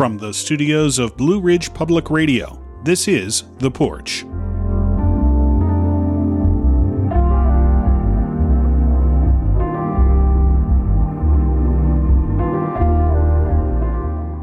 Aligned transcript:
From 0.00 0.16
the 0.16 0.32
studios 0.32 0.98
of 0.98 1.14
Blue 1.14 1.38
Ridge 1.38 1.74
Public 1.74 2.08
Radio, 2.08 2.58
this 2.84 3.06
is 3.06 3.44
The 3.58 3.70
Porch. 3.70 4.24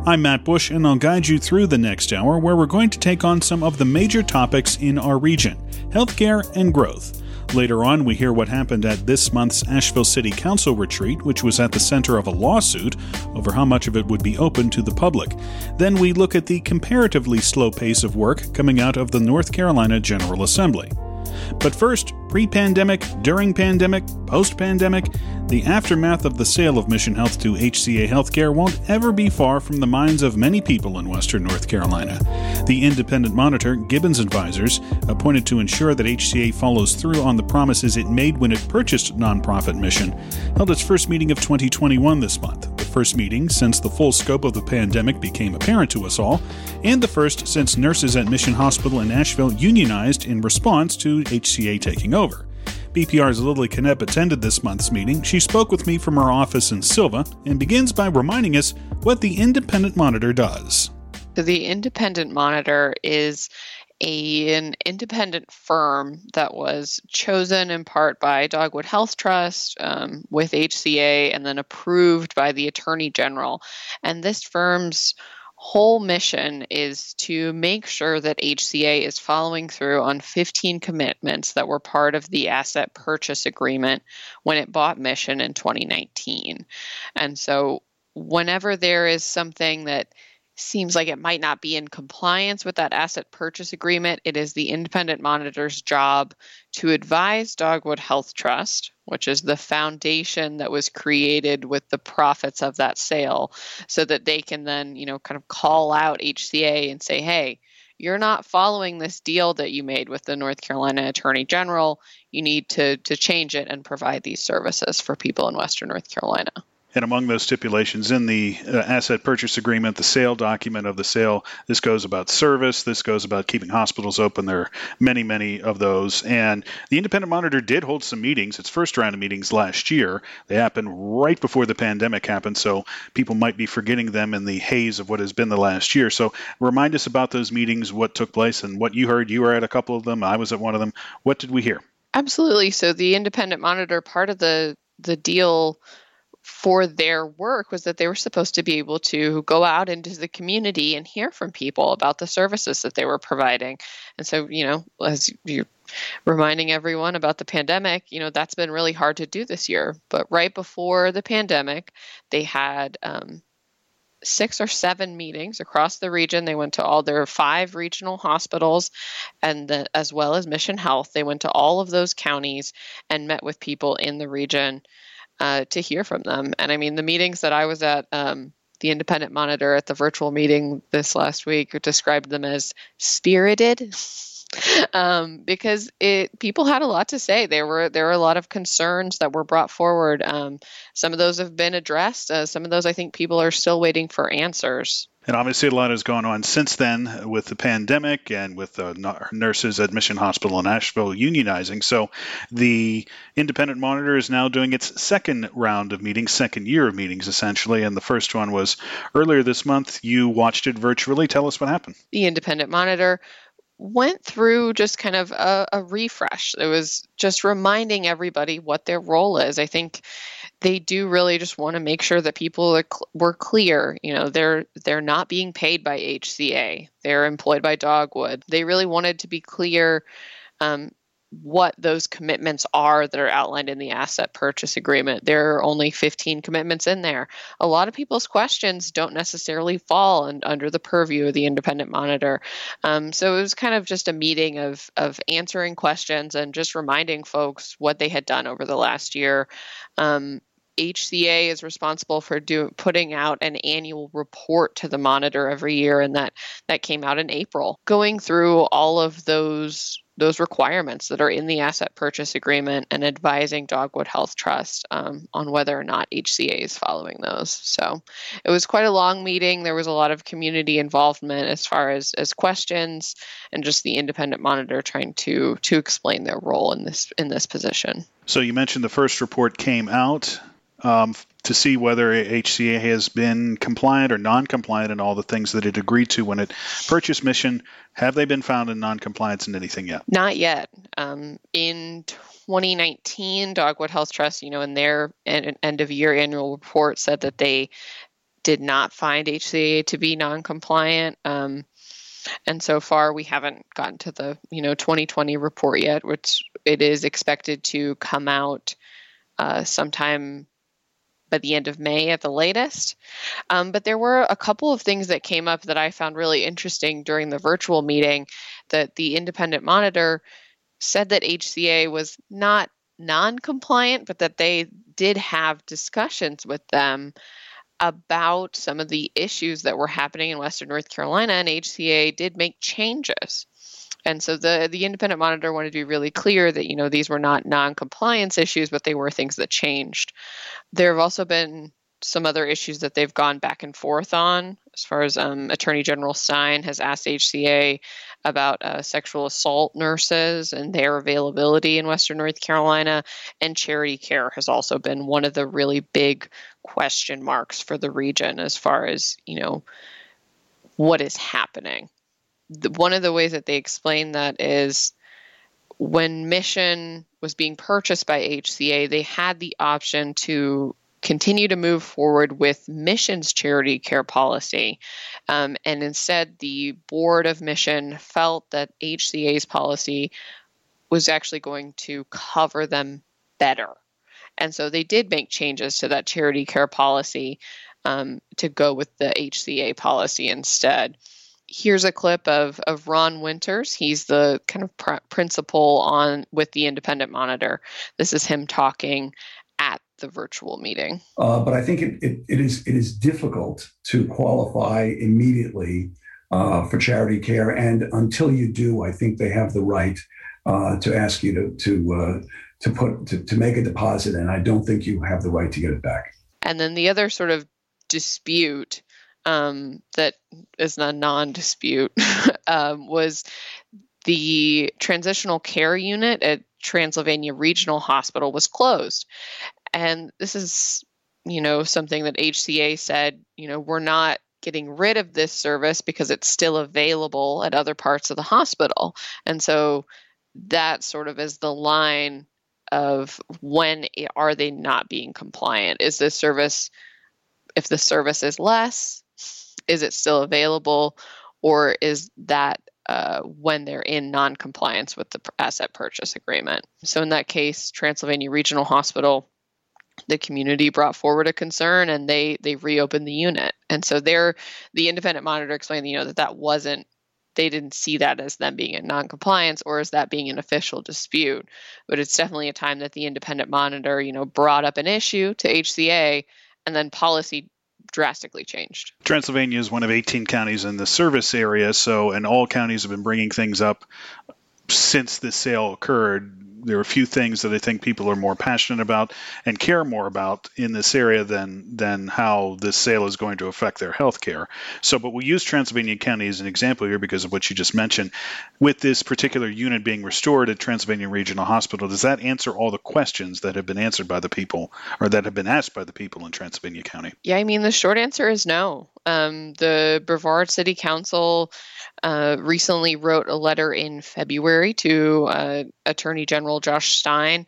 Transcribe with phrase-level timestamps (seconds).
[0.05, 2.99] I'm Matt Bush, and I'll guide you through the next hour where we're going to
[2.99, 5.57] take on some of the major topics in our region
[5.89, 7.23] healthcare and growth.
[7.53, 11.59] Later on, we hear what happened at this month's Asheville City Council retreat, which was
[11.59, 12.95] at the center of a lawsuit
[13.33, 15.29] over how much of it would be open to the public.
[15.77, 19.51] Then we look at the comparatively slow pace of work coming out of the North
[19.51, 20.91] Carolina General Assembly.
[21.59, 25.05] But first, pre pandemic, during pandemic, post pandemic,
[25.47, 29.61] the aftermath of the sale of Mission Health to HCA Healthcare won't ever be far
[29.61, 32.19] from the minds of many people in Western North Carolina.
[32.67, 37.95] The independent monitor, Gibbins Advisors, appointed to ensure that HCA follows through on the promises
[37.95, 40.11] it made when it purchased nonprofit Mission,
[40.57, 44.43] held its first meeting of 2021 this month, the first meeting since the full scope
[44.43, 46.41] of the pandemic became apparent to us all,
[46.83, 51.79] and the first since nurses at Mission Hospital in Asheville unionized in response to HCA
[51.79, 52.45] taking over.
[52.91, 55.21] BPR's Lilly Knoepp attended this month's meeting.
[55.21, 58.73] She spoke with me from her office in Sylva and begins by reminding us
[59.03, 60.89] what the Independent Monitor does.
[61.35, 63.49] So, the Independent Monitor is
[64.01, 70.51] a, an independent firm that was chosen in part by Dogwood Health Trust um, with
[70.51, 73.61] HCA and then approved by the Attorney General.
[74.03, 75.15] And this firm's
[75.67, 81.67] whole mission is to make sure that HCA is following through on 15 commitments that
[81.67, 84.01] were part of the asset purchase agreement
[84.43, 86.65] when it bought Mission in 2019.
[87.17, 87.83] And so,
[88.15, 90.07] whenever there is something that
[90.59, 94.53] seems like it might not be in compliance with that asset purchase agreement, it is
[94.53, 96.33] the independent monitor's job
[96.73, 102.61] to advise Dogwood Health Trust, which is the foundation that was created with the profits
[102.61, 103.51] of that sale,
[103.87, 107.59] so that they can then, you know, kind of call out HCA and say, hey,
[107.97, 111.99] you're not following this deal that you made with the North Carolina Attorney General.
[112.31, 116.09] You need to to change it and provide these services for people in Western North
[116.09, 116.51] Carolina.
[116.97, 121.03] And among those stipulations in the uh, asset purchase agreement, the sale document of the
[121.03, 124.47] sale, this goes about service, this goes about keeping hospitals open.
[124.47, 126.23] There are many, many of those.
[126.23, 130.23] And the Independent Monitor did hold some meetings, its first round of meetings last year.
[130.47, 130.89] They happened
[131.21, 135.07] right before the pandemic happened, so people might be forgetting them in the haze of
[135.07, 136.09] what has been the last year.
[136.09, 139.29] So remind us about those meetings, what took place, and what you heard.
[139.29, 140.95] You were at a couple of them, I was at one of them.
[141.21, 141.79] What did we hear?
[142.15, 142.71] Absolutely.
[142.71, 145.77] So the Independent Monitor, part of the the deal
[146.47, 150.17] for their work was that they were supposed to be able to go out into
[150.17, 153.77] the community and hear from people about the services that they were providing.
[154.17, 155.67] And so, you know, as you're
[156.25, 159.97] reminding everyone about the pandemic, you know, that's been really hard to do this year.
[160.07, 161.91] But right before the pandemic,
[162.31, 163.41] they had um,
[164.23, 166.45] six or seven meetings across the region.
[166.45, 168.89] They went to all their five regional hospitals
[169.41, 171.11] and the, as well as Mission Health.
[171.11, 172.71] They went to all of those counties
[173.09, 174.81] and met with people in the region
[175.39, 176.53] uh, to hear from them.
[176.59, 179.93] And I mean, the meetings that I was at, um, the Independent Monitor at the
[179.93, 183.93] virtual meeting this last week described them as spirited.
[184.93, 187.45] um, because it people had a lot to say.
[187.45, 190.21] There were there were a lot of concerns that were brought forward.
[190.23, 190.59] Um,
[190.93, 192.31] some of those have been addressed.
[192.31, 195.07] Uh, some of those I think people are still waiting for answers.
[195.27, 198.93] And obviously, a lot has gone on since then with the pandemic and with uh,
[199.33, 201.83] nurses at Mission Hospital in Asheville unionizing.
[201.83, 202.11] So,
[202.49, 207.27] the Independent Monitor is now doing its second round of meetings, second year of meetings,
[207.27, 207.83] essentially.
[207.83, 208.77] And the first one was
[209.13, 209.99] earlier this month.
[210.01, 211.27] You watched it virtually.
[211.27, 211.97] Tell us what happened.
[212.13, 213.19] The Independent Monitor
[213.79, 216.55] went through just kind of a, a, refresh.
[216.57, 219.59] It was just reminding everybody what their role is.
[219.59, 220.01] I think
[220.61, 223.97] they do really just want to make sure that people are cl- were clear.
[224.01, 226.89] You know, they're they're not being paid by HCA.
[227.03, 228.43] They're employed by Dogwood.
[228.47, 230.03] They really wanted to be clear
[230.59, 230.91] um,
[231.43, 235.25] what those commitments are that are outlined in the asset purchase agreement.
[235.25, 237.27] There are only 15 commitments in there.
[237.59, 241.91] A lot of people's questions don't necessarily fall in, under the purview of the independent
[241.91, 242.41] monitor.
[242.83, 246.75] Um, so it was kind of just a meeting of, of answering questions and just
[246.75, 249.47] reminding folks what they had done over the last year.
[249.97, 250.41] Um,
[250.77, 256.01] HCA is responsible for do, putting out an annual report to the monitor every year,
[256.01, 256.33] and that
[256.67, 257.79] that came out in April.
[257.85, 263.03] Going through all of those those requirements that are in the asset purchase agreement and
[263.03, 267.51] advising Dogwood Health Trust um, on whether or not HCA is following those.
[267.51, 268.01] So
[268.43, 269.63] it was quite a long meeting.
[269.63, 273.15] There was a lot of community involvement as far as, as questions
[273.51, 277.45] and just the independent monitor trying to to explain their role in this in this
[277.45, 278.05] position.
[278.25, 280.39] So you mentioned the first report came out
[280.83, 281.15] um,
[281.47, 285.77] to see whether HCA has been compliant or non-compliant in all the things that it
[285.77, 286.51] agreed to when it
[286.87, 287.63] purchased Mission.
[287.93, 290.03] Have they been found in non-compliance in anything yet?
[290.07, 290.69] Not yet.
[290.97, 296.99] Um, in 2019, Dogwood Health Trust, you know, in their end of year annual report
[296.99, 297.69] said that they
[298.43, 301.17] did not find HCA to be non-compliant.
[301.25, 301.65] Um,
[302.45, 306.81] and so far, we haven't gotten to the you know 2020 report yet, which it
[306.81, 308.75] is expected to come out
[309.37, 310.45] uh, sometime
[311.29, 312.95] by the end of May at the latest.
[313.49, 316.43] Um, but there were a couple of things that came up that I found really
[316.43, 318.27] interesting during the virtual meeting
[318.69, 320.21] that the independent monitor
[320.79, 322.69] said that HCA was not
[322.99, 327.13] non compliant, but that they did have discussions with them
[327.79, 332.35] about some of the issues that were happening in Western North Carolina, and HCA did
[332.35, 333.45] make changes.
[334.07, 337.09] And so the the independent monitor wanted to be really clear that you know these
[337.09, 340.13] were not non-compliance issues, but they were things that changed.
[340.71, 344.85] There have also been some other issues that they've gone back and forth on, as
[344.85, 347.79] far as um, Attorney General Stein has asked HCA
[348.23, 353.03] about uh, sexual assault nurses and their availability in Western North Carolina,
[353.41, 356.29] and charity care has also been one of the really big
[356.63, 359.63] question marks for the region as far as you know
[360.77, 361.89] what is happening.
[362.49, 364.93] The, one of the ways that they explain that is
[365.77, 371.83] when Mission was being purchased by HCA, they had the option to continue to move
[371.83, 374.79] forward with Mission's charity care policy.
[375.29, 380.11] Um, and instead, the board of Mission felt that HCA's policy
[380.89, 383.03] was actually going to cover them
[383.39, 383.69] better.
[384.37, 387.39] And so they did make changes to that charity care policy
[387.85, 390.97] um, to go with the HCA policy instead.
[391.49, 393.73] Here's a clip of, of Ron Winters.
[393.73, 397.61] He's the kind of pr- principal on with the Independent Monitor.
[397.97, 399.13] This is him talking
[399.59, 401.01] at the virtual meeting.
[401.17, 405.91] Uh, but I think it, it, it is it is difficult to qualify immediately
[406.31, 409.97] uh, for charity care, and until you do, I think they have the right
[410.45, 412.27] uh, to ask you to to uh,
[412.61, 415.51] to put to, to make a deposit, and I don't think you have the right
[415.51, 416.13] to get it back.
[416.41, 417.47] And then the other sort of
[417.89, 418.81] dispute
[419.27, 420.15] um, that
[420.57, 421.91] is a non-dispute
[422.47, 423.25] um, was
[424.05, 429.05] the transitional care unit at Transylvania Regional Hospital was closed.
[429.73, 430.85] And this is,
[431.25, 435.81] you know, something that HCA said, you know, we're not getting rid of this service
[435.81, 438.95] because it's still available at other parts of the hospital.
[439.25, 439.85] And so
[440.47, 442.27] that sort of is the line
[442.71, 445.81] of when are they not being compliant?
[445.81, 446.69] Is this service,
[447.57, 449.03] if the service is less,
[449.67, 450.97] is it still available?
[451.41, 456.65] Or is that uh, when they're in non-compliance with the asset purchase agreement.
[456.83, 459.29] So in that case, Transylvania Regional Hospital,
[460.07, 463.53] the community brought forward a concern and they they reopened the unit.
[463.69, 464.35] And so they're
[464.73, 466.87] the independent monitor explained, you know, that that wasn't
[467.35, 470.81] they didn't see that as them being in non-compliance or as that being an official
[470.81, 471.47] dispute.
[471.87, 475.33] But it's definitely a time that the independent monitor, you know, brought up an issue
[475.35, 476.23] to HCA
[476.65, 477.49] and then policy
[477.91, 478.93] drastically changed.
[479.03, 482.91] Transylvania is one of 18 counties in the service area, so and all counties have
[482.91, 483.85] been bringing things up
[484.69, 488.35] since the sale occurred there are a few things that I think people are more
[488.35, 489.13] passionate about
[489.45, 493.47] and care more about in this area than than how this sale is going to
[493.47, 494.47] affect their health care.
[494.81, 497.75] So, but we use Transylvania County as an example here because of what you just
[497.75, 498.11] mentioned.
[498.59, 502.77] With this particular unit being restored at Transylvania Regional Hospital, does that answer all the
[502.77, 505.93] questions that have been answered by the people or that have been asked by the
[505.93, 507.13] people in Transylvania County?
[507.23, 508.89] Yeah, I mean, the short answer is no.
[509.07, 511.51] Um, the Brevard City Council
[512.03, 517.45] uh, recently wrote a letter in February to uh, Attorney General Josh Stein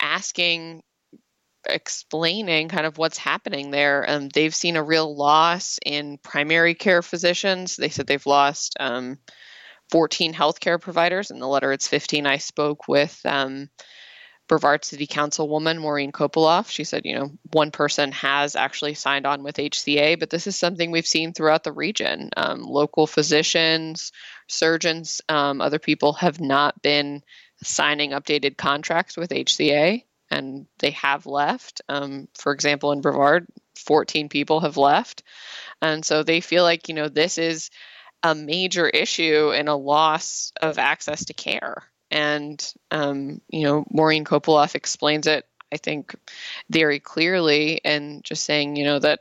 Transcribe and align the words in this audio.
asking, 0.00 0.82
explaining 1.68 2.70
kind 2.70 2.86
of 2.86 2.96
what's 2.96 3.18
happening 3.18 3.70
there. 3.70 4.04
Um, 4.08 4.30
they've 4.30 4.54
seen 4.54 4.76
a 4.76 4.82
real 4.82 5.14
loss 5.14 5.78
in 5.84 6.16
primary 6.16 6.74
care 6.74 7.02
physicians. 7.02 7.76
They 7.76 7.90
said 7.90 8.06
they've 8.06 8.26
lost 8.26 8.76
um, 8.80 9.18
14 9.90 10.32
healthcare 10.32 10.80
providers. 10.80 11.30
In 11.30 11.38
the 11.38 11.46
letter, 11.46 11.72
it's 11.72 11.88
15. 11.88 12.26
I 12.26 12.38
spoke 12.38 12.88
with. 12.88 13.20
Um, 13.26 13.68
Brevard 14.52 14.84
City 14.84 15.06
Councilwoman 15.06 15.78
Maureen 15.78 16.12
Copelof. 16.12 16.68
She 16.68 16.84
said, 16.84 17.06
you 17.06 17.14
know, 17.14 17.30
one 17.52 17.70
person 17.70 18.12
has 18.12 18.54
actually 18.54 18.92
signed 18.92 19.24
on 19.24 19.42
with 19.42 19.56
HCA, 19.56 20.20
but 20.20 20.28
this 20.28 20.46
is 20.46 20.58
something 20.58 20.90
we've 20.90 21.06
seen 21.06 21.32
throughout 21.32 21.64
the 21.64 21.72
region. 21.72 22.28
Um, 22.36 22.60
local 22.60 23.06
physicians, 23.06 24.12
surgeons, 24.48 25.22
um, 25.30 25.62
other 25.62 25.78
people 25.78 26.12
have 26.12 26.38
not 26.38 26.82
been 26.82 27.22
signing 27.62 28.10
updated 28.10 28.58
contracts 28.58 29.16
with 29.16 29.30
HCA, 29.30 30.04
and 30.30 30.66
they 30.80 30.90
have 30.90 31.24
left. 31.24 31.80
Um, 31.88 32.28
for 32.34 32.52
example, 32.52 32.92
in 32.92 33.00
Brevard, 33.00 33.46
14 33.76 34.28
people 34.28 34.60
have 34.60 34.76
left. 34.76 35.22
And 35.80 36.04
so 36.04 36.24
they 36.24 36.42
feel 36.42 36.62
like, 36.62 36.90
you 36.90 36.94
know, 36.94 37.08
this 37.08 37.38
is 37.38 37.70
a 38.22 38.34
major 38.34 38.86
issue 38.86 39.50
and 39.54 39.70
a 39.70 39.74
loss 39.74 40.52
of 40.60 40.78
access 40.78 41.24
to 41.24 41.32
care. 41.32 41.84
And, 42.12 42.62
um, 42.90 43.40
you 43.48 43.64
know, 43.64 43.86
Maureen 43.90 44.24
Copelof 44.24 44.74
explains 44.74 45.26
it, 45.26 45.46
I 45.72 45.78
think, 45.78 46.14
very 46.68 47.00
clearly, 47.00 47.80
and 47.84 48.22
just 48.22 48.44
saying, 48.44 48.76
you 48.76 48.84
know, 48.84 48.98
that 48.98 49.20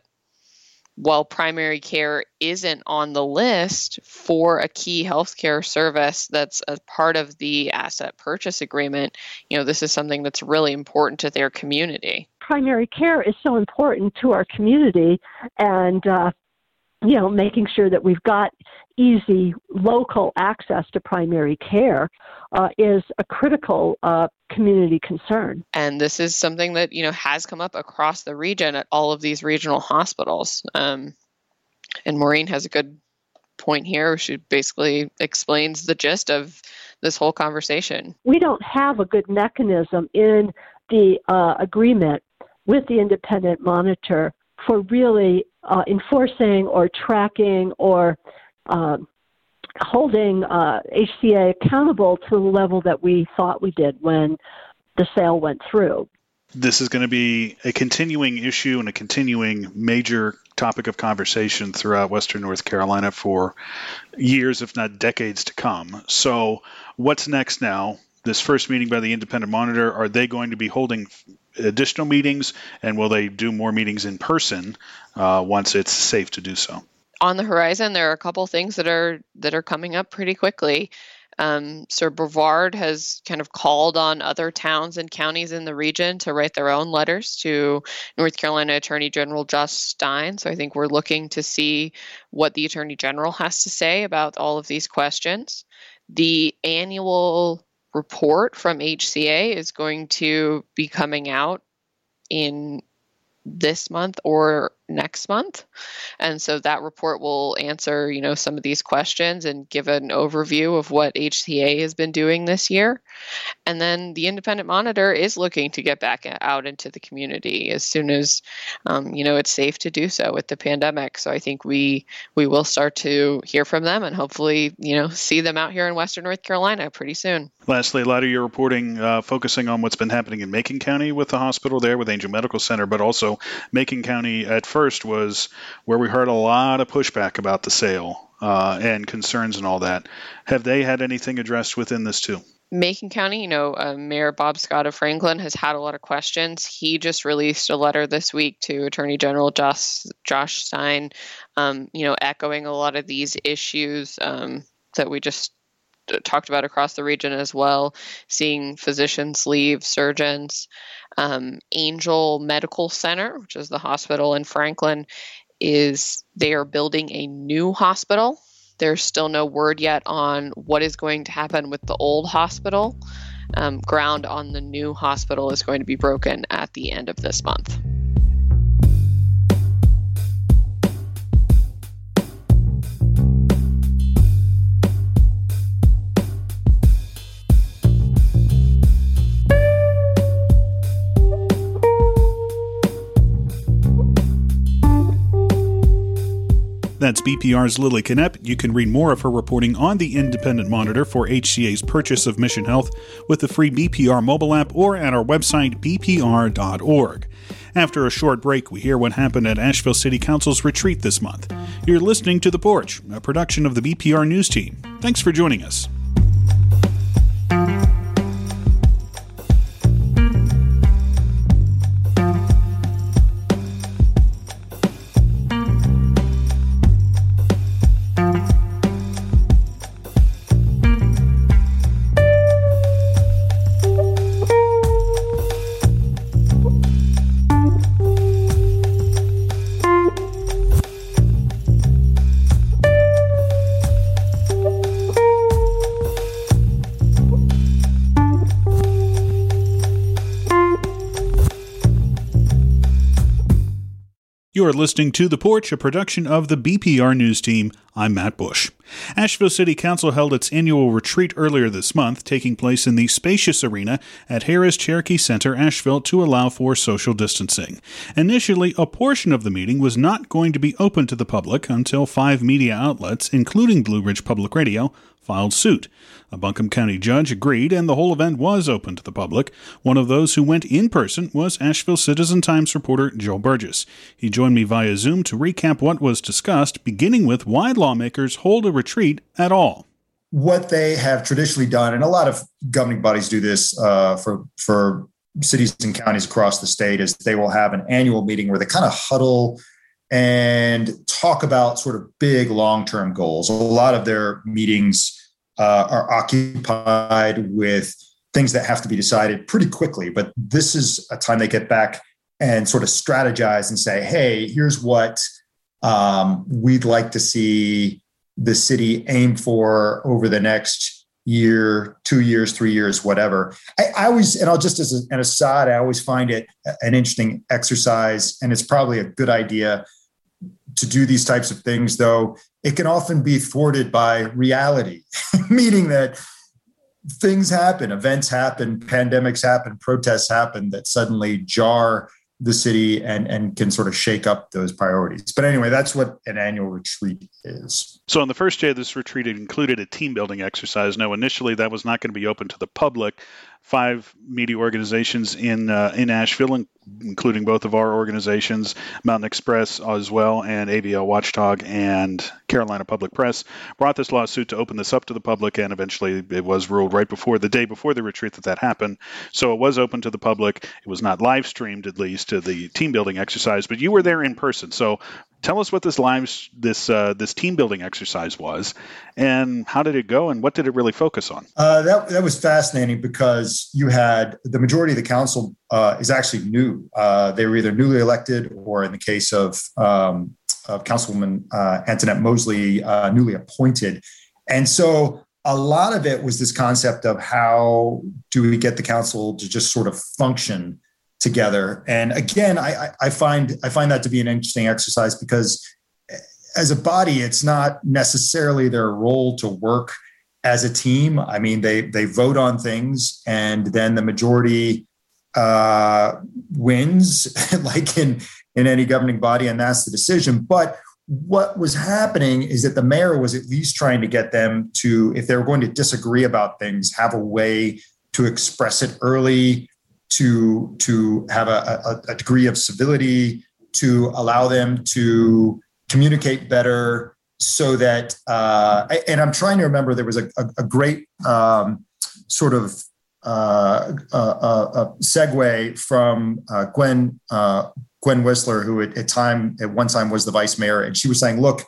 while 0.96 1.24
primary 1.24 1.80
care 1.80 2.26
isn't 2.42 2.84
on 2.86 3.14
the 3.14 3.26
list 3.26 4.00
for 4.04 4.60
a 4.60 4.68
key 4.68 5.06
healthcare 5.06 5.64
service 5.66 6.28
that's 6.28 6.62
a 6.68 6.78
part 6.86 7.16
of 7.16 7.38
the 7.38 7.72
asset 7.72 8.18
purchase 8.18 8.62
agreement, 8.62 9.18
you 9.50 9.58
know, 9.58 9.64
this 9.64 9.82
is 9.82 9.94
something 9.94 10.22
that's 10.22 10.44
really 10.44 10.74
important 10.74 11.22
to 11.22 11.30
their 11.30 11.50
community. 11.50 12.28
Primary 12.42 12.88
care 12.88 13.22
is 13.22 13.36
so 13.42 13.56
important 13.56 14.14
to 14.16 14.34
our 14.34 14.44
community, 14.44 15.22
and 15.58 16.06
uh, 16.06 16.32
you 17.04 17.16
know, 17.16 17.30
making 17.30 17.68
sure 17.74 17.90
that 17.90 18.04
we've 18.04 18.22
got 18.24 18.52
easy 18.98 19.54
local 19.70 20.32
access 20.36 20.86
to 20.94 21.00
primary 21.00 21.58
care 21.58 22.10
uh, 22.52 22.70
is 22.78 23.02
a 23.18 23.24
critical 23.24 23.98
uh, 24.04 24.28
community 24.52 25.00
concern. 25.02 25.64
And 25.74 26.00
this 26.00 26.20
is 26.20 26.36
something 26.36 26.74
that 26.74 26.94
you 26.94 27.04
know 27.04 27.12
has 27.12 27.46
come 27.46 27.62
up 27.62 27.76
across 27.76 28.24
the 28.24 28.36
region 28.36 28.76
at 28.76 28.88
all 28.92 29.12
of 29.12 29.22
these 29.22 29.44
regional 29.44 29.80
hospitals. 29.80 30.64
Um, 30.76 31.16
and 32.06 32.18
Maureen 32.18 32.48
has 32.48 32.66
a 32.66 32.70
good 32.70 32.98
point 33.58 33.88
here. 33.88 34.18
She 34.18 34.38
basically 34.38 35.12
explains 35.20 35.86
the 35.86 35.96
gist 35.96 36.30
of 36.30 36.62
this 37.02 37.18
whole 37.18 37.34
conversation. 37.34 38.16
We 38.24 38.40
don't 38.40 38.62
have 38.64 39.00
a 39.00 39.06
good 39.06 39.28
mechanism 39.28 40.10
in 40.14 40.52
the 40.90 41.20
uh, 41.28 41.56
agreement 41.60 42.22
with 42.66 42.86
the 42.88 43.00
independent 43.00 43.62
monitor 43.62 44.34
for 44.66 44.82
really 44.82 45.46
uh, 45.64 45.84
enforcing 45.88 46.68
or 46.68 46.90
tracking 46.90 47.72
or 47.78 48.18
uh, 48.68 48.98
holding 49.80 50.44
uh, 50.44 50.82
HCA 50.94 51.52
accountable 51.62 52.18
to 52.18 52.30
the 52.30 52.40
level 52.40 52.82
that 52.82 53.02
we 53.02 53.28
thought 53.38 53.62
we 53.62 53.72
did 53.72 53.98
when 54.02 54.38
the 54.98 55.08
sale 55.16 55.40
went 55.40 55.62
through. 55.70 56.08
This 56.54 56.82
is 56.82 56.90
going 56.90 57.04
to 57.04 57.08
be 57.08 57.56
a 57.64 57.72
continuing 57.72 58.38
issue 58.38 58.80
and 58.80 58.90
a 58.90 58.92
continuing 58.92 59.72
major 59.74 60.36
topic 60.58 60.88
of 60.88 60.98
conversation 60.98 61.72
throughout 61.72 62.10
Western 62.10 62.42
North 62.42 62.66
Carolina 62.66 63.12
for 63.12 63.56
years, 64.18 64.62
if 64.62 64.76
not 64.76 65.00
decades 65.00 65.46
to 65.46 65.54
come. 65.54 66.04
So, 66.08 66.62
what's 66.98 67.30
next 67.30 67.62
now? 67.62 68.00
This 68.24 68.40
first 68.40 68.70
meeting 68.70 68.88
by 68.88 69.00
the 69.00 69.14
independent 69.14 69.52
monitor, 69.52 69.92
are 69.92 70.08
they 70.08 70.28
going 70.28 70.52
to 70.52 70.58
be 70.58 70.68
holding 70.68 71.08
additional 71.58 72.06
meetings, 72.06 72.54
and 72.84 72.98
will 72.98 73.10
they 73.10 73.28
do 73.30 73.52
more 73.52 73.72
meetings 73.72 74.06
in 74.06 74.18
person 74.18 74.78
uh, 75.16 75.44
once 75.46 75.76
it's 75.76 75.92
safe 75.92 76.32
to 76.32 76.42
do 76.42 76.56
so? 76.56 76.84
On 77.20 77.38
the 77.38 77.44
horizon, 77.44 77.94
there 77.94 78.10
are 78.10 78.14
a 78.14 78.18
couple 78.18 78.46
things 78.48 78.76
that 78.78 78.88
are 78.88 79.22
that 79.36 79.54
are 79.54 79.62
coming 79.62 79.96
up 79.96 80.10
pretty 80.10 80.36
quickly. 80.36 80.92
Um, 81.40 81.86
Sir 81.90 82.10
Brevard 82.10 82.76
has 82.76 83.22
kind 83.26 83.42
of 83.42 83.52
called 83.52 83.98
on 83.98 84.22
other 84.22 84.52
towns 84.52 84.98
and 84.98 85.10
counties 85.10 85.52
in 85.52 85.66
the 85.66 85.74
region 85.74 86.20
to 86.20 86.34
write 86.34 86.54
their 86.54 86.70
own 86.70 86.92
letters 86.92 87.38
to 87.38 87.84
North 88.18 88.38
Carolina 88.38 88.76
Attorney 88.76 89.10
General 89.10 89.46
Josh 89.46 89.72
Stein. 89.72 90.38
So 90.38 90.50
I 90.50 90.56
think 90.56 90.76
we're 90.76 90.88
looking 90.88 91.30
to 91.30 91.42
see 91.42 91.94
what 92.30 92.54
the 92.54 92.66
Attorney 92.66 92.96
General 92.96 93.32
has 93.34 93.64
to 93.64 93.70
say 93.70 94.04
about 94.04 94.38
all 94.38 94.58
of 94.58 94.68
these 94.68 94.88
questions. 94.88 95.66
The 96.10 96.54
annual 96.64 97.66
report 97.94 98.56
from 98.56 98.80
HCA 98.80 99.56
is 99.56 99.72
going 99.72 100.08
to 100.08 100.64
be 100.76 100.88
coming 100.88 101.30
out 101.30 101.62
in 102.30 102.82
this 103.46 103.90
month 103.90 104.20
or 104.24 104.72
next 104.96 105.30
month. 105.30 105.66
And 106.20 106.42
so 106.42 106.60
that 106.60 106.82
report 106.82 107.22
will 107.22 107.58
answer, 107.60 108.12
you 108.12 108.22
know, 108.22 108.36
some 108.36 108.58
of 108.58 108.64
these 108.64 108.82
questions 108.82 109.46
and 109.46 109.70
give 109.70 109.88
an 109.88 110.10
overview 110.10 110.78
of 110.78 110.92
what 110.92 111.16
HCA 111.16 111.80
has 111.82 111.94
been 111.94 112.12
doing 112.12 112.46
this 112.46 112.70
year. 112.70 113.02
And 113.66 113.80
then 113.80 114.14
the 114.14 114.28
independent 114.28 114.68
monitor 114.68 115.12
is 115.12 115.38
looking 115.38 115.72
to 115.72 115.82
get 115.82 116.00
back 116.00 116.26
out 116.42 116.66
into 116.66 116.90
the 116.90 117.00
community 117.00 117.70
as 117.70 117.84
soon 117.84 118.10
as, 118.10 118.42
um, 118.86 119.14
you 119.14 119.24
know, 119.24 119.38
it's 119.38 119.52
safe 119.52 119.78
to 119.80 119.92
do 119.92 120.10
so 120.10 120.34
with 120.34 120.48
the 120.48 120.58
pandemic. 120.58 121.18
So 121.18 121.32
I 121.32 121.40
think 121.40 121.66
we 121.66 122.06
we 122.36 122.48
will 122.48 122.64
start 122.64 122.96
to 122.98 123.42
hear 123.46 123.66
from 123.66 123.84
them 123.84 124.04
and 124.04 124.16
hopefully, 124.16 124.76
you 124.78 124.96
know, 124.96 125.10
see 125.10 125.42
them 125.42 125.58
out 125.58 125.72
here 125.72 125.88
in 125.88 125.96
Western 125.96 126.24
North 126.24 126.44
Carolina 126.44 126.90
pretty 126.92 127.14
soon. 127.14 127.52
Lastly, 127.68 128.02
a 128.02 128.06
lot 128.06 128.24
of 128.24 128.30
your 128.30 128.44
reporting 128.44 129.00
uh, 129.00 129.22
focusing 129.22 129.68
on 129.68 129.82
what's 129.82 129.96
been 129.96 130.10
happening 130.10 130.42
in 130.42 130.52
Macon 130.52 130.80
County 130.80 131.12
with 131.12 131.30
the 131.30 131.38
hospital 131.38 131.80
there 131.80 131.98
with 131.98 132.10
Angel 132.10 132.30
Medical 132.30 132.60
Center, 132.60 132.86
but 132.86 133.02
also 133.02 133.40
Macon 133.72 134.04
County 134.04 134.46
at 134.46 134.66
first 134.66 134.81
first 134.82 135.06
was 135.06 135.48
where 135.86 136.00
we 136.00 136.10
heard 136.10 136.28
a 136.28 136.34
lot 136.34 136.82
of 136.82 136.88
pushback 136.88 137.38
about 137.38 137.62
the 137.62 137.70
sale 137.70 138.32
uh, 138.42 138.80
and 138.82 139.06
concerns 139.06 139.58
and 139.58 139.68
all 139.68 139.78
that. 139.78 140.10
Have 140.46 140.64
they 140.64 140.82
had 140.82 141.04
anything 141.04 141.38
addressed 141.38 141.78
within 141.78 142.04
this 142.04 142.20
too? 142.20 142.42
Macon 142.72 143.12
County, 143.12 143.44
you 143.44 143.48
know, 143.48 143.76
uh, 143.76 143.94
Mayor 143.96 144.32
Bob 144.32 144.58
Scott 144.58 144.88
of 144.88 144.96
Franklin 144.96 145.38
has 145.38 145.54
had 145.54 145.76
a 145.76 145.80
lot 145.80 145.94
of 145.94 146.02
questions. 146.02 146.66
He 146.66 146.98
just 146.98 147.26
released 147.26 147.70
a 147.70 147.76
letter 147.76 148.08
this 148.08 148.34
week 148.34 148.60
to 148.62 148.88
Attorney 148.88 149.20
General 149.20 149.52
Josh, 149.52 150.02
Josh 150.24 150.64
Stein, 150.64 151.12
um, 151.56 151.88
you 151.94 152.06
know, 152.06 152.16
echoing 152.20 152.66
a 152.66 152.74
lot 152.74 152.96
of 152.96 153.06
these 153.06 153.38
issues 153.44 154.18
um, 154.20 154.64
that 154.96 155.12
we 155.12 155.20
just 155.20 155.54
talked 156.24 156.50
about 156.50 156.64
across 156.64 156.94
the 156.94 157.04
region 157.04 157.34
as 157.34 157.54
well, 157.54 157.96
seeing 158.28 158.76
physicians 158.76 159.46
leave, 159.46 159.84
surgeons. 159.84 160.68
Um, 161.18 161.60
Angel 161.74 162.40
Medical 162.40 162.90
Center, 162.90 163.38
which 163.40 163.56
is 163.56 163.70
the 163.70 163.78
hospital 163.78 164.36
in 164.36 164.44
Franklin, 164.44 165.08
is 165.60 166.24
they 166.36 166.54
are 166.54 166.66
building 166.66 167.12
a 167.12 167.28
new 167.28 167.74
hospital. 167.74 168.40
There's 168.78 169.04
still 169.04 169.30
no 169.30 169.46
word 169.46 169.80
yet 169.80 170.04
on 170.06 170.52
what 170.52 170.82
is 170.82 170.96
going 170.96 171.26
to 171.26 171.32
happen 171.32 171.70
with 171.70 171.82
the 171.82 171.96
old 171.96 172.28
hospital. 172.28 172.98
Um, 173.54 173.80
ground 173.80 174.26
on 174.26 174.54
the 174.54 174.62
new 174.62 174.94
hospital 174.94 175.52
is 175.52 175.62
going 175.62 175.80
to 175.80 175.86
be 175.86 175.98
broken 175.98 176.46
at 176.50 176.74
the 176.74 176.92
end 176.92 177.10
of 177.10 177.18
this 177.18 177.44
month. 177.44 177.78
That's 197.02 197.20
BPR's 197.20 197.80
Lilly 197.80 198.04
Knoepp. 198.04 198.38
You 198.44 198.56
can 198.56 198.74
read 198.74 198.88
more 198.88 199.12
of 199.12 199.22
her 199.22 199.32
reporting 199.32 199.76
on 199.76 199.98
the 199.98 200.16
Independent 200.16 200.70
Monitor 200.70 201.04
for 201.04 201.28
HCA's 201.28 201.82
purchase 201.82 202.28
of 202.28 202.38
Mission 202.38 202.66
Health 202.66 202.92
with 203.28 203.40
the 203.40 203.48
free 203.48 203.72
BPR 203.72 204.24
mobile 204.24 204.54
app 204.54 204.76
or 204.76 204.96
at 204.96 205.12
our 205.12 205.24
website, 205.24 205.80
bpr.org. 205.80 207.28
After 207.74 208.06
a 208.06 208.12
short 208.12 208.40
break, 208.40 208.70
we 208.70 208.82
hear 208.82 209.00
what 209.00 209.14
happened 209.14 209.48
at 209.48 209.58
Asheville 209.58 209.96
City 209.96 210.20
Council's 210.20 210.64
retreat 210.64 211.02
this 211.02 211.24
month. 211.24 211.52
You're 211.88 212.00
listening 212.00 212.40
to 212.42 212.52
The 212.52 212.60
Porch, 212.60 213.02
a 213.12 213.20
production 213.20 213.66
of 213.66 213.74
the 213.74 213.82
BPR 213.82 214.28
News 214.28 214.48
Team. 214.48 214.78
Thanks 215.02 215.22
for 215.22 215.32
joining 215.32 215.64
us. 215.64 215.88
You 254.62 254.68
are 254.68 254.74
listening 254.74 255.12
to 255.14 255.28
The 255.28 255.40
Porch, 255.40 255.72
a 255.72 255.76
production 255.76 256.28
of 256.28 256.48
the 256.48 256.56
BPR 256.56 257.18
News 257.18 257.42
Team. 257.42 257.72
I'm 257.96 258.14
Matt 258.14 258.38
Bush. 258.38 258.70
Asheville 259.18 259.50
City 259.50 259.74
Council 259.74 260.12
held 260.12 260.36
its 260.36 260.54
annual 260.54 260.92
retreat 260.92 261.34
earlier 261.36 261.68
this 261.68 261.96
month, 261.96 262.24
taking 262.24 262.56
place 262.56 262.86
in 262.86 262.94
the 262.94 263.08
spacious 263.08 263.64
arena 263.64 264.00
at 264.30 264.44
Harrah's 264.44 264.78
Cherokee 264.78 265.18
Center, 265.18 265.56
Asheville, 265.56 266.00
to 266.02 266.24
allow 266.24 266.50
for 266.50 266.76
social 266.76 267.16
distancing. 267.16 267.82
Initially, 268.16 268.76
a 268.78 268.86
portion 268.86 269.32
of 269.32 269.44
the 269.44 269.50
meeting 269.50 269.80
was 269.80 269.98
not 269.98 270.30
going 270.30 270.54
to 270.54 270.60
be 270.60 270.76
open 270.78 271.08
to 271.08 271.16
the 271.16 271.26
public 271.26 271.68
until 271.68 272.06
five 272.06 272.44
media 272.44 272.76
outlets, 272.76 273.30
including 273.30 273.82
Blue 273.82 274.04
Ridge 274.04 274.24
Public 274.24 274.54
Radio, 274.54 274.94
filed 275.32 275.54
suit. 275.54 275.88
A 276.30 276.38
Buncombe 276.38 276.70
County 276.70 276.98
judge 276.98 277.32
agreed, 277.32 277.72
and 277.72 277.88
the 277.88 277.96
whole 277.96 278.12
event 278.12 278.38
was 278.38 278.68
open 278.68 278.98
to 278.98 279.04
the 279.04 279.14
public. 279.14 279.54
One 279.82 279.96
of 279.96 280.10
those 280.10 280.36
who 280.36 280.44
went 280.44 280.66
in 280.66 280.90
person 280.90 281.32
was 281.34 281.62
Asheville 281.62 281.96
Citizen 281.96 282.42
Times 282.42 282.76
reporter 282.76 283.12
Joel 283.12 283.40
Burgess. 283.40 283.86
He 284.18 284.30
joined 284.30 284.56
me 284.56 284.66
via 284.66 284.98
Zoom 284.98 285.24
to 285.24 285.38
recap 285.38 285.80
what 285.82 286.02
was 286.02 286.20
discussed, 286.20 286.84
beginning 286.84 287.26
with 287.26 287.46
why 287.46 287.72
lawmakers 287.72 288.38
hold 288.38 288.66
a 288.66 288.74
retreat 288.74 289.22
at 289.38 289.54
all. 289.54 289.88
What 290.32 290.68
they 290.68 290.98
have 290.98 291.24
traditionally 291.24 291.70
done, 291.70 291.94
and 291.94 292.04
a 292.04 292.08
lot 292.08 292.28
of 292.28 292.44
governing 292.70 293.02
bodies 293.02 293.30
do 293.30 293.40
this 293.40 293.80
uh, 293.80 294.18
for 294.18 294.44
for 294.58 295.08
cities 295.42 295.78
and 295.82 295.96
counties 295.96 296.26
across 296.26 296.60
the 296.60 296.68
state, 296.68 297.00
is 297.00 297.16
they 297.16 297.36
will 297.36 297.50
have 297.50 297.72
an 297.72 297.86
annual 297.88 298.26
meeting 298.26 298.50
where 298.50 298.60
they 298.60 298.66
kind 298.66 298.84
of 298.84 298.92
huddle 298.94 299.62
and 300.12 300.92
talk 301.08 301.42
about 301.42 301.80
sort 301.80 301.96
of 301.96 302.20
big 302.20 302.52
long 302.52 302.84
term 302.84 303.14
goals. 303.14 303.50
A 303.50 303.54
lot 303.54 303.94
of 303.94 304.04
their 304.04 304.42
meetings 304.46 305.18
uh, 305.62 305.88
are 305.92 306.12
occupied 306.12 307.52
with 307.52 307.96
things 308.34 308.52
that 308.52 308.66
have 308.66 308.82
to 308.82 308.88
be 308.88 308.96
decided 308.96 309.46
pretty 309.46 309.70
quickly, 309.70 310.10
but 310.10 310.34
this 310.36 310.74
is 310.74 311.08
a 311.12 311.18
time 311.18 311.38
they 311.38 311.48
get 311.48 311.70
back 311.70 312.02
and 312.40 312.68
sort 312.68 312.82
of 312.82 312.90
strategize 312.90 313.70
and 313.70 313.78
say, 313.78 314.04
hey, 314.04 314.48
here's 314.48 314.82
what 314.82 315.20
um, 315.84 316.46
we'd 316.50 316.84
like 316.84 317.12
to 317.12 317.20
see 317.20 318.02
the 318.38 318.56
city 318.56 319.06
aim 319.08 319.36
for 319.36 320.02
over 320.04 320.28
the 320.28 320.40
next 320.40 321.06
year, 321.26 321.98
two 322.06 322.22
years, 322.22 322.54
three 322.54 322.72
years, 322.72 323.06
whatever. 323.06 323.56
I, 323.80 323.84
I 323.96 324.06
always, 324.08 324.36
and 324.36 324.50
I'll 324.50 324.58
just 324.58 324.80
as 324.80 325.08
an 325.12 325.20
aside, 325.20 325.68
I 325.68 325.78
always 325.78 326.02
find 326.02 326.32
it 326.32 326.48
an 326.82 326.96
interesting 326.96 327.44
exercise, 327.52 328.36
and 328.42 328.52
it's 328.52 328.64
probably 328.64 328.98
a 328.98 329.04
good 329.04 329.30
idea 329.30 329.86
to 330.78 330.88
do 330.88 331.06
these 331.06 331.24
types 331.24 331.52
of 331.52 331.60
things, 331.60 331.98
though 331.98 332.36
it 332.64 332.76
can 332.76 332.88
often 332.88 333.24
be 333.24 333.40
thwarted 333.40 333.92
by 333.92 334.22
reality, 334.22 335.02
meaning 335.50 335.90
that 335.90 336.20
things 337.14 337.50
happen, 337.50 337.92
events 337.92 338.30
happen, 338.30 338.80
pandemics 338.80 339.44
happen, 339.44 339.78
protests 339.80 340.30
happen 340.30 340.70
that 340.70 340.88
suddenly 340.88 341.38
jar 341.38 342.10
the 342.44 342.54
city 342.54 343.04
and 343.04 343.28
and 343.28 343.56
can 343.56 343.70
sort 343.70 343.88
of 343.88 343.96
shake 343.96 344.26
up 344.26 344.50
those 344.52 344.72
priorities. 344.72 345.32
But 345.32 345.46
anyway, 345.46 345.70
that's 345.70 345.96
what 345.96 346.18
an 346.26 346.40
annual 346.40 346.68
retreat 346.68 347.30
is. 347.44 348.02
So 348.08 348.20
on 348.20 348.28
the 348.28 348.34
first 348.34 348.60
day 348.60 348.70
of 348.70 348.76
this 348.76 348.96
retreat, 348.96 349.28
it 349.28 349.38
included 349.38 349.80
a 349.80 349.86
team 349.86 350.16
building 350.16 350.42
exercise. 350.42 350.98
Now, 350.98 351.14
initially, 351.14 351.54
that 351.56 351.72
was 351.72 351.86
not 351.86 352.02
going 352.02 352.10
to 352.10 352.20
be 352.20 352.26
open 352.26 352.48
to 352.48 352.58
the 352.58 352.68
public. 352.68 353.22
Five 353.62 354.14
media 354.28 354.58
organizations 354.58 355.36
in 355.36 355.70
uh, 355.70 355.94
in 355.96 356.10
Asheville, 356.10 356.66
including 357.02 357.46
both 357.46 357.66
of 357.66 357.76
our 357.76 357.94
organizations, 357.94 358.76
Mountain 359.04 359.30
Xpress 359.30 359.80
as 359.98 360.12
well, 360.12 360.44
and 360.44 360.70
AVL 360.70 361.06
Watchdog 361.06 361.64
and 361.66 362.24
Carolina 362.48 362.86
Public 362.86 363.14
Press, 363.14 363.44
brought 363.78 363.96
this 363.96 364.12
lawsuit 364.12 364.50
to 364.50 364.58
open 364.58 364.78
this 364.78 364.94
up 364.94 365.06
to 365.06 365.14
the 365.14 365.22
public, 365.22 365.58
and 365.58 365.72
eventually 365.72 366.24
it 366.30 366.44
was 366.44 366.70
ruled 366.70 366.94
right 366.94 367.08
before 367.08 367.40
the 367.40 367.50
day 367.50 367.66
before 367.66 367.94
the 367.94 368.04
retreat 368.04 368.34
that 368.34 368.46
that 368.46 368.60
happened. 368.60 368.98
So 369.32 369.54
it 369.54 369.60
was 369.60 369.78
open 369.78 370.02
to 370.02 370.10
the 370.10 370.18
public. 370.18 370.64
It 370.64 370.90
was 370.90 371.02
not 371.02 371.22
live 371.22 371.48
streamed, 371.48 371.88
at 371.88 372.00
least, 372.00 372.30
to 372.30 372.42
the 372.42 372.68
team 372.70 372.92
building 372.92 373.18
exercise, 373.18 373.68
but 373.68 373.80
you 373.80 373.92
were 373.92 374.02
there 374.02 374.24
in 374.24 374.36
person. 374.36 374.72
So 374.72 375.00
tell 375.42 375.60
us 375.60 375.72
what 375.72 375.82
this 375.82 376.00
live 376.00 376.30
this 376.58 376.90
uh, 376.90 377.14
this 377.14 377.34
team 377.34 377.56
building 377.56 377.82
exercise 377.82 378.38
was, 378.38 378.74
and 379.18 379.68
how 379.68 379.84
did 379.84 379.96
it 379.96 380.08
go, 380.08 380.30
and 380.30 380.42
what 380.42 380.54
did 380.54 380.68
it 380.68 380.76
really 380.76 380.92
focus 380.92 381.32
on? 381.32 381.46
Uh, 381.56 381.82
that 381.84 382.10
that 382.10 382.24
was 382.24 382.40
fascinating 382.40 383.02
because 383.02 383.51
you 383.74 383.90
had 383.90 384.38
the 384.44 384.60
majority 384.60 384.94
of 384.94 384.98
the 384.98 385.04
council 385.04 385.56
uh, 385.72 385.98
is 386.00 386.10
actually 386.10 386.44
new. 386.46 386.90
Uh, 386.96 387.32
they 387.32 387.46
were 387.46 387.58
either 387.58 387.72
newly 387.72 388.00
elected, 388.00 388.52
or 388.66 388.84
in 388.84 388.92
the 388.92 388.98
case 388.98 389.32
of 389.34 389.60
um, 389.78 390.36
of 390.68 390.84
Councilwoman 390.84 391.44
uh, 391.52 391.82
Antanette 391.88 392.22
Mosley, 392.22 392.84
uh, 392.84 393.12
newly 393.12 393.34
appointed, 393.34 394.04
and 394.50 394.68
so. 394.68 395.24
A 395.44 395.58
lot 395.58 395.96
of 395.96 396.06
it 396.06 396.22
was 396.22 396.38
this 396.38 396.52
concept 396.52 397.04
of 397.04 397.20
how 397.20 398.04
do 398.30 398.44
we 398.44 398.58
get 398.58 398.78
the 398.78 398.84
council 398.84 399.36
to 399.38 399.50
just 399.50 399.74
sort 399.74 399.88
of 399.88 400.00
function 400.00 400.80
together. 401.20 401.84
And 401.88 402.12
again, 402.12 402.60
I, 402.60 402.90
I 403.02 403.10
find 403.10 403.58
I 403.64 403.70
find 403.70 403.90
that 403.90 404.04
to 404.04 404.10
be 404.10 404.22
an 404.22 404.28
interesting 404.28 404.68
exercise 404.68 405.16
because 405.16 405.60
as 406.56 406.72
a 406.72 406.76
body, 406.76 407.22
it's 407.22 407.44
not 407.44 407.84
necessarily 407.84 408.70
their 408.70 408.92
role 408.92 409.36
to 409.38 409.48
work 409.48 409.94
as 410.44 410.64
a 410.64 410.74
team. 410.74 411.20
I 411.20 411.40
mean, 411.40 411.62
they 411.62 411.82
they 411.82 412.06
vote 412.06 412.38
on 412.38 412.58
things, 412.58 413.22
and 413.26 413.68
then 413.68 413.96
the 413.96 414.02
majority 414.02 414.88
uh, 415.36 416.14
wins, 416.52 417.28
like 417.64 417.98
in 417.98 418.22
in 418.56 418.68
any 418.68 418.86
governing 418.86 419.20
body, 419.20 419.48
and 419.48 419.60
that's 419.60 419.86
the 419.86 419.92
decision. 419.92 420.40
But 420.40 420.78
what 421.08 421.58
was 421.58 421.74
happening 421.74 422.44
is 422.44 422.64
that 422.64 422.76
the 422.76 422.84
mayor 422.84 423.18
was 423.18 423.36
at 423.36 423.46
least 423.46 423.76
trying 423.76 424.02
to 424.02 424.08
get 424.08 424.32
them 424.32 424.72
to, 424.74 425.14
if 425.16 425.28
they 425.28 425.36
were 425.36 425.44
going 425.44 425.62
to 425.62 425.68
disagree 425.68 426.24
about 426.24 426.60
things, 426.60 426.96
have 426.96 427.14
a 427.14 427.20
way 427.20 427.82
to 428.14 428.26
express 428.26 428.82
it 428.82 428.98
early, 429.02 429.70
to 430.10 430.76
to 430.80 431.26
have 431.30 431.48
a, 431.48 431.82
a, 431.86 432.12
a 432.12 432.16
degree 432.16 432.46
of 432.46 432.58
civility, 432.58 433.44
to 433.74 434.12
allow 434.16 434.48
them 434.48 434.84
to 434.84 435.62
communicate 435.90 436.50
better, 436.50 437.16
so 437.42 437.76
that 437.76 438.16
uh, 438.28 438.88
and 439.08 439.20
I'm 439.20 439.32
trying 439.32 439.58
to 439.58 439.64
remember 439.64 439.96
there 439.96 440.06
was 440.06 440.18
a, 440.18 440.30
a, 440.38 440.46
a 440.60 440.64
great 440.64 441.08
um, 441.26 441.86
sort 442.28 442.54
of 442.54 442.84
uh, 443.24 443.94
uh 444.12 444.92
segue 445.04 445.78
from 445.78 446.40
uh, 446.50 446.66
Gwen 446.66 447.20
uh, 447.32 447.70
Gwen 448.04 448.24
Wisler, 448.24 448.64
who 448.64 448.82
at, 448.82 448.98
at 448.98 449.08
time 449.08 449.58
at 449.60 449.72
one 449.72 449.88
time 449.88 450.10
was 450.10 450.26
the 450.26 450.32
vice 450.32 450.58
mayor, 450.60 450.82
and 450.82 450.96
she 450.96 451.08
was 451.08 451.20
saying, 451.20 451.42
"Look, 451.42 451.64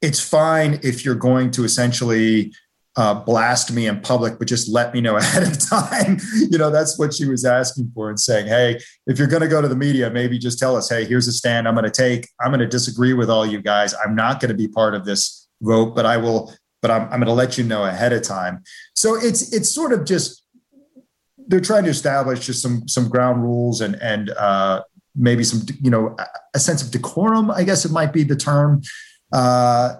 it's 0.00 0.20
fine 0.20 0.80
if 0.82 1.04
you're 1.04 1.14
going 1.14 1.50
to 1.52 1.64
essentially 1.64 2.52
uh, 2.96 3.14
blast 3.14 3.72
me 3.72 3.86
in 3.86 4.00
public, 4.00 4.38
but 4.38 4.46
just 4.46 4.68
let 4.68 4.92
me 4.92 5.00
know 5.00 5.16
ahead 5.18 5.42
of 5.42 5.58
time. 5.68 6.18
you 6.50 6.58
know, 6.58 6.70
that's 6.70 6.98
what 6.98 7.14
she 7.14 7.26
was 7.26 7.44
asking 7.44 7.90
for 7.94 8.10
and 8.10 8.20
saying, 8.20 8.46
hey, 8.46 8.78
if 9.06 9.18
you're 9.18 9.28
going 9.28 9.42
to 9.42 9.48
go 9.48 9.62
to 9.62 9.68
the 9.68 9.76
media, 9.76 10.10
maybe 10.10 10.38
just 10.38 10.58
tell 10.58 10.76
us, 10.76 10.88
hey, 10.88 11.04
here's 11.04 11.28
a 11.28 11.32
stand 11.32 11.66
I'm 11.66 11.74
going 11.74 11.84
to 11.84 11.90
take. 11.90 12.28
I'm 12.40 12.50
going 12.50 12.60
to 12.60 12.66
disagree 12.66 13.14
with 13.14 13.30
all 13.30 13.46
you 13.46 13.60
guys. 13.60 13.94
I'm 14.04 14.14
not 14.14 14.40
going 14.40 14.50
to 14.50 14.56
be 14.56 14.68
part 14.68 14.94
of 14.94 15.04
this 15.04 15.48
vote, 15.62 15.94
but 15.94 16.06
I 16.06 16.16
will. 16.16 16.52
But 16.80 16.90
I'm, 16.90 17.02
I'm 17.02 17.20
going 17.20 17.26
to 17.26 17.32
let 17.32 17.56
you 17.56 17.62
know 17.62 17.84
ahead 17.84 18.12
of 18.12 18.22
time. 18.22 18.64
So 18.96 19.14
it's 19.14 19.52
it's 19.52 19.70
sort 19.70 19.92
of 19.92 20.04
just 20.04 20.42
they're 21.46 21.60
trying 21.60 21.84
to 21.84 21.90
establish 21.90 22.44
just 22.44 22.60
some 22.60 22.88
some 22.88 23.08
ground 23.08 23.42
rules 23.42 23.80
and 23.80 23.94
and 24.02 24.30
uh, 24.30 24.82
maybe 25.14 25.44
some 25.44 25.60
you 25.80 25.90
know 25.90 26.16
a 26.54 26.58
sense 26.58 26.82
of 26.82 26.90
decorum. 26.90 27.52
I 27.52 27.62
guess 27.62 27.84
it 27.84 27.92
might 27.92 28.12
be 28.12 28.24
the 28.24 28.34
term. 28.34 28.82
Uh, 29.32 29.94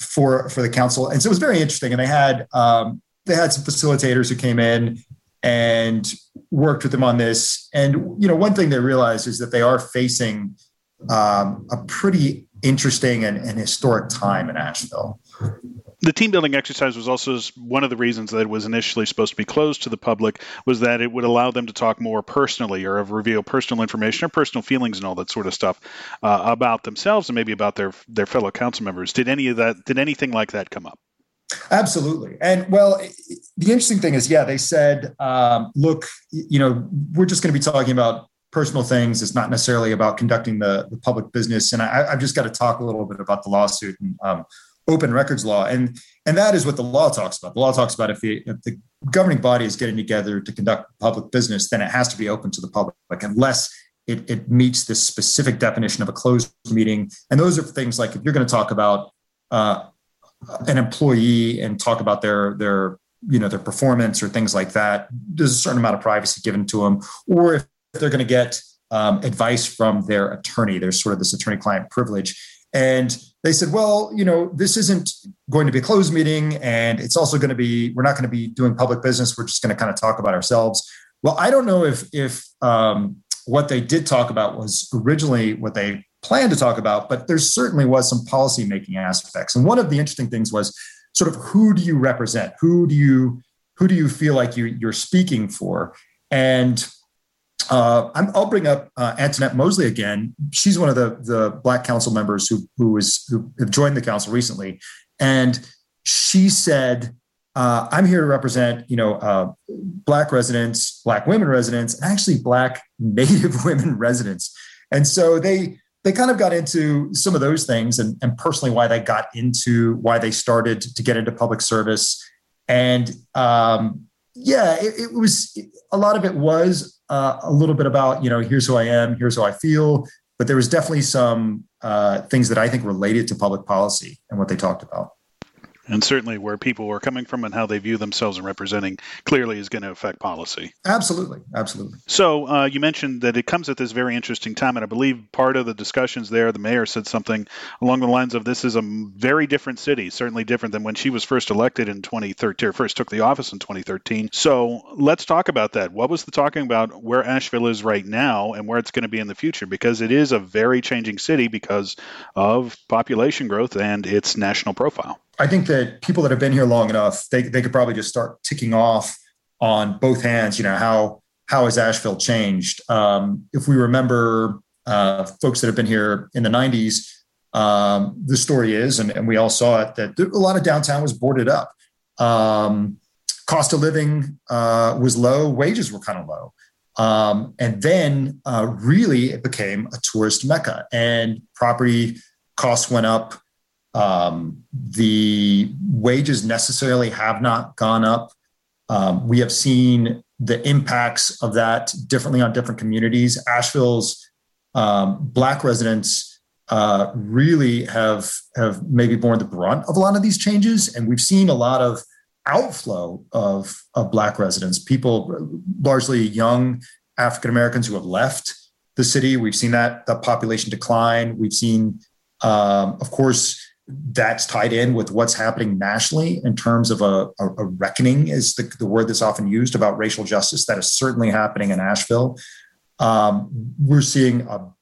for 0.00 0.48
for 0.48 0.62
the 0.62 0.70
council. 0.70 1.08
And 1.08 1.22
so 1.22 1.28
it 1.28 1.30
was 1.30 1.38
very 1.38 1.60
interesting. 1.60 1.92
And 1.92 2.00
they 2.00 2.06
had 2.06 2.46
um, 2.52 3.02
they 3.26 3.34
had 3.34 3.52
some 3.52 3.64
facilitators 3.64 4.28
who 4.28 4.34
came 4.34 4.58
in 4.58 4.98
and 5.42 6.12
worked 6.50 6.82
with 6.82 6.92
them 6.92 7.04
on 7.04 7.18
this. 7.18 7.68
And 7.72 7.94
you 8.18 8.28
know, 8.28 8.36
one 8.36 8.54
thing 8.54 8.70
they 8.70 8.78
realized 8.78 9.26
is 9.26 9.38
that 9.38 9.52
they 9.52 9.62
are 9.62 9.78
facing 9.78 10.56
um, 11.08 11.66
a 11.70 11.78
pretty 11.86 12.46
interesting 12.62 13.24
and, 13.24 13.38
and 13.38 13.58
historic 13.58 14.08
time 14.10 14.50
in 14.50 14.56
Asheville 14.56 15.18
the 16.02 16.12
team 16.12 16.30
building 16.30 16.54
exercise 16.54 16.96
was 16.96 17.08
also 17.08 17.38
one 17.56 17.84
of 17.84 17.90
the 17.90 17.96
reasons 17.96 18.30
that 18.30 18.40
it 18.40 18.48
was 18.48 18.64
initially 18.64 19.04
supposed 19.04 19.32
to 19.32 19.36
be 19.36 19.44
closed 19.44 19.82
to 19.82 19.88
the 19.88 19.96
public 19.96 20.42
was 20.64 20.80
that 20.80 21.00
it 21.00 21.12
would 21.12 21.24
allow 21.24 21.50
them 21.50 21.66
to 21.66 21.72
talk 21.72 22.00
more 22.00 22.22
personally 22.22 22.84
or 22.84 23.02
reveal 23.04 23.42
personal 23.42 23.82
information 23.82 24.24
or 24.24 24.28
personal 24.28 24.62
feelings 24.62 24.98
and 24.98 25.06
all 25.06 25.14
that 25.14 25.30
sort 25.30 25.46
of 25.46 25.54
stuff 25.54 25.78
uh, 26.22 26.40
about 26.44 26.84
themselves 26.84 27.28
and 27.28 27.34
maybe 27.34 27.52
about 27.52 27.76
their 27.76 27.92
their 28.08 28.26
fellow 28.26 28.50
council 28.50 28.84
members. 28.84 29.12
Did 29.12 29.28
any 29.28 29.48
of 29.48 29.56
that? 29.56 29.84
Did 29.84 29.98
anything 29.98 30.30
like 30.30 30.52
that 30.52 30.70
come 30.70 30.86
up? 30.86 30.98
Absolutely. 31.70 32.36
And 32.40 32.70
well, 32.70 33.00
the 33.56 33.66
interesting 33.66 33.98
thing 33.98 34.14
is, 34.14 34.30
yeah, 34.30 34.44
they 34.44 34.58
said, 34.58 35.14
um, 35.18 35.72
look, 35.74 36.06
you 36.30 36.58
know, 36.58 36.88
we're 37.12 37.26
just 37.26 37.42
going 37.42 37.52
to 37.52 37.58
be 37.58 37.62
talking 37.62 37.92
about 37.92 38.28
personal 38.52 38.82
things. 38.82 39.22
It's 39.22 39.34
not 39.34 39.50
necessarily 39.50 39.92
about 39.92 40.16
conducting 40.16 40.58
the, 40.58 40.88
the 40.90 40.96
public 40.96 41.32
business. 41.32 41.72
And 41.72 41.82
I, 41.82 42.10
have 42.10 42.20
just 42.20 42.34
got 42.34 42.44
to 42.44 42.50
talk 42.50 42.80
a 42.80 42.84
little 42.84 43.04
bit 43.04 43.20
about 43.20 43.42
the 43.42 43.50
lawsuit. 43.50 43.96
And 44.00 44.16
um, 44.22 44.44
open 44.90 45.12
records 45.12 45.44
law. 45.44 45.64
And 45.66 45.98
and 46.26 46.36
that 46.36 46.54
is 46.54 46.66
what 46.66 46.76
the 46.76 46.82
law 46.82 47.10
talks 47.10 47.38
about. 47.38 47.54
The 47.54 47.60
law 47.60 47.72
talks 47.72 47.94
about 47.94 48.10
if 48.10 48.20
the, 48.20 48.42
if 48.46 48.60
the 48.62 48.78
governing 49.10 49.40
body 49.40 49.64
is 49.64 49.76
getting 49.76 49.96
together 49.96 50.40
to 50.40 50.52
conduct 50.52 50.92
public 51.00 51.30
business 51.30 51.70
then 51.70 51.80
it 51.80 51.90
has 51.90 52.08
to 52.08 52.18
be 52.18 52.28
open 52.28 52.50
to 52.50 52.60
the 52.60 52.68
public 52.68 52.94
unless 53.22 53.70
it, 54.06 54.28
it 54.28 54.50
meets 54.50 54.84
this 54.84 55.02
specific 55.02 55.58
definition 55.58 56.02
of 56.02 56.08
a 56.08 56.12
closed 56.12 56.52
meeting. 56.70 57.10
And 57.30 57.38
those 57.38 57.58
are 57.58 57.62
things 57.62 57.98
like 57.98 58.16
if 58.16 58.22
you're 58.24 58.34
going 58.34 58.46
to 58.46 58.50
talk 58.50 58.70
about 58.70 59.12
uh, 59.50 59.84
an 60.66 60.78
employee 60.78 61.60
and 61.60 61.78
talk 61.78 62.00
about 62.00 62.22
their 62.22 62.54
their 62.54 62.98
you 63.28 63.38
know 63.38 63.48
their 63.48 63.58
performance 63.58 64.22
or 64.22 64.28
things 64.28 64.54
like 64.54 64.72
that 64.72 65.08
there's 65.12 65.52
a 65.52 65.54
certain 65.58 65.78
amount 65.78 65.94
of 65.94 66.00
privacy 66.00 66.40
given 66.42 66.64
to 66.64 66.82
them 66.82 67.00
or 67.26 67.54
if 67.54 67.66
they're 67.92 68.08
going 68.08 68.18
to 68.18 68.24
get 68.24 68.62
um, 68.90 69.18
advice 69.18 69.66
from 69.66 70.02
their 70.06 70.32
attorney 70.32 70.78
there's 70.78 71.02
sort 71.02 71.12
of 71.12 71.18
this 71.18 71.34
attorney 71.34 71.58
client 71.58 71.90
privilege 71.90 72.40
and 72.72 73.16
they 73.42 73.52
said, 73.52 73.72
well, 73.72 74.12
you 74.14 74.24
know, 74.24 74.50
this 74.54 74.76
isn't 74.76 75.10
going 75.48 75.66
to 75.66 75.72
be 75.72 75.78
a 75.78 75.82
closed 75.82 76.12
meeting 76.12 76.56
and 76.56 77.00
it's 77.00 77.16
also 77.16 77.38
going 77.38 77.48
to 77.48 77.54
be, 77.54 77.92
we're 77.94 78.02
not 78.02 78.12
going 78.12 78.24
to 78.24 78.28
be 78.28 78.48
doing 78.48 78.74
public 78.74 79.02
business. 79.02 79.36
We're 79.36 79.46
just 79.46 79.62
going 79.62 79.74
to 79.74 79.78
kind 79.78 79.90
of 79.90 79.98
talk 79.98 80.18
about 80.18 80.34
ourselves. 80.34 80.88
Well, 81.22 81.36
I 81.38 81.50
don't 81.50 81.66
know 81.66 81.84
if, 81.84 82.04
if 82.12 82.44
um, 82.60 83.16
what 83.46 83.68
they 83.68 83.80
did 83.80 84.06
talk 84.06 84.30
about 84.30 84.58
was 84.58 84.88
originally 84.94 85.54
what 85.54 85.74
they 85.74 86.04
planned 86.22 86.52
to 86.52 86.58
talk 86.58 86.76
about, 86.76 87.08
but 87.08 87.28
there 87.28 87.38
certainly 87.38 87.86
was 87.86 88.08
some 88.08 88.24
policy 88.26 88.66
making 88.66 88.96
aspects. 88.96 89.56
And 89.56 89.64
one 89.64 89.78
of 89.78 89.90
the 89.90 89.98
interesting 89.98 90.28
things 90.28 90.52
was 90.52 90.78
sort 91.14 91.34
of 91.34 91.36
who 91.36 91.74
do 91.74 91.82
you 91.82 91.98
represent? 91.98 92.52
Who 92.60 92.86
do 92.86 92.94
you, 92.94 93.40
who 93.78 93.88
do 93.88 93.94
you 93.94 94.08
feel 94.08 94.34
like 94.34 94.56
you, 94.56 94.66
you're 94.66 94.92
speaking 94.92 95.48
for? 95.48 95.94
And 96.30 96.86
uh, 97.70 98.10
i 98.14 98.22
will 98.22 98.46
bring 98.46 98.66
up 98.66 98.90
uh, 98.96 99.14
Antanette 99.18 99.56
Mosley 99.56 99.86
again. 99.86 100.34
She's 100.52 100.78
one 100.78 100.88
of 100.88 100.96
the 100.96 101.18
the 101.22 101.50
Black 101.62 101.84
Council 101.84 102.12
members 102.12 102.48
who 102.48 102.68
who 102.76 102.96
is 102.96 103.24
who 103.28 103.52
have 103.58 103.70
joined 103.70 103.96
the 103.96 104.02
council 104.02 104.32
recently, 104.32 104.80
and 105.18 105.60
she 106.04 106.48
said, 106.48 107.14
uh, 107.54 107.88
"I'm 107.92 108.06
here 108.06 108.20
to 108.20 108.26
represent, 108.26 108.90
you 108.90 108.96
know, 108.96 109.14
uh, 109.14 109.52
Black 109.68 110.32
residents, 110.32 111.00
Black 111.04 111.26
women 111.26 111.48
residents, 111.48 111.94
and 111.94 112.10
actually 112.10 112.38
Black 112.38 112.82
Native 112.98 113.64
women 113.64 113.96
residents." 113.96 114.56
And 114.90 115.06
so 115.06 115.38
they 115.38 115.78
they 116.02 116.12
kind 116.12 116.30
of 116.30 116.38
got 116.38 116.52
into 116.52 117.12
some 117.14 117.34
of 117.34 117.40
those 117.40 117.66
things 117.66 117.98
and, 117.98 118.16
and 118.22 118.36
personally 118.38 118.74
why 118.74 118.88
they 118.88 119.00
got 119.00 119.26
into 119.34 119.96
why 119.96 120.18
they 120.18 120.30
started 120.30 120.80
to 120.80 121.02
get 121.02 121.16
into 121.16 121.30
public 121.30 121.60
service. 121.60 122.22
And 122.68 123.12
um, 123.34 124.06
yeah, 124.34 124.76
it, 124.80 124.94
it, 124.98 125.12
was 125.12 125.56
a 125.92 125.98
lot 125.98 126.16
of 126.16 126.24
it 126.24 126.34
was 126.34 126.99
uh, 127.10 127.38
a 127.42 127.52
little 127.52 127.74
bit 127.74 127.86
about, 127.86 128.24
you 128.24 128.30
know, 128.30 128.40
here's 128.40 128.66
who 128.66 128.76
I 128.76 128.84
am, 128.84 129.16
here's 129.16 129.36
how 129.36 129.44
I 129.44 129.52
feel. 129.52 130.06
But 130.38 130.46
there 130.46 130.56
was 130.56 130.68
definitely 130.68 131.02
some 131.02 131.64
uh, 131.82 132.22
things 132.22 132.48
that 132.48 132.56
I 132.56 132.68
think 132.68 132.84
related 132.84 133.28
to 133.28 133.34
public 133.34 133.66
policy 133.66 134.18
and 134.30 134.38
what 134.38 134.48
they 134.48 134.56
talked 134.56 134.82
about 134.82 135.10
and 135.90 136.02
certainly 136.02 136.38
where 136.38 136.56
people 136.56 136.90
are 136.90 137.00
coming 137.00 137.24
from 137.24 137.44
and 137.44 137.54
how 137.54 137.66
they 137.66 137.78
view 137.78 137.96
themselves 137.96 138.36
and 138.36 138.46
representing 138.46 138.98
clearly 139.24 139.58
is 139.58 139.68
going 139.68 139.82
to 139.82 139.90
affect 139.90 140.18
policy. 140.18 140.72
Absolutely, 140.84 141.40
absolutely. 141.54 141.98
So 142.06 142.48
uh, 142.48 142.64
you 142.66 142.80
mentioned 142.80 143.22
that 143.22 143.36
it 143.36 143.46
comes 143.46 143.68
at 143.68 143.76
this 143.76 143.92
very 143.92 144.16
interesting 144.16 144.54
time, 144.54 144.76
and 144.76 144.84
I 144.84 144.86
believe 144.86 145.24
part 145.32 145.56
of 145.56 145.66
the 145.66 145.74
discussions 145.74 146.30
there, 146.30 146.52
the 146.52 146.58
mayor 146.58 146.86
said 146.86 147.06
something 147.06 147.46
along 147.80 148.00
the 148.00 148.08
lines 148.08 148.34
of 148.34 148.44
this 148.44 148.64
is 148.64 148.76
a 148.76 148.82
very 148.82 149.46
different 149.46 149.78
city, 149.78 150.10
certainly 150.10 150.44
different 150.44 150.72
than 150.72 150.82
when 150.82 150.94
she 150.94 151.10
was 151.10 151.24
first 151.24 151.50
elected 151.50 151.88
in 151.88 152.02
2013, 152.02 152.68
or 152.68 152.72
first 152.72 152.96
took 152.96 153.10
the 153.10 153.20
office 153.20 153.52
in 153.52 153.58
2013. 153.58 154.30
So 154.32 154.82
let's 154.94 155.24
talk 155.24 155.48
about 155.48 155.72
that. 155.72 155.92
What 155.92 156.10
was 156.10 156.24
the 156.24 156.30
talking 156.30 156.62
about 156.62 157.02
where 157.02 157.24
Asheville 157.24 157.66
is 157.66 157.84
right 157.84 158.04
now 158.04 158.52
and 158.52 158.66
where 158.66 158.78
it's 158.78 158.90
going 158.90 159.02
to 159.02 159.08
be 159.08 159.18
in 159.18 159.26
the 159.26 159.34
future? 159.34 159.66
Because 159.66 160.00
it 160.00 160.12
is 160.12 160.32
a 160.32 160.38
very 160.38 160.80
changing 160.80 161.18
city 161.18 161.48
because 161.48 161.96
of 162.34 162.76
population 162.88 163.48
growth 163.48 163.76
and 163.76 164.06
its 164.06 164.36
national 164.36 164.74
profile. 164.74 165.20
I 165.40 165.46
think 165.46 165.66
that 165.68 166.02
people 166.02 166.22
that 166.22 166.30
have 166.30 166.38
been 166.38 166.52
here 166.52 166.66
long 166.66 166.90
enough, 166.90 167.26
they, 167.30 167.40
they 167.40 167.62
could 167.62 167.72
probably 167.72 167.94
just 167.94 168.10
start 168.10 168.42
ticking 168.42 168.74
off 168.74 169.16
on 169.58 169.98
both 169.98 170.22
hands, 170.22 170.58
you 170.58 170.64
know, 170.64 170.76
how 170.76 171.22
how 171.46 171.64
has 171.64 171.78
Asheville 171.78 172.16
changed? 172.16 172.80
Um, 172.88 173.46
if 173.52 173.66
we 173.66 173.74
remember 173.74 174.60
uh, 174.86 175.24
folks 175.42 175.60
that 175.60 175.66
have 175.66 175.74
been 175.74 175.86
here 175.86 176.30
in 176.32 176.44
the 176.44 176.48
90s, 176.48 177.10
um, 177.52 178.22
the 178.24 178.36
story 178.36 178.74
is, 178.74 179.00
and, 179.00 179.10
and, 179.10 179.26
we 179.26 179.36
all 179.36 179.50
saw 179.50 179.80
it, 179.82 179.96
that 179.96 180.16
a 180.16 180.38
lot 180.38 180.56
of 180.56 180.62
downtown 180.62 181.02
was 181.02 181.12
boarded 181.12 181.48
up. 181.48 181.72
Um, 182.18 182.98
cost 183.46 183.72
of 183.72 183.80
living 183.80 184.38
uh, 184.48 184.96
was 185.00 185.16
low, 185.16 185.50
wages 185.50 185.90
were 185.90 185.98
kind 185.98 186.20
of 186.20 186.28
low. 186.28 186.52
Um, 186.96 187.54
and 187.58 187.82
then 187.82 188.40
uh, 188.46 188.68
really 188.78 189.32
it 189.32 189.42
became 189.42 189.88
a 189.88 189.98
tourist 190.02 190.46
mecca 190.46 190.86
and 190.92 191.42
property 191.56 192.18
costs 192.56 192.92
went 192.92 193.06
up 193.06 193.34
um, 193.94 194.62
the 194.72 195.72
wages 195.82 196.44
necessarily 196.44 197.10
have 197.10 197.42
not 197.42 197.76
gone 197.76 198.04
up. 198.04 198.32
Um, 198.88 199.28
we 199.28 199.38
have 199.40 199.52
seen 199.52 200.22
the 200.38 200.66
impacts 200.68 201.42
of 201.42 201.54
that 201.54 201.92
differently 202.06 202.40
on 202.40 202.52
different 202.52 202.78
communities. 202.78 203.42
Asheville's 203.46 204.26
um, 204.74 205.18
Black 205.20 205.62
residents 205.64 206.40
uh, 206.68 207.10
really 207.14 207.84
have 207.86 208.32
have 208.56 208.82
maybe 208.88 209.16
borne 209.16 209.38
the 209.38 209.44
brunt 209.44 209.84
of 209.88 209.96
a 209.96 209.98
lot 209.98 210.16
of 210.16 210.22
these 210.22 210.38
changes, 210.38 210.94
and 210.94 211.08
we've 211.08 211.20
seen 211.20 211.48
a 211.48 211.54
lot 211.54 211.80
of 211.80 212.00
outflow 212.46 213.22
of 213.32 213.82
of 213.94 214.10
Black 214.10 214.38
residents, 214.38 214.78
people 214.78 215.60
largely 215.82 216.20
young 216.20 216.80
African 217.18 217.50
Americans 217.50 217.86
who 217.86 217.94
have 217.94 218.04
left 218.04 218.54
the 218.96 219.04
city. 219.04 219.36
We've 219.36 219.54
seen 219.54 219.72
that 219.72 220.06
the 220.06 220.16
population 220.16 220.70
decline. 220.70 221.36
We've 221.38 221.52
seen, 221.52 222.00
um, 222.42 222.98
of 223.00 223.10
course, 223.10 223.60
that's 224.12 224.46
tied 224.46 224.72
in 224.72 224.94
with 224.94 225.10
what's 225.10 225.34
happening 225.34 225.78
nationally 225.78 226.40
in 226.44 226.56
terms 226.56 226.90
of 226.90 227.00
a, 227.00 227.28
a, 227.38 227.46
a 227.58 227.64
reckoning 227.64 228.28
is 228.28 228.54
the, 228.54 228.62
the, 228.78 228.86
word 228.86 229.08
that's 229.08 229.22
often 229.22 229.48
used 229.48 229.74
about 229.74 229.98
racial 229.98 230.24
justice 230.24 230.66
that 230.66 230.78
is 230.78 230.90
certainly 230.90 231.30
happening 231.30 231.70
in 231.70 231.80
asheville 231.80 232.36
um, 232.98 233.48
we're 233.78 234.02
seeing 234.02 234.42
a, 234.42 234.72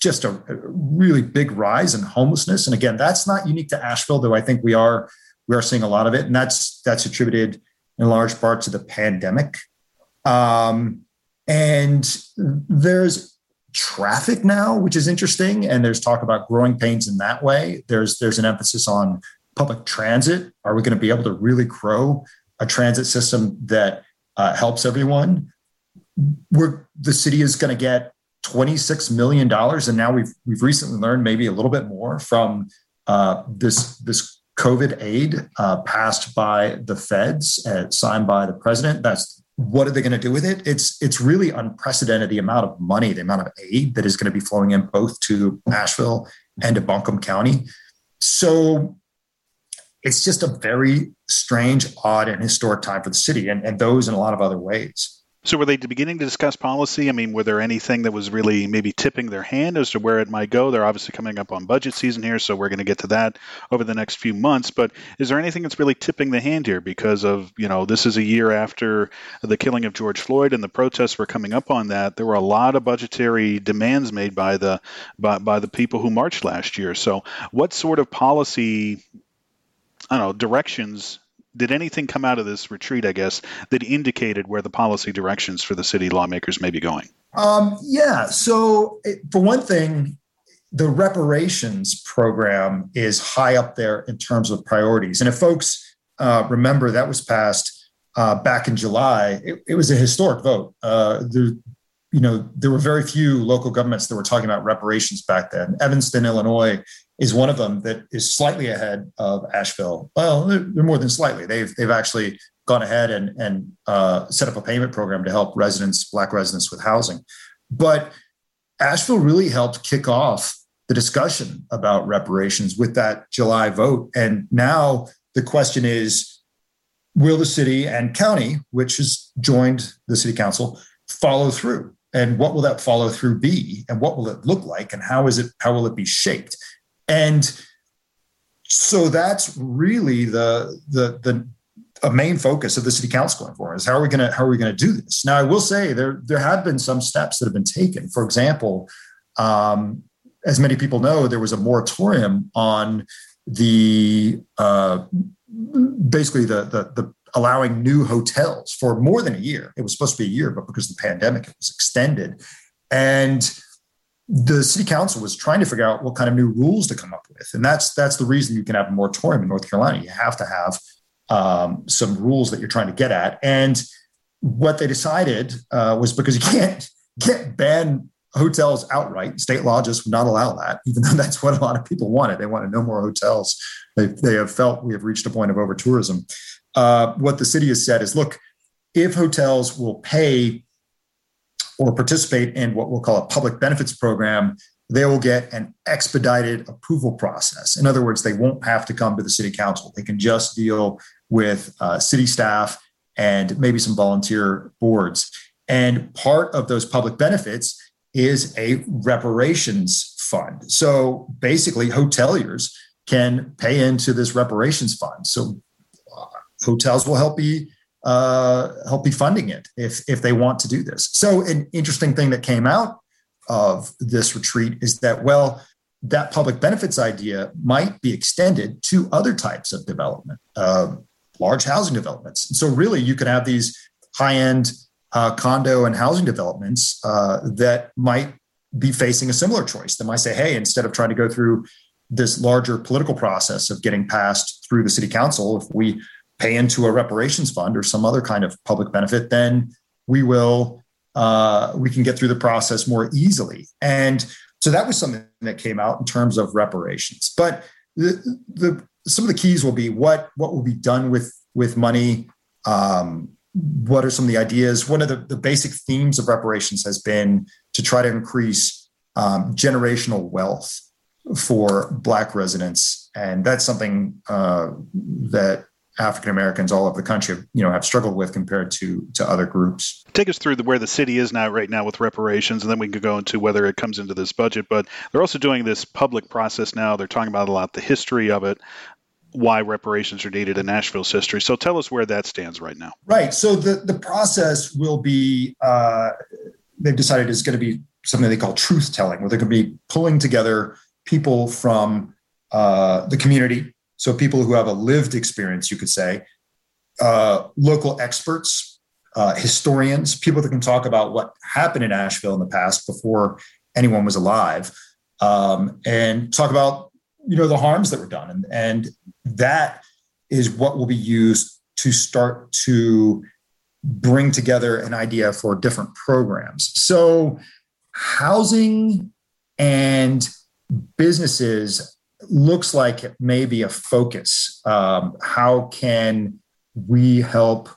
just 0.00 0.24
a, 0.24 0.42
really 0.48 1.22
big 1.22 1.52
rise 1.52 1.94
in 1.94 2.02
homelessness. 2.02 2.66
And 2.66 2.74
again 2.74 2.96
that's 2.96 3.26
not 3.26 3.46
unique 3.46 3.68
to 3.68 3.84
asheville 3.84 4.18
though 4.18 4.34
i 4.34 4.40
think 4.40 4.62
we 4.62 4.74
are 4.74 5.08
we 5.50 5.56
are 5.56 5.62
seeing 5.62 5.82
a 5.82 5.88
lot 5.88 6.06
of 6.06 6.14
it. 6.14 6.26
And 6.26 6.34
that's 6.34 6.80
that's 6.82 7.04
attributed 7.04 7.60
in 7.98 8.08
large 8.08 8.40
part 8.40 8.62
to 8.62 8.70
the 8.70 8.78
pandemic. 8.78 9.56
Um, 10.24 11.02
and 11.48 12.08
there's 12.36 13.36
traffic 13.72 14.44
now, 14.44 14.76
which 14.76 14.96
is 14.96 15.08
interesting. 15.08 15.66
And 15.66 15.84
there's 15.84 16.00
talk 16.00 16.22
about 16.22 16.48
growing 16.48 16.78
pains 16.78 17.08
in 17.08 17.18
that 17.18 17.42
way. 17.42 17.84
There's 17.88 18.18
there's 18.18 18.38
an 18.38 18.44
emphasis 18.44 18.88
on 18.88 19.20
public 19.56 19.84
transit. 19.84 20.52
Are 20.64 20.74
we 20.74 20.82
going 20.82 20.94
to 20.94 21.00
be 21.00 21.10
able 21.10 21.24
to 21.24 21.32
really 21.32 21.64
grow 21.64 22.24
a 22.58 22.66
transit 22.66 23.06
system 23.06 23.58
that 23.66 24.02
uh, 24.36 24.54
helps 24.54 24.84
everyone? 24.84 25.52
We're, 26.50 26.86
the 27.00 27.12
city 27.12 27.40
is 27.42 27.56
going 27.56 27.74
to 27.76 27.80
get 27.80 28.12
$26 28.44 29.10
million. 29.10 29.52
And 29.52 29.96
now 29.96 30.12
we've 30.12 30.32
we've 30.46 30.62
recently 30.62 30.98
learned 30.98 31.24
maybe 31.24 31.46
a 31.46 31.52
little 31.52 31.70
bit 31.70 31.86
more 31.86 32.18
from 32.18 32.68
uh, 33.06 33.42
this 33.48 33.98
this 33.98 34.40
COVID 34.58 35.02
aid 35.02 35.48
uh, 35.58 35.82
passed 35.82 36.34
by 36.34 36.78
the 36.84 36.96
feds, 36.96 37.64
uh, 37.66 37.90
signed 37.90 38.26
by 38.26 38.46
the 38.46 38.52
president. 38.52 39.02
That's 39.02 39.39
what 39.60 39.86
are 39.86 39.90
they 39.90 40.00
going 40.00 40.12
to 40.12 40.18
do 40.18 40.32
with 40.32 40.44
it? 40.44 40.66
It's 40.66 41.00
it's 41.02 41.20
really 41.20 41.50
unprecedented 41.50 42.30
the 42.30 42.38
amount 42.38 42.66
of 42.66 42.80
money, 42.80 43.12
the 43.12 43.20
amount 43.20 43.42
of 43.42 43.52
aid 43.70 43.94
that 43.94 44.06
is 44.06 44.16
going 44.16 44.32
to 44.32 44.38
be 44.38 44.40
flowing 44.40 44.70
in 44.70 44.86
both 44.86 45.20
to 45.20 45.60
Asheville 45.70 46.26
and 46.62 46.74
to 46.76 46.80
Buncombe 46.80 47.20
County. 47.20 47.66
So 48.20 48.96
it's 50.02 50.24
just 50.24 50.42
a 50.42 50.46
very 50.46 51.12
strange, 51.28 51.88
odd, 52.02 52.28
and 52.28 52.42
historic 52.42 52.80
time 52.80 53.02
for 53.02 53.10
the 53.10 53.16
city, 53.16 53.48
and, 53.48 53.62
and 53.62 53.78
those 53.78 54.08
in 54.08 54.14
a 54.14 54.18
lot 54.18 54.32
of 54.32 54.40
other 54.40 54.58
ways. 54.58 55.19
So 55.42 55.56
were 55.56 55.64
they 55.64 55.78
beginning 55.78 56.18
to 56.18 56.26
discuss 56.26 56.56
policy? 56.56 57.08
I 57.08 57.12
mean, 57.12 57.32
were 57.32 57.42
there 57.42 57.62
anything 57.62 58.02
that 58.02 58.12
was 58.12 58.30
really 58.30 58.66
maybe 58.66 58.92
tipping 58.92 59.30
their 59.30 59.42
hand 59.42 59.78
as 59.78 59.92
to 59.92 59.98
where 59.98 60.20
it 60.20 60.28
might 60.28 60.50
go? 60.50 60.70
They're 60.70 60.84
obviously 60.84 61.12
coming 61.12 61.38
up 61.38 61.50
on 61.50 61.64
budget 61.64 61.94
season 61.94 62.22
here, 62.22 62.38
so 62.38 62.54
we're 62.54 62.68
going 62.68 62.78
to 62.78 62.84
get 62.84 62.98
to 62.98 63.06
that 63.06 63.38
over 63.70 63.82
the 63.82 63.94
next 63.94 64.16
few 64.16 64.34
months. 64.34 64.70
But 64.70 64.92
is 65.18 65.30
there 65.30 65.38
anything 65.38 65.62
that's 65.62 65.78
really 65.78 65.94
tipping 65.94 66.30
the 66.30 66.40
hand 66.40 66.66
here 66.66 66.82
because 66.82 67.24
of, 67.24 67.54
you 67.56 67.68
know, 67.68 67.86
this 67.86 68.04
is 68.04 68.18
a 68.18 68.22
year 68.22 68.50
after 68.50 69.08
the 69.40 69.56
killing 69.56 69.86
of 69.86 69.94
George 69.94 70.20
Floyd 70.20 70.52
and 70.52 70.62
the 70.62 70.68
protests 70.68 71.16
were 71.16 71.24
coming 71.24 71.54
up 71.54 71.70
on 71.70 71.88
that. 71.88 72.16
There 72.16 72.26
were 72.26 72.34
a 72.34 72.40
lot 72.40 72.76
of 72.76 72.84
budgetary 72.84 73.60
demands 73.60 74.12
made 74.12 74.34
by 74.34 74.58
the 74.58 74.82
by, 75.18 75.38
by 75.38 75.60
the 75.60 75.68
people 75.68 76.00
who 76.00 76.10
marched 76.10 76.44
last 76.44 76.76
year. 76.76 76.94
So 76.94 77.24
what 77.50 77.72
sort 77.72 77.98
of 77.98 78.10
policy 78.10 79.02
I 80.10 80.18
don't 80.18 80.26
know, 80.26 80.32
directions 80.32 81.18
did 81.56 81.72
anything 81.72 82.06
come 82.06 82.24
out 82.24 82.38
of 82.38 82.46
this 82.46 82.70
retreat, 82.70 83.04
I 83.04 83.12
guess, 83.12 83.42
that 83.70 83.82
indicated 83.82 84.46
where 84.46 84.62
the 84.62 84.70
policy 84.70 85.12
directions 85.12 85.62
for 85.62 85.74
the 85.74 85.84
city 85.84 86.08
lawmakers 86.08 86.60
may 86.60 86.70
be 86.70 86.80
going? 86.80 87.08
Um, 87.36 87.78
yeah. 87.82 88.26
So, 88.26 89.00
it, 89.04 89.20
for 89.30 89.40
one 89.40 89.60
thing, 89.60 90.18
the 90.72 90.88
reparations 90.88 92.00
program 92.02 92.90
is 92.94 93.20
high 93.20 93.56
up 93.56 93.74
there 93.74 94.00
in 94.00 94.18
terms 94.18 94.50
of 94.50 94.64
priorities. 94.64 95.20
And 95.20 95.28
if 95.28 95.34
folks 95.34 95.90
uh, 96.20 96.46
remember, 96.48 96.90
that 96.90 97.08
was 97.08 97.20
passed 97.20 97.90
uh, 98.16 98.36
back 98.42 98.68
in 98.68 98.76
July. 98.76 99.40
It, 99.42 99.62
it, 99.66 99.74
was 99.74 99.90
a 99.90 99.96
historic 99.96 100.44
vote. 100.44 100.74
Uh, 100.82 101.24
you 101.32 102.20
know, 102.20 102.48
there 102.54 102.70
were 102.70 102.78
very 102.78 103.02
few 103.02 103.42
local 103.42 103.70
governments 103.70 104.08
that 104.08 104.16
were 104.16 104.22
talking 104.22 104.44
about 104.44 104.64
reparations 104.64 105.22
back 105.22 105.50
then. 105.50 105.76
Evanston, 105.80 106.26
Illinois, 106.26 106.82
is 107.20 107.34
one 107.34 107.50
of 107.50 107.58
them 107.58 107.82
that 107.82 108.06
is 108.10 108.34
slightly 108.34 108.68
ahead 108.68 109.12
of 109.18 109.44
Asheville. 109.54 110.10
Well, 110.16 110.46
they're, 110.46 110.58
they're 110.58 110.82
more 110.82 110.98
than 110.98 111.10
slightly. 111.10 111.46
They've 111.46 111.72
they've 111.76 111.90
actually 111.90 112.40
gone 112.66 112.82
ahead 112.82 113.10
and 113.10 113.38
and 113.38 113.72
uh, 113.86 114.28
set 114.30 114.48
up 114.48 114.56
a 114.56 114.62
payment 114.62 114.92
program 114.92 115.22
to 115.24 115.30
help 115.30 115.54
residents, 115.54 116.10
Black 116.10 116.32
residents, 116.32 116.70
with 116.72 116.82
housing. 116.82 117.20
But 117.70 118.12
Asheville 118.80 119.18
really 119.18 119.50
helped 119.50 119.84
kick 119.84 120.08
off 120.08 120.56
the 120.88 120.94
discussion 120.94 121.66
about 121.70 122.08
reparations 122.08 122.76
with 122.76 122.94
that 122.94 123.30
July 123.30 123.68
vote. 123.68 124.10
And 124.16 124.48
now 124.50 125.06
the 125.34 125.42
question 125.42 125.84
is, 125.84 126.40
will 127.14 127.36
the 127.36 127.46
city 127.46 127.86
and 127.86 128.14
county, 128.14 128.56
which 128.70 128.96
has 128.96 129.30
joined 129.38 129.92
the 130.08 130.16
city 130.16 130.34
council, 130.34 130.80
follow 131.08 131.50
through? 131.50 131.94
And 132.12 132.38
what 132.38 132.54
will 132.54 132.62
that 132.62 132.80
follow 132.80 133.08
through 133.08 133.38
be? 133.38 133.84
And 133.88 134.00
what 134.00 134.16
will 134.16 134.28
it 134.30 134.44
look 134.44 134.64
like? 134.64 134.92
And 134.92 135.02
how 135.02 135.28
is 135.28 135.38
it? 135.38 135.52
How 135.60 135.72
will 135.72 135.86
it 135.86 135.94
be 135.94 136.04
shaped? 136.04 136.56
And 137.10 137.60
so 138.64 139.08
that's 139.08 139.56
really 139.58 140.24
the 140.24 140.80
the 140.88 141.18
the 141.22 141.46
a 142.02 142.10
main 142.10 142.38
focus 142.38 142.76
of 142.76 142.84
the 142.84 142.90
city 142.90 143.08
council 143.08 143.44
going 143.44 143.56
forward 143.56 143.74
is 143.74 143.84
how 143.84 143.92
are 143.92 144.00
we 144.00 144.08
going 144.08 144.20
to 144.20 144.32
how 144.32 144.44
are 144.44 144.48
we 144.48 144.56
going 144.56 144.74
to 144.74 144.84
do 144.86 144.92
this? 144.92 145.24
Now 145.24 145.36
i 145.36 145.42
will 145.42 145.60
say 145.60 145.92
there 145.92 146.22
there 146.24 146.38
have 146.38 146.64
been 146.64 146.78
some 146.78 147.00
steps 147.00 147.38
that 147.38 147.46
have 147.46 147.52
been 147.52 147.64
taken. 147.64 148.08
For 148.08 148.24
example 148.24 148.88
um, 149.38 150.04
as 150.46 150.58
many 150.60 150.76
people 150.76 151.00
know 151.00 151.26
there 151.26 151.40
was 151.40 151.52
a 151.52 151.56
moratorium 151.56 152.50
on 152.54 153.06
the 153.46 154.40
uh, 154.56 155.04
basically 156.08 156.44
the, 156.44 156.62
the 156.62 156.92
the 156.94 157.12
allowing 157.34 157.82
new 157.82 158.04
hotels 158.04 158.72
for 158.72 159.00
more 159.00 159.22
than 159.22 159.34
a 159.34 159.38
year. 159.38 159.72
It 159.76 159.82
was 159.82 159.92
supposed 159.92 160.16
to 160.16 160.22
be 160.22 160.28
a 160.28 160.32
year 160.32 160.50
but 160.50 160.66
because 160.68 160.88
of 160.88 160.96
the 160.96 161.02
pandemic 161.02 161.48
it 161.48 161.54
was 161.58 161.70
extended. 161.70 162.40
And 162.92 163.42
the 164.32 164.62
city 164.62 164.84
council 164.84 165.20
was 165.20 165.36
trying 165.36 165.58
to 165.58 165.66
figure 165.66 165.84
out 165.84 166.04
what 166.04 166.14
kind 166.14 166.30
of 166.30 166.36
new 166.36 166.46
rules 166.46 166.86
to 166.86 166.94
come 166.94 167.12
up 167.12 167.26
with, 167.28 167.48
and 167.52 167.64
that's 167.64 167.94
that's 167.94 168.16
the 168.16 168.24
reason 168.24 168.54
you 168.54 168.62
can 168.62 168.76
have 168.76 168.88
a 168.88 168.92
moratorium 168.92 169.42
in 169.42 169.48
North 169.48 169.68
Carolina. 169.68 170.00
You 170.02 170.10
have 170.10 170.36
to 170.36 170.46
have 170.46 170.78
um, 171.28 171.88
some 171.88 172.16
rules 172.16 172.50
that 172.50 172.60
you're 172.60 172.68
trying 172.68 172.86
to 172.86 172.92
get 172.92 173.10
at, 173.10 173.40
and 173.42 173.82
what 174.40 174.78
they 174.78 174.86
decided 174.86 175.54
uh, 175.72 175.96
was 176.00 176.12
because 176.12 176.36
you 176.36 176.42
can't 176.42 176.88
get 177.18 177.56
ban 177.56 178.08
hotels 178.34 178.88
outright. 178.92 179.40
State 179.40 179.64
law 179.64 179.82
just 179.82 180.04
would 180.04 180.12
not 180.12 180.26
allow 180.26 180.54
that, 180.54 180.80
even 180.86 181.02
though 181.02 181.14
that's 181.14 181.42
what 181.42 181.56
a 181.56 181.60
lot 181.60 181.76
of 181.76 181.84
people 181.84 182.10
wanted. 182.10 182.38
They 182.38 182.46
wanted 182.46 182.70
no 182.70 182.82
more 182.82 183.00
hotels. 183.00 183.60
They, 183.96 184.06
they 184.06 184.34
have 184.34 184.50
felt 184.50 184.84
we 184.84 184.94
have 184.94 185.04
reached 185.04 185.26
a 185.26 185.30
point 185.30 185.50
of 185.50 185.58
over 185.58 185.74
tourism. 185.74 186.26
Uh, 186.76 187.14
what 187.14 187.38
the 187.38 187.44
city 187.44 187.66
has 187.68 187.84
said 187.84 188.00
is 188.00 188.14
look, 188.14 188.38
if 188.94 189.14
hotels 189.14 189.76
will 189.76 189.96
pay 189.96 190.64
or 191.80 191.94
participate 191.94 192.54
in 192.54 192.74
what 192.74 192.90
we'll 192.90 193.00
call 193.00 193.16
a 193.16 193.26
public 193.26 193.58
benefits 193.58 193.96
program, 193.96 194.54
they 194.90 195.06
will 195.06 195.18
get 195.18 195.50
an 195.54 195.74
expedited 195.86 196.68
approval 196.68 197.12
process. 197.12 197.74
In 197.74 197.86
other 197.86 198.04
words, 198.04 198.22
they 198.22 198.34
won't 198.34 198.62
have 198.66 198.84
to 198.84 198.92
come 198.92 199.16
to 199.16 199.22
the 199.22 199.30
city 199.30 199.50
council. 199.50 199.90
They 199.96 200.02
can 200.02 200.18
just 200.18 200.54
deal 200.54 201.00
with 201.30 201.74
uh, 201.80 201.98
city 201.98 202.26
staff 202.26 202.78
and 203.16 203.58
maybe 203.58 203.78
some 203.78 203.96
volunteer 203.96 204.72
boards. 204.78 205.30
And 205.68 206.12
part 206.12 206.54
of 206.54 206.68
those 206.68 206.84
public 206.84 207.16
benefits 207.16 207.80
is 208.12 208.54
a 208.58 208.84
reparations 208.86 210.14
fund. 210.18 210.70
So 210.70 211.28
basically, 211.38 211.88
hoteliers 211.88 212.74
can 213.06 213.54
pay 213.56 213.80
into 213.80 214.12
this 214.12 214.34
reparations 214.34 214.96
fund. 214.96 215.26
So 215.26 215.62
uh, 216.14 216.26
hotels 216.62 217.06
will 217.06 217.16
help 217.16 217.38
be 217.38 217.70
uh, 218.04 218.72
help 218.88 219.04
be 219.04 219.10
funding 219.10 219.48
it 219.48 219.68
if 219.76 220.02
if 220.08 220.22
they 220.22 220.32
want 220.32 220.58
to 220.60 220.68
do 220.68 220.82
this. 220.82 221.10
So 221.12 221.42
an 221.42 221.68
interesting 221.72 222.14
thing 222.14 222.30
that 222.30 222.42
came 222.42 222.66
out 222.66 223.00
of 223.48 223.92
this 223.98 224.34
retreat 224.34 224.78
is 224.80 225.00
that 225.00 225.24
well 225.24 225.62
that 226.02 226.32
public 226.32 226.60
benefits 226.60 226.98
idea 226.98 227.52
might 227.62 228.00
be 228.00 228.12
extended 228.12 228.82
to 228.82 229.08
other 229.12 229.34
types 229.34 229.72
of 229.72 229.84
development, 229.84 230.40
uh, 230.56 230.96
large 231.38 231.64
housing 231.64 231.94
developments. 231.94 232.48
And 232.48 232.56
so 232.56 232.68
really 232.68 233.00
you 233.00 233.14
could 233.14 233.26
have 233.26 233.44
these 233.44 233.76
high 234.14 234.34
end 234.34 234.72
uh, 235.12 235.34
condo 235.34 235.84
and 235.84 235.94
housing 235.94 236.24
developments 236.24 237.00
uh, 237.04 237.40
that 237.56 237.90
might 237.96 238.32
be 238.78 238.92
facing 238.92 239.28
a 239.28 239.32
similar 239.32 239.64
choice. 239.64 239.96
They 239.96 240.04
might 240.04 240.20
say, 240.20 240.34
hey, 240.34 240.56
instead 240.56 240.84
of 240.84 240.92
trying 240.92 241.08
to 241.08 241.14
go 241.14 241.28
through 241.28 241.66
this 242.08 242.40
larger 242.40 242.78
political 242.78 243.14
process 243.14 243.70
of 243.70 243.82
getting 243.82 244.06
passed 244.06 244.66
through 244.68 244.84
the 244.84 244.90
city 244.90 245.08
council, 245.08 245.60
if 245.60 245.64
we 245.74 246.00
pay 246.40 246.56
into 246.56 246.86
a 246.86 246.92
reparations 246.92 247.50
fund 247.50 247.76
or 247.76 247.82
some 247.82 248.04
other 248.04 248.22
kind 248.22 248.42
of 248.44 248.56
public 248.64 248.90
benefit, 248.90 249.30
then 249.30 249.70
we 250.06 250.22
will 250.22 250.82
uh, 251.14 251.72
we 251.76 251.90
can 251.90 252.02
get 252.02 252.18
through 252.18 252.28
the 252.28 252.36
process 252.36 252.86
more 252.86 253.10
easily. 253.12 253.66
And 253.80 254.24
so 254.62 254.70
that 254.70 254.86
was 254.86 254.96
something 254.96 255.24
that 255.40 255.58
came 255.58 255.80
out 255.80 255.98
in 256.00 256.04
terms 256.04 256.38
of 256.38 256.54
reparations. 256.54 257.32
But 257.36 257.64
the, 257.96 258.38
the 258.48 258.86
some 259.06 259.24
of 259.24 259.28
the 259.28 259.34
keys 259.34 259.64
will 259.64 259.72
be 259.72 259.88
what 259.88 260.30
what 260.36 260.52
will 260.52 260.62
be 260.62 260.74
done 260.74 261.10
with 261.10 261.32
with 261.54 261.76
money. 261.76 262.28
Um, 262.66 263.30
what 263.52 264.04
are 264.04 264.10
some 264.10 264.26
of 264.26 264.28
the 264.28 264.36
ideas? 264.36 264.88
One 264.88 265.02
of 265.02 265.08
the, 265.08 265.16
the 265.16 265.36
basic 265.36 265.72
themes 265.72 266.18
of 266.18 266.28
reparations 266.28 266.84
has 266.84 267.00
been 267.00 267.46
to 267.72 267.82
try 267.82 268.02
to 268.02 268.08
increase 268.08 268.88
um, 269.16 269.54
generational 269.54 270.30
wealth 270.30 270.80
for 271.36 271.90
Black 271.90 272.34
residents, 272.34 273.10
and 273.16 273.44
that's 273.44 273.64
something 273.64 274.22
uh, 274.28 274.70
that 274.94 275.64
African 276.00 276.30
Americans 276.30 276.72
all 276.72 276.86
over 276.86 277.00
the 277.00 277.06
country, 277.06 277.36
you 277.52 277.62
know, 277.62 277.70
have 277.70 277.84
struggled 277.84 278.16
with 278.16 278.32
compared 278.32 278.70
to 278.72 279.06
to 279.14 279.28
other 279.28 279.46
groups. 279.46 280.04
Take 280.12 280.28
us 280.28 280.38
through 280.38 280.56
the, 280.56 280.62
where 280.62 280.78
the 280.78 280.86
city 280.86 281.18
is 281.18 281.32
now 281.32 281.48
right 281.48 281.68
now 281.68 281.84
with 281.84 282.00
reparations, 282.00 282.62
and 282.62 282.70
then 282.70 282.78
we 282.78 282.88
can 282.88 283.00
go 283.00 283.18
into 283.18 283.38
whether 283.38 283.66
it 283.66 283.76
comes 283.76 283.98
into 283.98 284.14
this 284.14 284.32
budget. 284.32 284.66
But 284.68 284.86
they're 285.12 285.20
also 285.20 285.38
doing 285.38 285.64
this 285.64 285.84
public 285.84 286.28
process 286.28 286.74
now. 286.74 286.96
They're 286.96 287.06
talking 287.06 287.28
about 287.28 287.48
a 287.48 287.52
lot 287.52 287.72
the 287.74 287.80
history 287.80 288.30
of 288.30 288.44
it, 288.44 288.58
why 289.32 289.60
reparations 289.60 290.24
are 290.24 290.30
needed 290.30 290.58
in 290.58 290.68
Asheville's 290.68 291.12
history. 291.12 291.40
So 291.40 291.54
tell 291.56 291.78
us 291.78 291.90
where 291.90 292.06
that 292.06 292.26
stands 292.26 292.60
right 292.60 292.76
now. 292.76 292.92
Right. 293.06 293.34
So 293.34 293.54
the 293.54 293.76
the 293.76 293.98
process 293.98 294.72
will 294.72 294.98
be 294.98 295.54
uh, 295.60 296.10
they've 296.78 296.96
decided 296.96 297.28
is 297.28 297.42
going 297.42 297.58
to 297.58 297.64
be 297.64 297.80
something 298.04 298.30
they 298.30 298.36
call 298.36 298.54
truth 298.54 298.92
telling, 298.94 299.20
where 299.20 299.28
they're 299.28 299.38
going 299.38 299.50
to 299.50 299.62
be 299.64 299.76
pulling 299.88 300.18
together 300.18 300.76
people 301.04 301.46
from 301.46 302.14
uh, 302.52 303.06
the 303.06 303.16
community 303.16 303.74
so 304.00 304.14
people 304.14 304.42
who 304.42 304.54
have 304.54 304.66
a 304.66 304.72
lived 304.72 305.14
experience, 305.14 305.70
you 305.70 305.76
could 305.76 305.90
say, 305.90 306.22
uh, 307.02 307.48
local 307.58 308.00
experts, 308.00 308.80
uh, 309.14 309.34
historians, 309.34 310.18
people 310.18 310.40
that 310.40 310.48
can 310.48 310.60
talk 310.60 310.86
about 310.86 311.12
what 311.12 311.34
happened 311.42 311.84
in 311.84 311.92
Asheville 311.92 312.32
in 312.32 312.40
the 312.40 312.46
past 312.46 312.86
before 312.86 313.38
anyone 313.76 314.06
was 314.06 314.16
alive, 314.16 314.72
um, 315.20 315.80
and 315.84 316.32
talk 316.32 316.50
about 316.50 316.90
you 317.28 317.36
know 317.36 317.46
the 317.46 317.58
harms 317.58 317.90
that 317.90 318.00
were 318.00 318.06
done, 318.06 318.30
and 318.30 318.46
and 318.50 318.88
that 319.36 319.84
is 320.30 320.48
what 320.48 320.78
will 320.78 320.86
be 320.86 320.96
used 320.96 321.60
to 321.76 321.92
start 321.92 322.50
to 322.52 323.22
bring 323.84 324.30
together 324.30 324.78
an 324.78 324.94
idea 324.94 325.30
for 325.30 325.54
different 325.54 325.94
programs. 325.94 326.72
So 326.74 327.38
housing 327.92 329.12
and 329.58 330.26
businesses 330.96 331.98
looks 332.28 332.74
like 332.74 333.04
it 333.04 333.14
may 333.18 333.46
be 333.46 333.62
a 333.62 333.68
focus. 333.68 334.60
Um, 334.64 335.16
how 335.22 335.68
can 335.72 336.40
we 336.74 337.20
help 337.20 337.68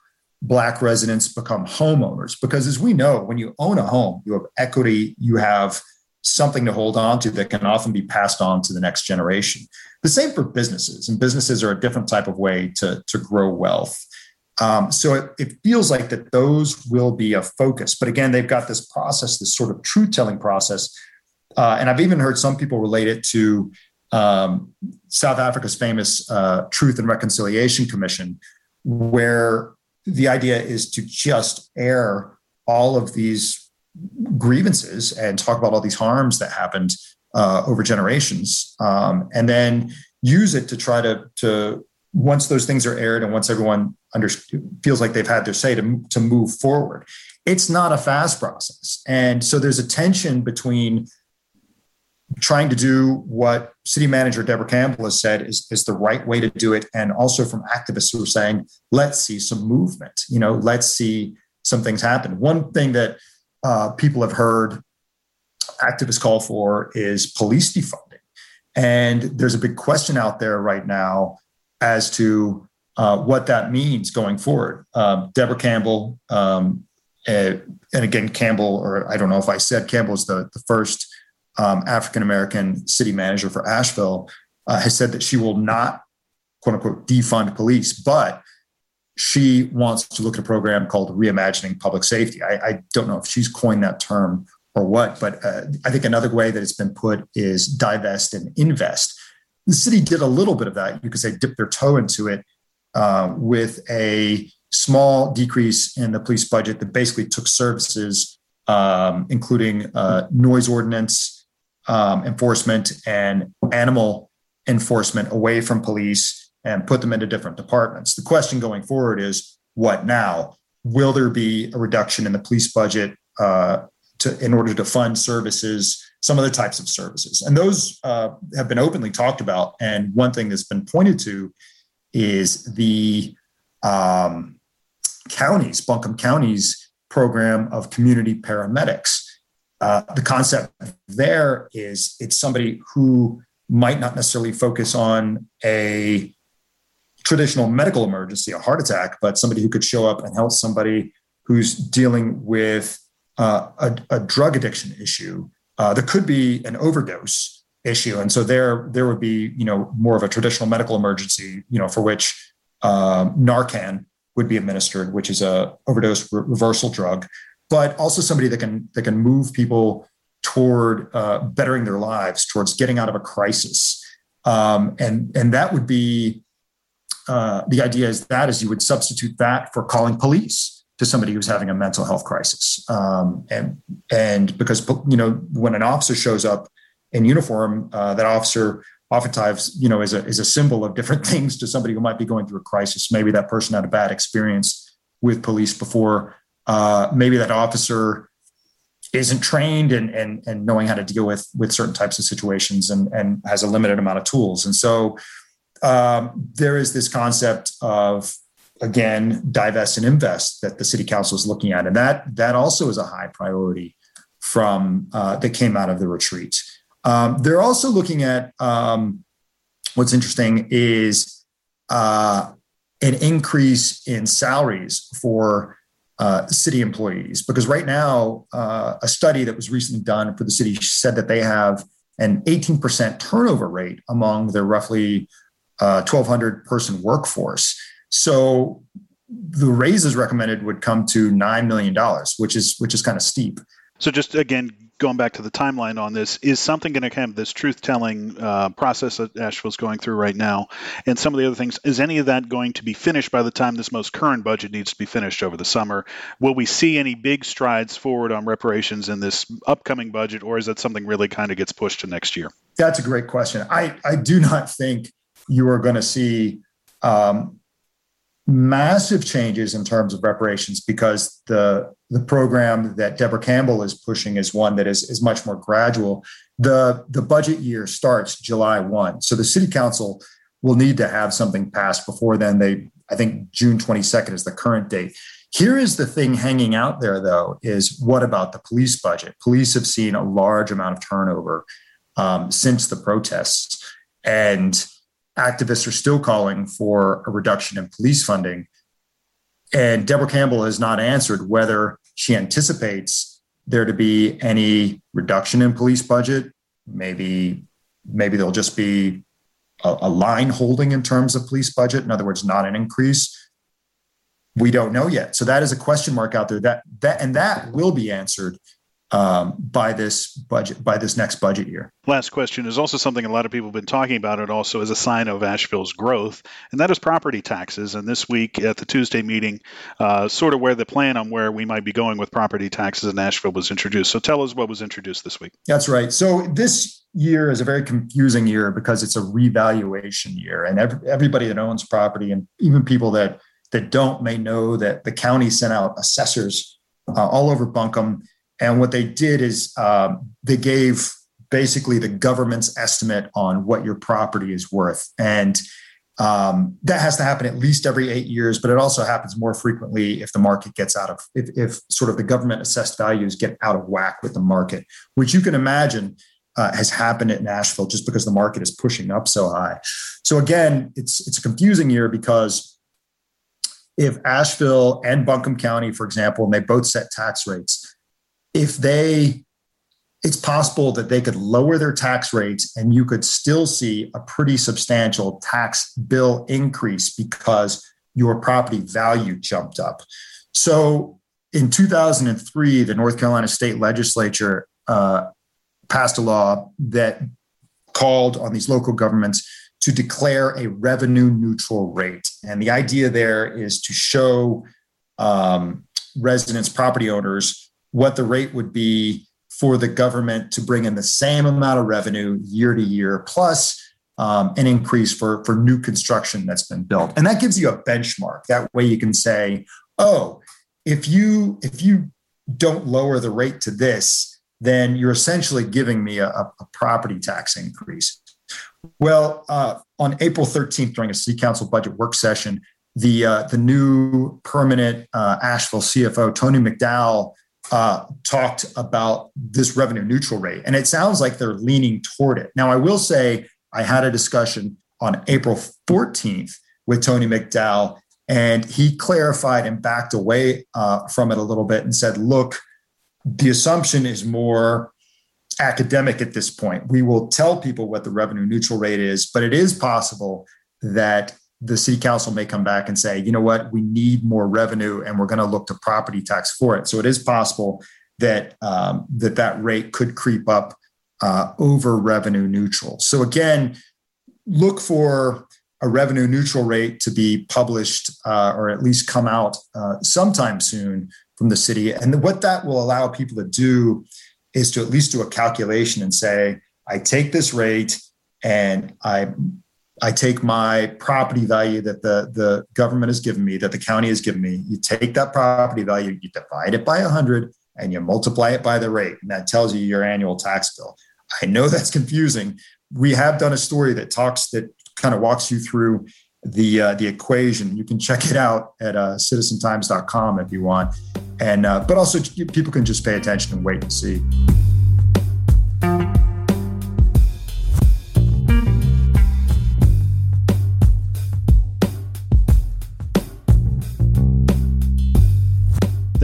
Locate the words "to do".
52.69-53.15, 56.39-56.73, 483.37-484.05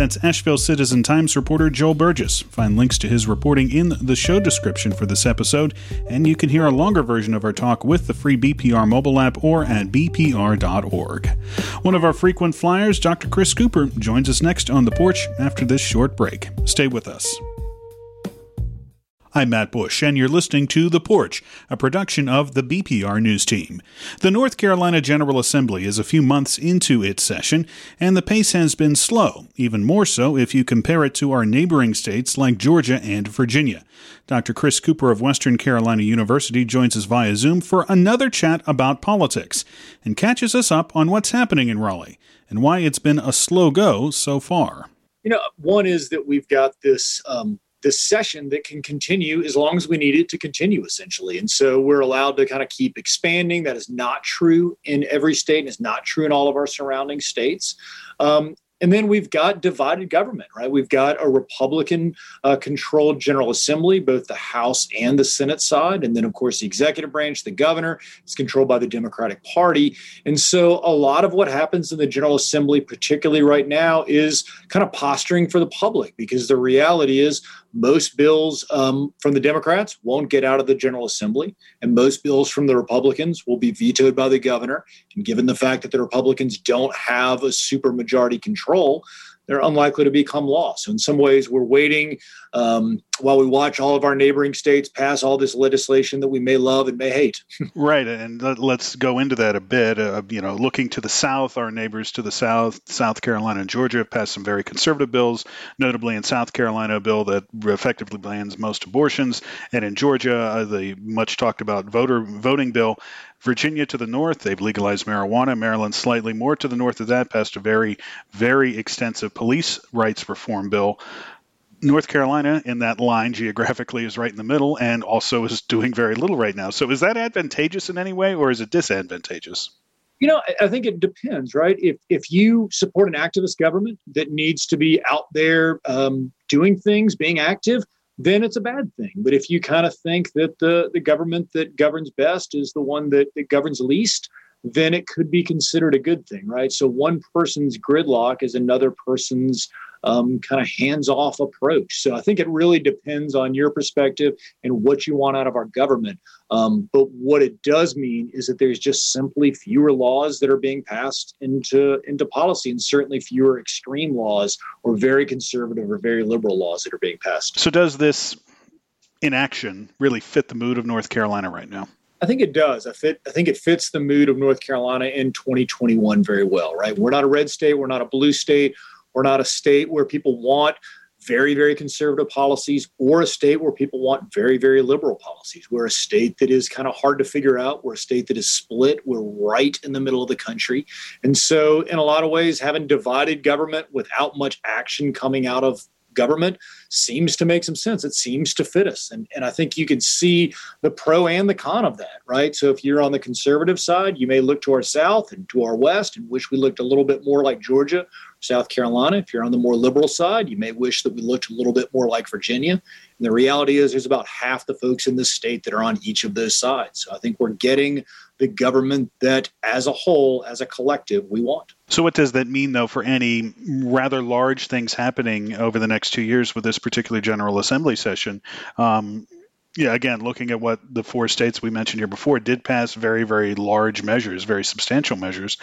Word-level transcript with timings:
That's 0.10 0.24
Asheville 0.24 0.58
Citizen 0.58 1.04
Times 1.04 1.36
reporter 1.36 1.70
Joel 1.70 1.94
Burgess. 1.94 2.42
Find 2.42 2.76
links 2.76 2.98
to 2.98 3.08
his 3.08 3.28
reporting 3.28 3.70
in 3.72 3.90
the 4.02 4.16
show 4.16 4.40
description 4.40 4.92
for 4.92 5.06
this 5.06 5.24
episode, 5.24 5.76
and 6.10 6.26
you 6.26 6.36
can 6.36 6.50
hear 6.50 6.66
a 6.66 6.72
longer 6.72 7.04
version 7.04 7.36
of 7.36 7.46
our 7.46 7.54
talk 7.54 7.84
with 7.84 8.08
the 8.08 8.16
free 8.16 8.36
BPR 8.36 8.88
mobile 8.88 9.20
app 9.20 9.44
or 9.44 9.64
at 9.66 9.90
bpr.org. 9.92 11.28
One 11.84 11.94
of 11.94 12.04
our 12.04 12.14
frequent 12.14 12.56
flyers, 12.56 13.00
Dr. 13.00 13.28
Chris 13.28 13.54
Cooper, 13.54 13.86
joins 13.86 14.28
us 14.30 14.42
next 14.42 14.72
on 14.72 14.86
the 14.86 14.92
porch 14.92 15.28
after 15.38 15.64
this 15.64 15.82
short 15.82 16.18
break. 16.18 16.50
Stay 16.66 16.88
with 16.88 17.08
us. 17.08 17.40
I'm 19.32 19.50
Matt 19.50 19.72
Bush, 19.72 20.02
and 20.02 20.18
you're 20.18 20.28
listening 20.28 20.66
to 20.70 20.90
The 20.90 21.00
Porch, 21.00 21.44
a 21.70 21.78
production 21.78 22.28
of 22.28 22.56
the 22.56 22.64
BPR 22.64 23.22
News 23.22 23.46
Team. 23.46 23.80
The 24.22 24.32
North 24.32 24.58
Carolina 24.58 25.02
General 25.02 25.38
Assembly 25.38 25.86
is 25.86 26.00
a 26.00 26.04
few 26.04 26.24
months 26.24 26.58
into 26.58 27.04
its 27.04 27.22
session, 27.22 27.68
and 28.00 28.18
the 28.18 28.24
pace 28.24 28.54
has 28.54 28.74
been 28.74 28.96
slow, 28.96 29.46
even 29.56 29.84
more 29.84 30.08
so 30.08 30.36
if 30.36 30.56
you 30.56 30.64
compare 30.64 31.06
it 31.06 31.14
to 31.16 31.32
our 31.32 31.46
neighboring 31.46 31.94
states 31.94 32.40
like 32.40 32.58
Georgia 32.58 33.00
and 33.04 33.28
Virginia. 33.28 33.86
Dr. 34.26 34.52
Chris 34.52 34.80
Cooper 34.80 35.12
of 35.12 35.22
Western 35.22 35.60
Carolina 35.60 36.02
University 36.02 36.66
joins 36.66 36.98
us 36.98 37.06
via 37.06 37.36
Zoom 37.36 37.62
for 37.62 37.86
another 37.88 38.32
chat 38.32 38.64
about 38.66 39.00
politics 39.00 39.64
and 40.04 40.18
catches 40.18 40.56
us 40.56 40.72
up 40.72 40.96
on 40.96 41.12
what's 41.12 41.32
happening 41.32 41.70
in 41.70 41.78
Raleigh 41.78 42.18
and 42.50 42.64
why 42.64 42.80
it's 42.80 42.98
been 42.98 43.20
a 43.20 43.32
slow 43.32 43.70
go 43.70 44.10
so 44.10 44.40
far. 44.40 44.90
You 45.22 45.30
know, 45.30 45.42
one 45.58 45.86
is 45.86 46.10
that 46.10 46.28
we've 46.28 46.48
got 46.48 46.74
this. 46.82 47.22
Um 47.28 47.60
this 47.82 48.02
session 48.02 48.50
that 48.50 48.64
can 48.64 48.82
continue 48.82 49.44
as 49.44 49.56
long 49.56 49.78
as 49.78 49.88
we 49.88 49.98
need 49.98 50.16
it 50.16 50.30
to 50.30 50.38
continue, 50.38 50.84
essentially. 50.84 51.38
And 51.38 51.50
so 51.50 51.80
we're 51.80 52.02
allowed 52.02 52.38
to 52.38 52.46
kind 52.46 52.62
of 52.62 52.70
keep 52.70 52.98
expanding. 52.98 53.64
That 53.64 53.78
is 53.78 53.90
not 53.90 54.24
true 54.24 54.78
in 54.84 55.06
every 55.10 55.34
state 55.34 55.60
and 55.60 55.70
is 55.70 55.80
not 55.80 56.06
true 56.06 56.26
in 56.26 56.32
all 56.32 56.48
of 56.48 56.56
our 56.56 56.68
surrounding 56.68 57.20
states. 57.20 57.76
Um, 58.20 58.56
and 58.82 58.94
then 58.94 59.08
we've 59.08 59.30
got 59.30 59.62
divided 59.62 60.10
government, 60.10 60.50
right? 60.56 60.72
We've 60.72 60.90
got 60.90 61.22
a 61.22 61.28
Republican 61.28 62.16
uh, 62.44 62.56
controlled 62.56 63.20
General 63.20 63.50
Assembly, 63.50 64.00
both 64.00 64.28
the 64.28 64.36
House 64.36 64.88
and 64.98 65.20
the 65.20 65.26
Senate 65.26 65.62
side. 65.62 66.04
And 66.04 66.16
then, 66.16 66.24
of 66.24 66.34
course, 66.34 66.60
the 66.60 66.66
executive 66.66 67.12
branch, 67.12 67.44
the 67.44 67.52
governor, 67.52 68.00
is 68.26 68.36
controlled 68.36 68.68
by 68.68 68.80
the 68.80 68.88
Democratic 68.88 69.44
Party. 69.44 69.98
And 70.26 70.40
so 70.40 70.80
a 70.84 70.94
lot 70.94 71.26
of 71.26 71.34
what 71.34 71.48
happens 71.50 71.92
in 71.92 71.98
the 71.98 72.08
General 72.08 72.36
Assembly, 72.36 72.80
particularly 72.80 73.42
right 73.42 73.68
now, 73.68 74.06
is 74.08 74.44
kind 74.70 74.84
of 74.84 74.92
posturing 74.94 75.50
for 75.50 75.60
the 75.60 75.68
public 75.68 76.16
because 76.16 76.48
the 76.48 76.58
reality 76.58 77.20
is 77.20 77.42
most 77.74 78.18
bills 78.18 78.66
um, 78.72 79.14
from 79.20 79.34
the 79.34 79.40
Democrats 79.40 79.98
won't 80.04 80.30
get 80.30 80.44
out 80.44 80.60
of 80.60 80.68
the 80.68 80.74
General 80.74 81.06
Assembly, 81.06 81.56
and 81.82 81.94
most 81.94 82.24
bills 82.24 82.50
from 82.50 82.68
the 82.68 82.76
Republicans 82.76 83.46
will 83.46 83.58
be 83.58 83.72
vetoed 83.72 84.16
by 84.16 84.28
the 84.28 84.40
governor. 84.40 84.86
And 85.16 85.24
given 85.24 85.46
the 85.46 85.56
fact 85.56 85.84
that 85.84 85.92
the 85.92 86.02
Republicans 86.02 86.58
don't 86.58 86.96
have 86.96 87.44
a 87.44 87.50
supermajority 87.50 88.42
control, 88.42 88.69
they're 89.50 89.62
unlikely 89.62 90.04
to 90.04 90.12
become 90.12 90.46
law. 90.46 90.76
So, 90.78 90.92
in 90.92 91.00
some 91.00 91.18
ways, 91.18 91.50
we're 91.50 91.64
waiting 91.64 92.20
um, 92.54 93.02
while 93.20 93.40
we 93.40 93.48
watch 93.48 93.80
all 93.80 93.96
of 93.96 94.04
our 94.04 94.14
neighboring 94.14 94.54
states 94.54 94.90
pass 94.90 95.24
all 95.24 95.40
this 95.40 95.56
legislation 95.56 96.20
that 96.20 96.28
we 96.28 96.40
may 96.40 96.58
love 96.58 96.88
and 96.88 97.00
may 97.00 97.10
hate. 97.10 97.44
right, 97.76 98.08
and 98.08 98.40
let's 98.60 98.96
go 98.96 99.18
into 99.18 99.38
that 99.38 99.56
a 99.56 99.60
bit. 99.60 99.98
Uh, 99.98 100.22
you 100.30 100.42
know, 100.42 100.54
looking 100.54 100.90
to 100.90 101.02
the 101.02 101.10
south, 101.10 101.58
our 101.58 101.72
neighbors 101.72 102.12
to 102.12 102.22
the 102.22 102.32
south, 102.32 102.80
South 102.86 103.22
Carolina 103.22 103.62
and 103.62 103.70
Georgia, 103.70 103.98
have 103.98 104.12
passed 104.12 104.34
some 104.34 104.46
very 104.46 104.64
conservative 104.64 105.12
bills. 105.12 105.46
Notably, 105.80 106.16
in 106.16 106.22
South 106.22 106.54
Carolina, 106.54 106.98
a 106.98 107.00
bill 107.00 107.24
that 107.26 107.46
effectively 107.66 108.20
bans 108.20 108.60
most 108.60 108.84
abortions, 108.84 109.42
and 109.74 109.84
in 109.84 109.96
Georgia, 109.96 110.38
uh, 110.38 110.64
the 110.66 110.96
much 111.00 111.38
talked 111.38 111.62
about 111.62 111.86
voter 111.86 112.22
voting 112.22 112.72
bill 112.72 112.98
Virginia 113.42 113.86
to 113.86 113.98
the 113.98 114.08
north, 114.08 114.40
they've 114.40 114.60
legalized 114.60 115.06
marijuana. 115.06 115.58
Maryland, 115.58 115.96
slightly 115.96 116.34
more 116.34 116.56
to 116.58 116.68
the 116.68 116.76
north 116.76 117.00
of 117.00 117.08
that, 117.08 117.30
passed 117.30 117.56
a 117.56 117.60
very, 117.60 117.98
very 118.32 118.78
extensive 118.78 119.34
police 119.34 119.80
rights 119.94 120.28
reform 120.28 120.70
bill. 120.70 121.00
North 121.82 122.10
Carolina, 122.10 122.62
in 122.66 122.80
that 122.80 123.00
line 123.00 123.32
geographically, 123.32 124.04
is 124.04 124.18
right 124.18 124.30
in 124.30 124.36
the 124.36 124.44
middle 124.44 124.78
and 124.78 125.04
also 125.04 125.46
is 125.46 125.62
doing 125.62 125.94
very 125.94 126.16
little 126.16 126.36
right 126.36 126.56
now. 126.56 126.72
So, 126.72 126.92
is 126.92 127.00
that 127.00 127.16
advantageous 127.16 127.90
in 127.90 127.98
any 127.98 128.12
way 128.12 128.36
or 128.36 128.52
is 128.52 128.60
it 128.60 128.70
disadvantageous? 128.70 129.70
You 130.20 130.28
know, 130.28 130.42
I 130.60 130.68
think 130.68 130.86
it 130.86 131.00
depends, 131.00 131.56
right? 131.56 131.78
If 131.80 131.96
if 132.10 132.30
you 132.30 132.68
support 132.74 133.08
an 133.08 133.16
activist 133.16 133.58
government 133.58 134.00
that 134.16 134.32
needs 134.32 134.66
to 134.68 134.78
be 134.78 135.02
out 135.10 135.28
there 135.32 135.80
um, 135.86 136.34
doing 136.50 136.78
things, 136.78 137.16
being 137.16 137.40
active, 137.40 137.84
then 138.20 138.44
it's 138.44 138.58
a 138.58 138.62
bad 138.62 138.94
thing. 138.98 139.14
But 139.16 139.34
if 139.34 139.50
you 139.50 139.62
kind 139.62 139.86
of 139.86 139.96
think 139.96 140.34
that 140.34 140.60
the, 140.60 140.92
the 140.94 141.00
government 141.00 141.50
that 141.54 141.78
governs 141.78 142.12
best 142.12 142.54
is 142.54 142.74
the 142.74 142.82
one 142.82 143.10
that, 143.12 143.28
that 143.36 143.48
governs 143.48 143.80
least, 143.80 144.30
then 144.64 144.94
it 144.94 145.08
could 145.08 145.32
be 145.32 145.42
considered 145.42 145.96
a 145.96 146.00
good 146.00 146.28
thing, 146.28 146.46
right? 146.46 146.72
So 146.72 146.86
one 146.86 147.22
person's 147.34 147.78
gridlock 147.78 148.44
is 148.44 148.56
another 148.56 148.94
person's 149.08 149.70
um, 150.04 150.40
kind 150.40 150.62
of 150.62 150.68
hands 150.68 151.10
off 151.10 151.40
approach. 151.40 152.02
So 152.02 152.16
I 152.16 152.22
think 152.22 152.40
it 152.40 152.48
really 152.48 152.80
depends 152.80 153.36
on 153.36 153.54
your 153.54 153.70
perspective 153.70 154.34
and 154.64 154.84
what 154.84 155.08
you 155.08 155.16
want 155.16 155.38
out 155.38 155.48
of 155.48 155.56
our 155.56 155.66
government. 155.66 156.20
Um, 156.52 156.90
but 156.92 157.10
what 157.12 157.42
it 157.42 157.62
does 157.62 157.96
mean 157.96 158.32
is 158.34 158.48
that 158.48 158.58
there's 158.58 158.80
just 158.80 159.12
simply 159.12 159.54
fewer 159.54 159.92
laws 159.92 160.40
that 160.40 160.50
are 160.50 160.58
being 160.58 160.84
passed 160.84 161.36
into 161.42 162.02
into 162.08 162.26
policy, 162.26 162.72
and 162.72 162.82
certainly 162.82 163.20
fewer 163.20 163.60
extreme 163.60 164.16
laws 164.16 164.58
or 164.84 164.98
very 164.98 165.26
conservative 165.26 165.90
or 165.90 165.98
very 165.98 166.24
liberal 166.24 166.58
laws 166.58 166.84
that 166.84 166.94
are 166.94 167.00
being 167.00 167.18
passed. 167.22 167.60
So 167.60 167.70
does 167.70 167.98
this 167.98 168.36
inaction 169.22 169.90
really 170.00 170.20
fit 170.20 170.48
the 170.48 170.56
mood 170.56 170.78
of 170.78 170.86
North 170.86 171.10
Carolina 171.10 171.50
right 171.50 171.70
now? 171.70 171.88
I 172.22 172.26
think 172.26 172.42
it 172.42 172.52
does. 172.52 172.86
I 172.86 172.94
fit. 172.94 173.22
I 173.28 173.32
think 173.32 173.48
it 173.48 173.58
fits 173.58 173.92
the 173.92 174.00
mood 174.00 174.28
of 174.28 174.38
North 174.38 174.60
Carolina 174.60 175.06
in 175.06 175.32
2021 175.32 176.24
very 176.24 176.44
well. 176.44 176.76
Right? 176.76 176.98
We're 176.98 177.12
not 177.12 177.24
a 177.24 177.28
red 177.28 177.50
state. 177.50 177.76
We're 177.76 177.88
not 177.88 178.02
a 178.02 178.06
blue 178.06 178.34
state. 178.34 178.76
We're 179.20 179.24
not 179.24 179.42
a 179.42 179.46
state 179.46 179.92
where 179.92 180.06
people 180.06 180.42
want 180.42 180.78
very, 181.28 181.54
very 181.54 181.76
conservative 181.76 182.30
policies 182.30 182.88
or 182.98 183.20
a 183.20 183.28
state 183.28 183.62
where 183.62 183.74
people 183.74 184.00
want 184.00 184.34
very, 184.34 184.58
very 184.58 184.82
liberal 184.82 185.18
policies. 185.18 185.70
We're 185.70 185.88
a 185.88 185.92
state 185.92 186.38
that 186.38 186.50
is 186.50 186.70
kind 186.70 186.88
of 186.88 186.96
hard 186.96 187.20
to 187.20 187.26
figure 187.26 187.60
out. 187.60 187.84
We're 187.84 187.96
a 187.96 187.98
state 187.98 188.28
that 188.28 188.38
is 188.38 188.50
split. 188.50 189.06
We're 189.06 189.20
right 189.20 189.78
in 189.84 189.92
the 189.92 190.00
middle 190.00 190.24
of 190.24 190.30
the 190.30 190.38
country. 190.38 190.86
And 191.22 191.38
so, 191.38 191.82
in 191.82 191.98
a 191.98 192.02
lot 192.02 192.24
of 192.24 192.30
ways, 192.30 192.62
having 192.62 192.88
divided 192.88 193.44
government 193.44 193.88
without 193.92 194.38
much 194.38 194.62
action 194.64 195.12
coming 195.12 195.46
out 195.46 195.66
of 195.66 195.82
government 196.14 196.58
seems 196.90 197.36
to 197.38 197.46
make 197.46 197.64
some 197.64 197.76
sense. 197.76 198.04
It 198.04 198.14
seems 198.14 198.54
to 198.56 198.66
fit 198.66 198.88
us. 198.88 199.12
And, 199.12 199.28
and 199.36 199.46
I 199.46 199.52
think 199.52 199.78
you 199.78 199.86
can 199.86 200.02
see 200.02 200.54
the 200.82 200.92
pro 200.92 201.28
and 201.28 201.50
the 201.50 201.56
con 201.56 201.86
of 201.86 201.98
that, 201.98 202.22
right? 202.26 202.56
So 202.56 202.70
if 202.70 202.84
you're 202.84 203.02
on 203.02 203.12
the 203.12 203.20
conservative 203.20 203.80
side, 203.80 204.18
you 204.18 204.28
may 204.28 204.42
look 204.42 204.62
to 204.62 204.74
our 204.74 204.82
south 204.82 205.32
and 205.32 205.48
to 205.50 205.64
our 205.64 205.76
west 205.76 206.18
and 206.18 206.30
wish 206.30 206.52
we 206.52 206.58
looked 206.58 206.80
a 206.80 206.84
little 206.84 207.06
bit 207.06 207.24
more 207.24 207.44
like 207.44 207.60
Georgia 207.60 208.06
South 208.42 208.70
Carolina. 208.70 209.18
If 209.18 209.34
you're 209.34 209.44
on 209.44 209.52
the 209.52 209.58
more 209.58 209.76
liberal 209.76 210.08
side, 210.08 210.50
you 210.50 210.58
may 210.58 210.72
wish 210.72 211.04
that 211.04 211.14
we 211.14 211.22
looked 211.22 211.50
a 211.50 211.54
little 211.54 211.74
bit 211.74 211.94
more 211.94 212.08
like 212.08 212.30
Virginia. 212.30 212.74
And 212.74 212.82
the 213.26 213.32
reality 213.32 213.78
is, 213.78 213.92
there's 213.92 214.06
about 214.06 214.28
half 214.28 214.66
the 214.66 214.76
folks 214.76 215.08
in 215.08 215.16
this 215.16 215.32
state 215.32 215.64
that 215.64 215.74
are 215.74 215.84
on 215.84 216.00
each 216.02 216.24
of 216.24 216.36
those 216.36 216.56
sides. 216.56 217.04
So 217.04 217.14
I 217.14 217.20
think 217.20 217.38
we're 217.40 217.50
getting 217.50 218.06
the 218.40 218.48
government 218.48 219.12
that, 219.22 219.50
as 219.62 219.86
a 219.88 219.92
whole, 219.92 220.44
as 220.48 220.62
a 220.62 220.66
collective, 220.66 221.26
we 221.30 221.42
want. 221.42 221.74
So, 221.90 222.04
what 222.04 222.14
does 222.14 222.32
that 222.32 222.48
mean, 222.48 222.72
though, 222.72 222.88
for 222.88 223.04
any 223.04 223.54
rather 223.68 224.22
large 224.22 224.68
things 224.68 224.94
happening 224.94 225.56
over 225.56 225.78
the 225.78 225.88
next 225.88 226.12
two 226.12 226.22
years 226.22 226.56
with 226.56 226.64
this 226.64 226.80
particular 226.80 227.22
General 227.22 227.60
Assembly 227.60 227.96
session? 227.96 228.42
Um, 228.78 229.28
yeah, 229.78 229.94
again, 229.94 230.22
looking 230.22 230.52
at 230.52 230.60
what 230.60 230.80
the 230.90 231.04
four 231.04 231.28
states 231.28 231.62
we 231.62 231.70
mentioned 231.70 232.00
here 232.00 232.08
before 232.08 232.40
did 232.40 232.64
pass 232.64 232.94
very, 232.94 233.24
very 233.24 233.56
large 233.56 234.04
measures, 234.04 234.44
very 234.44 234.64
substantial 234.64 235.16
measures. 235.16 235.58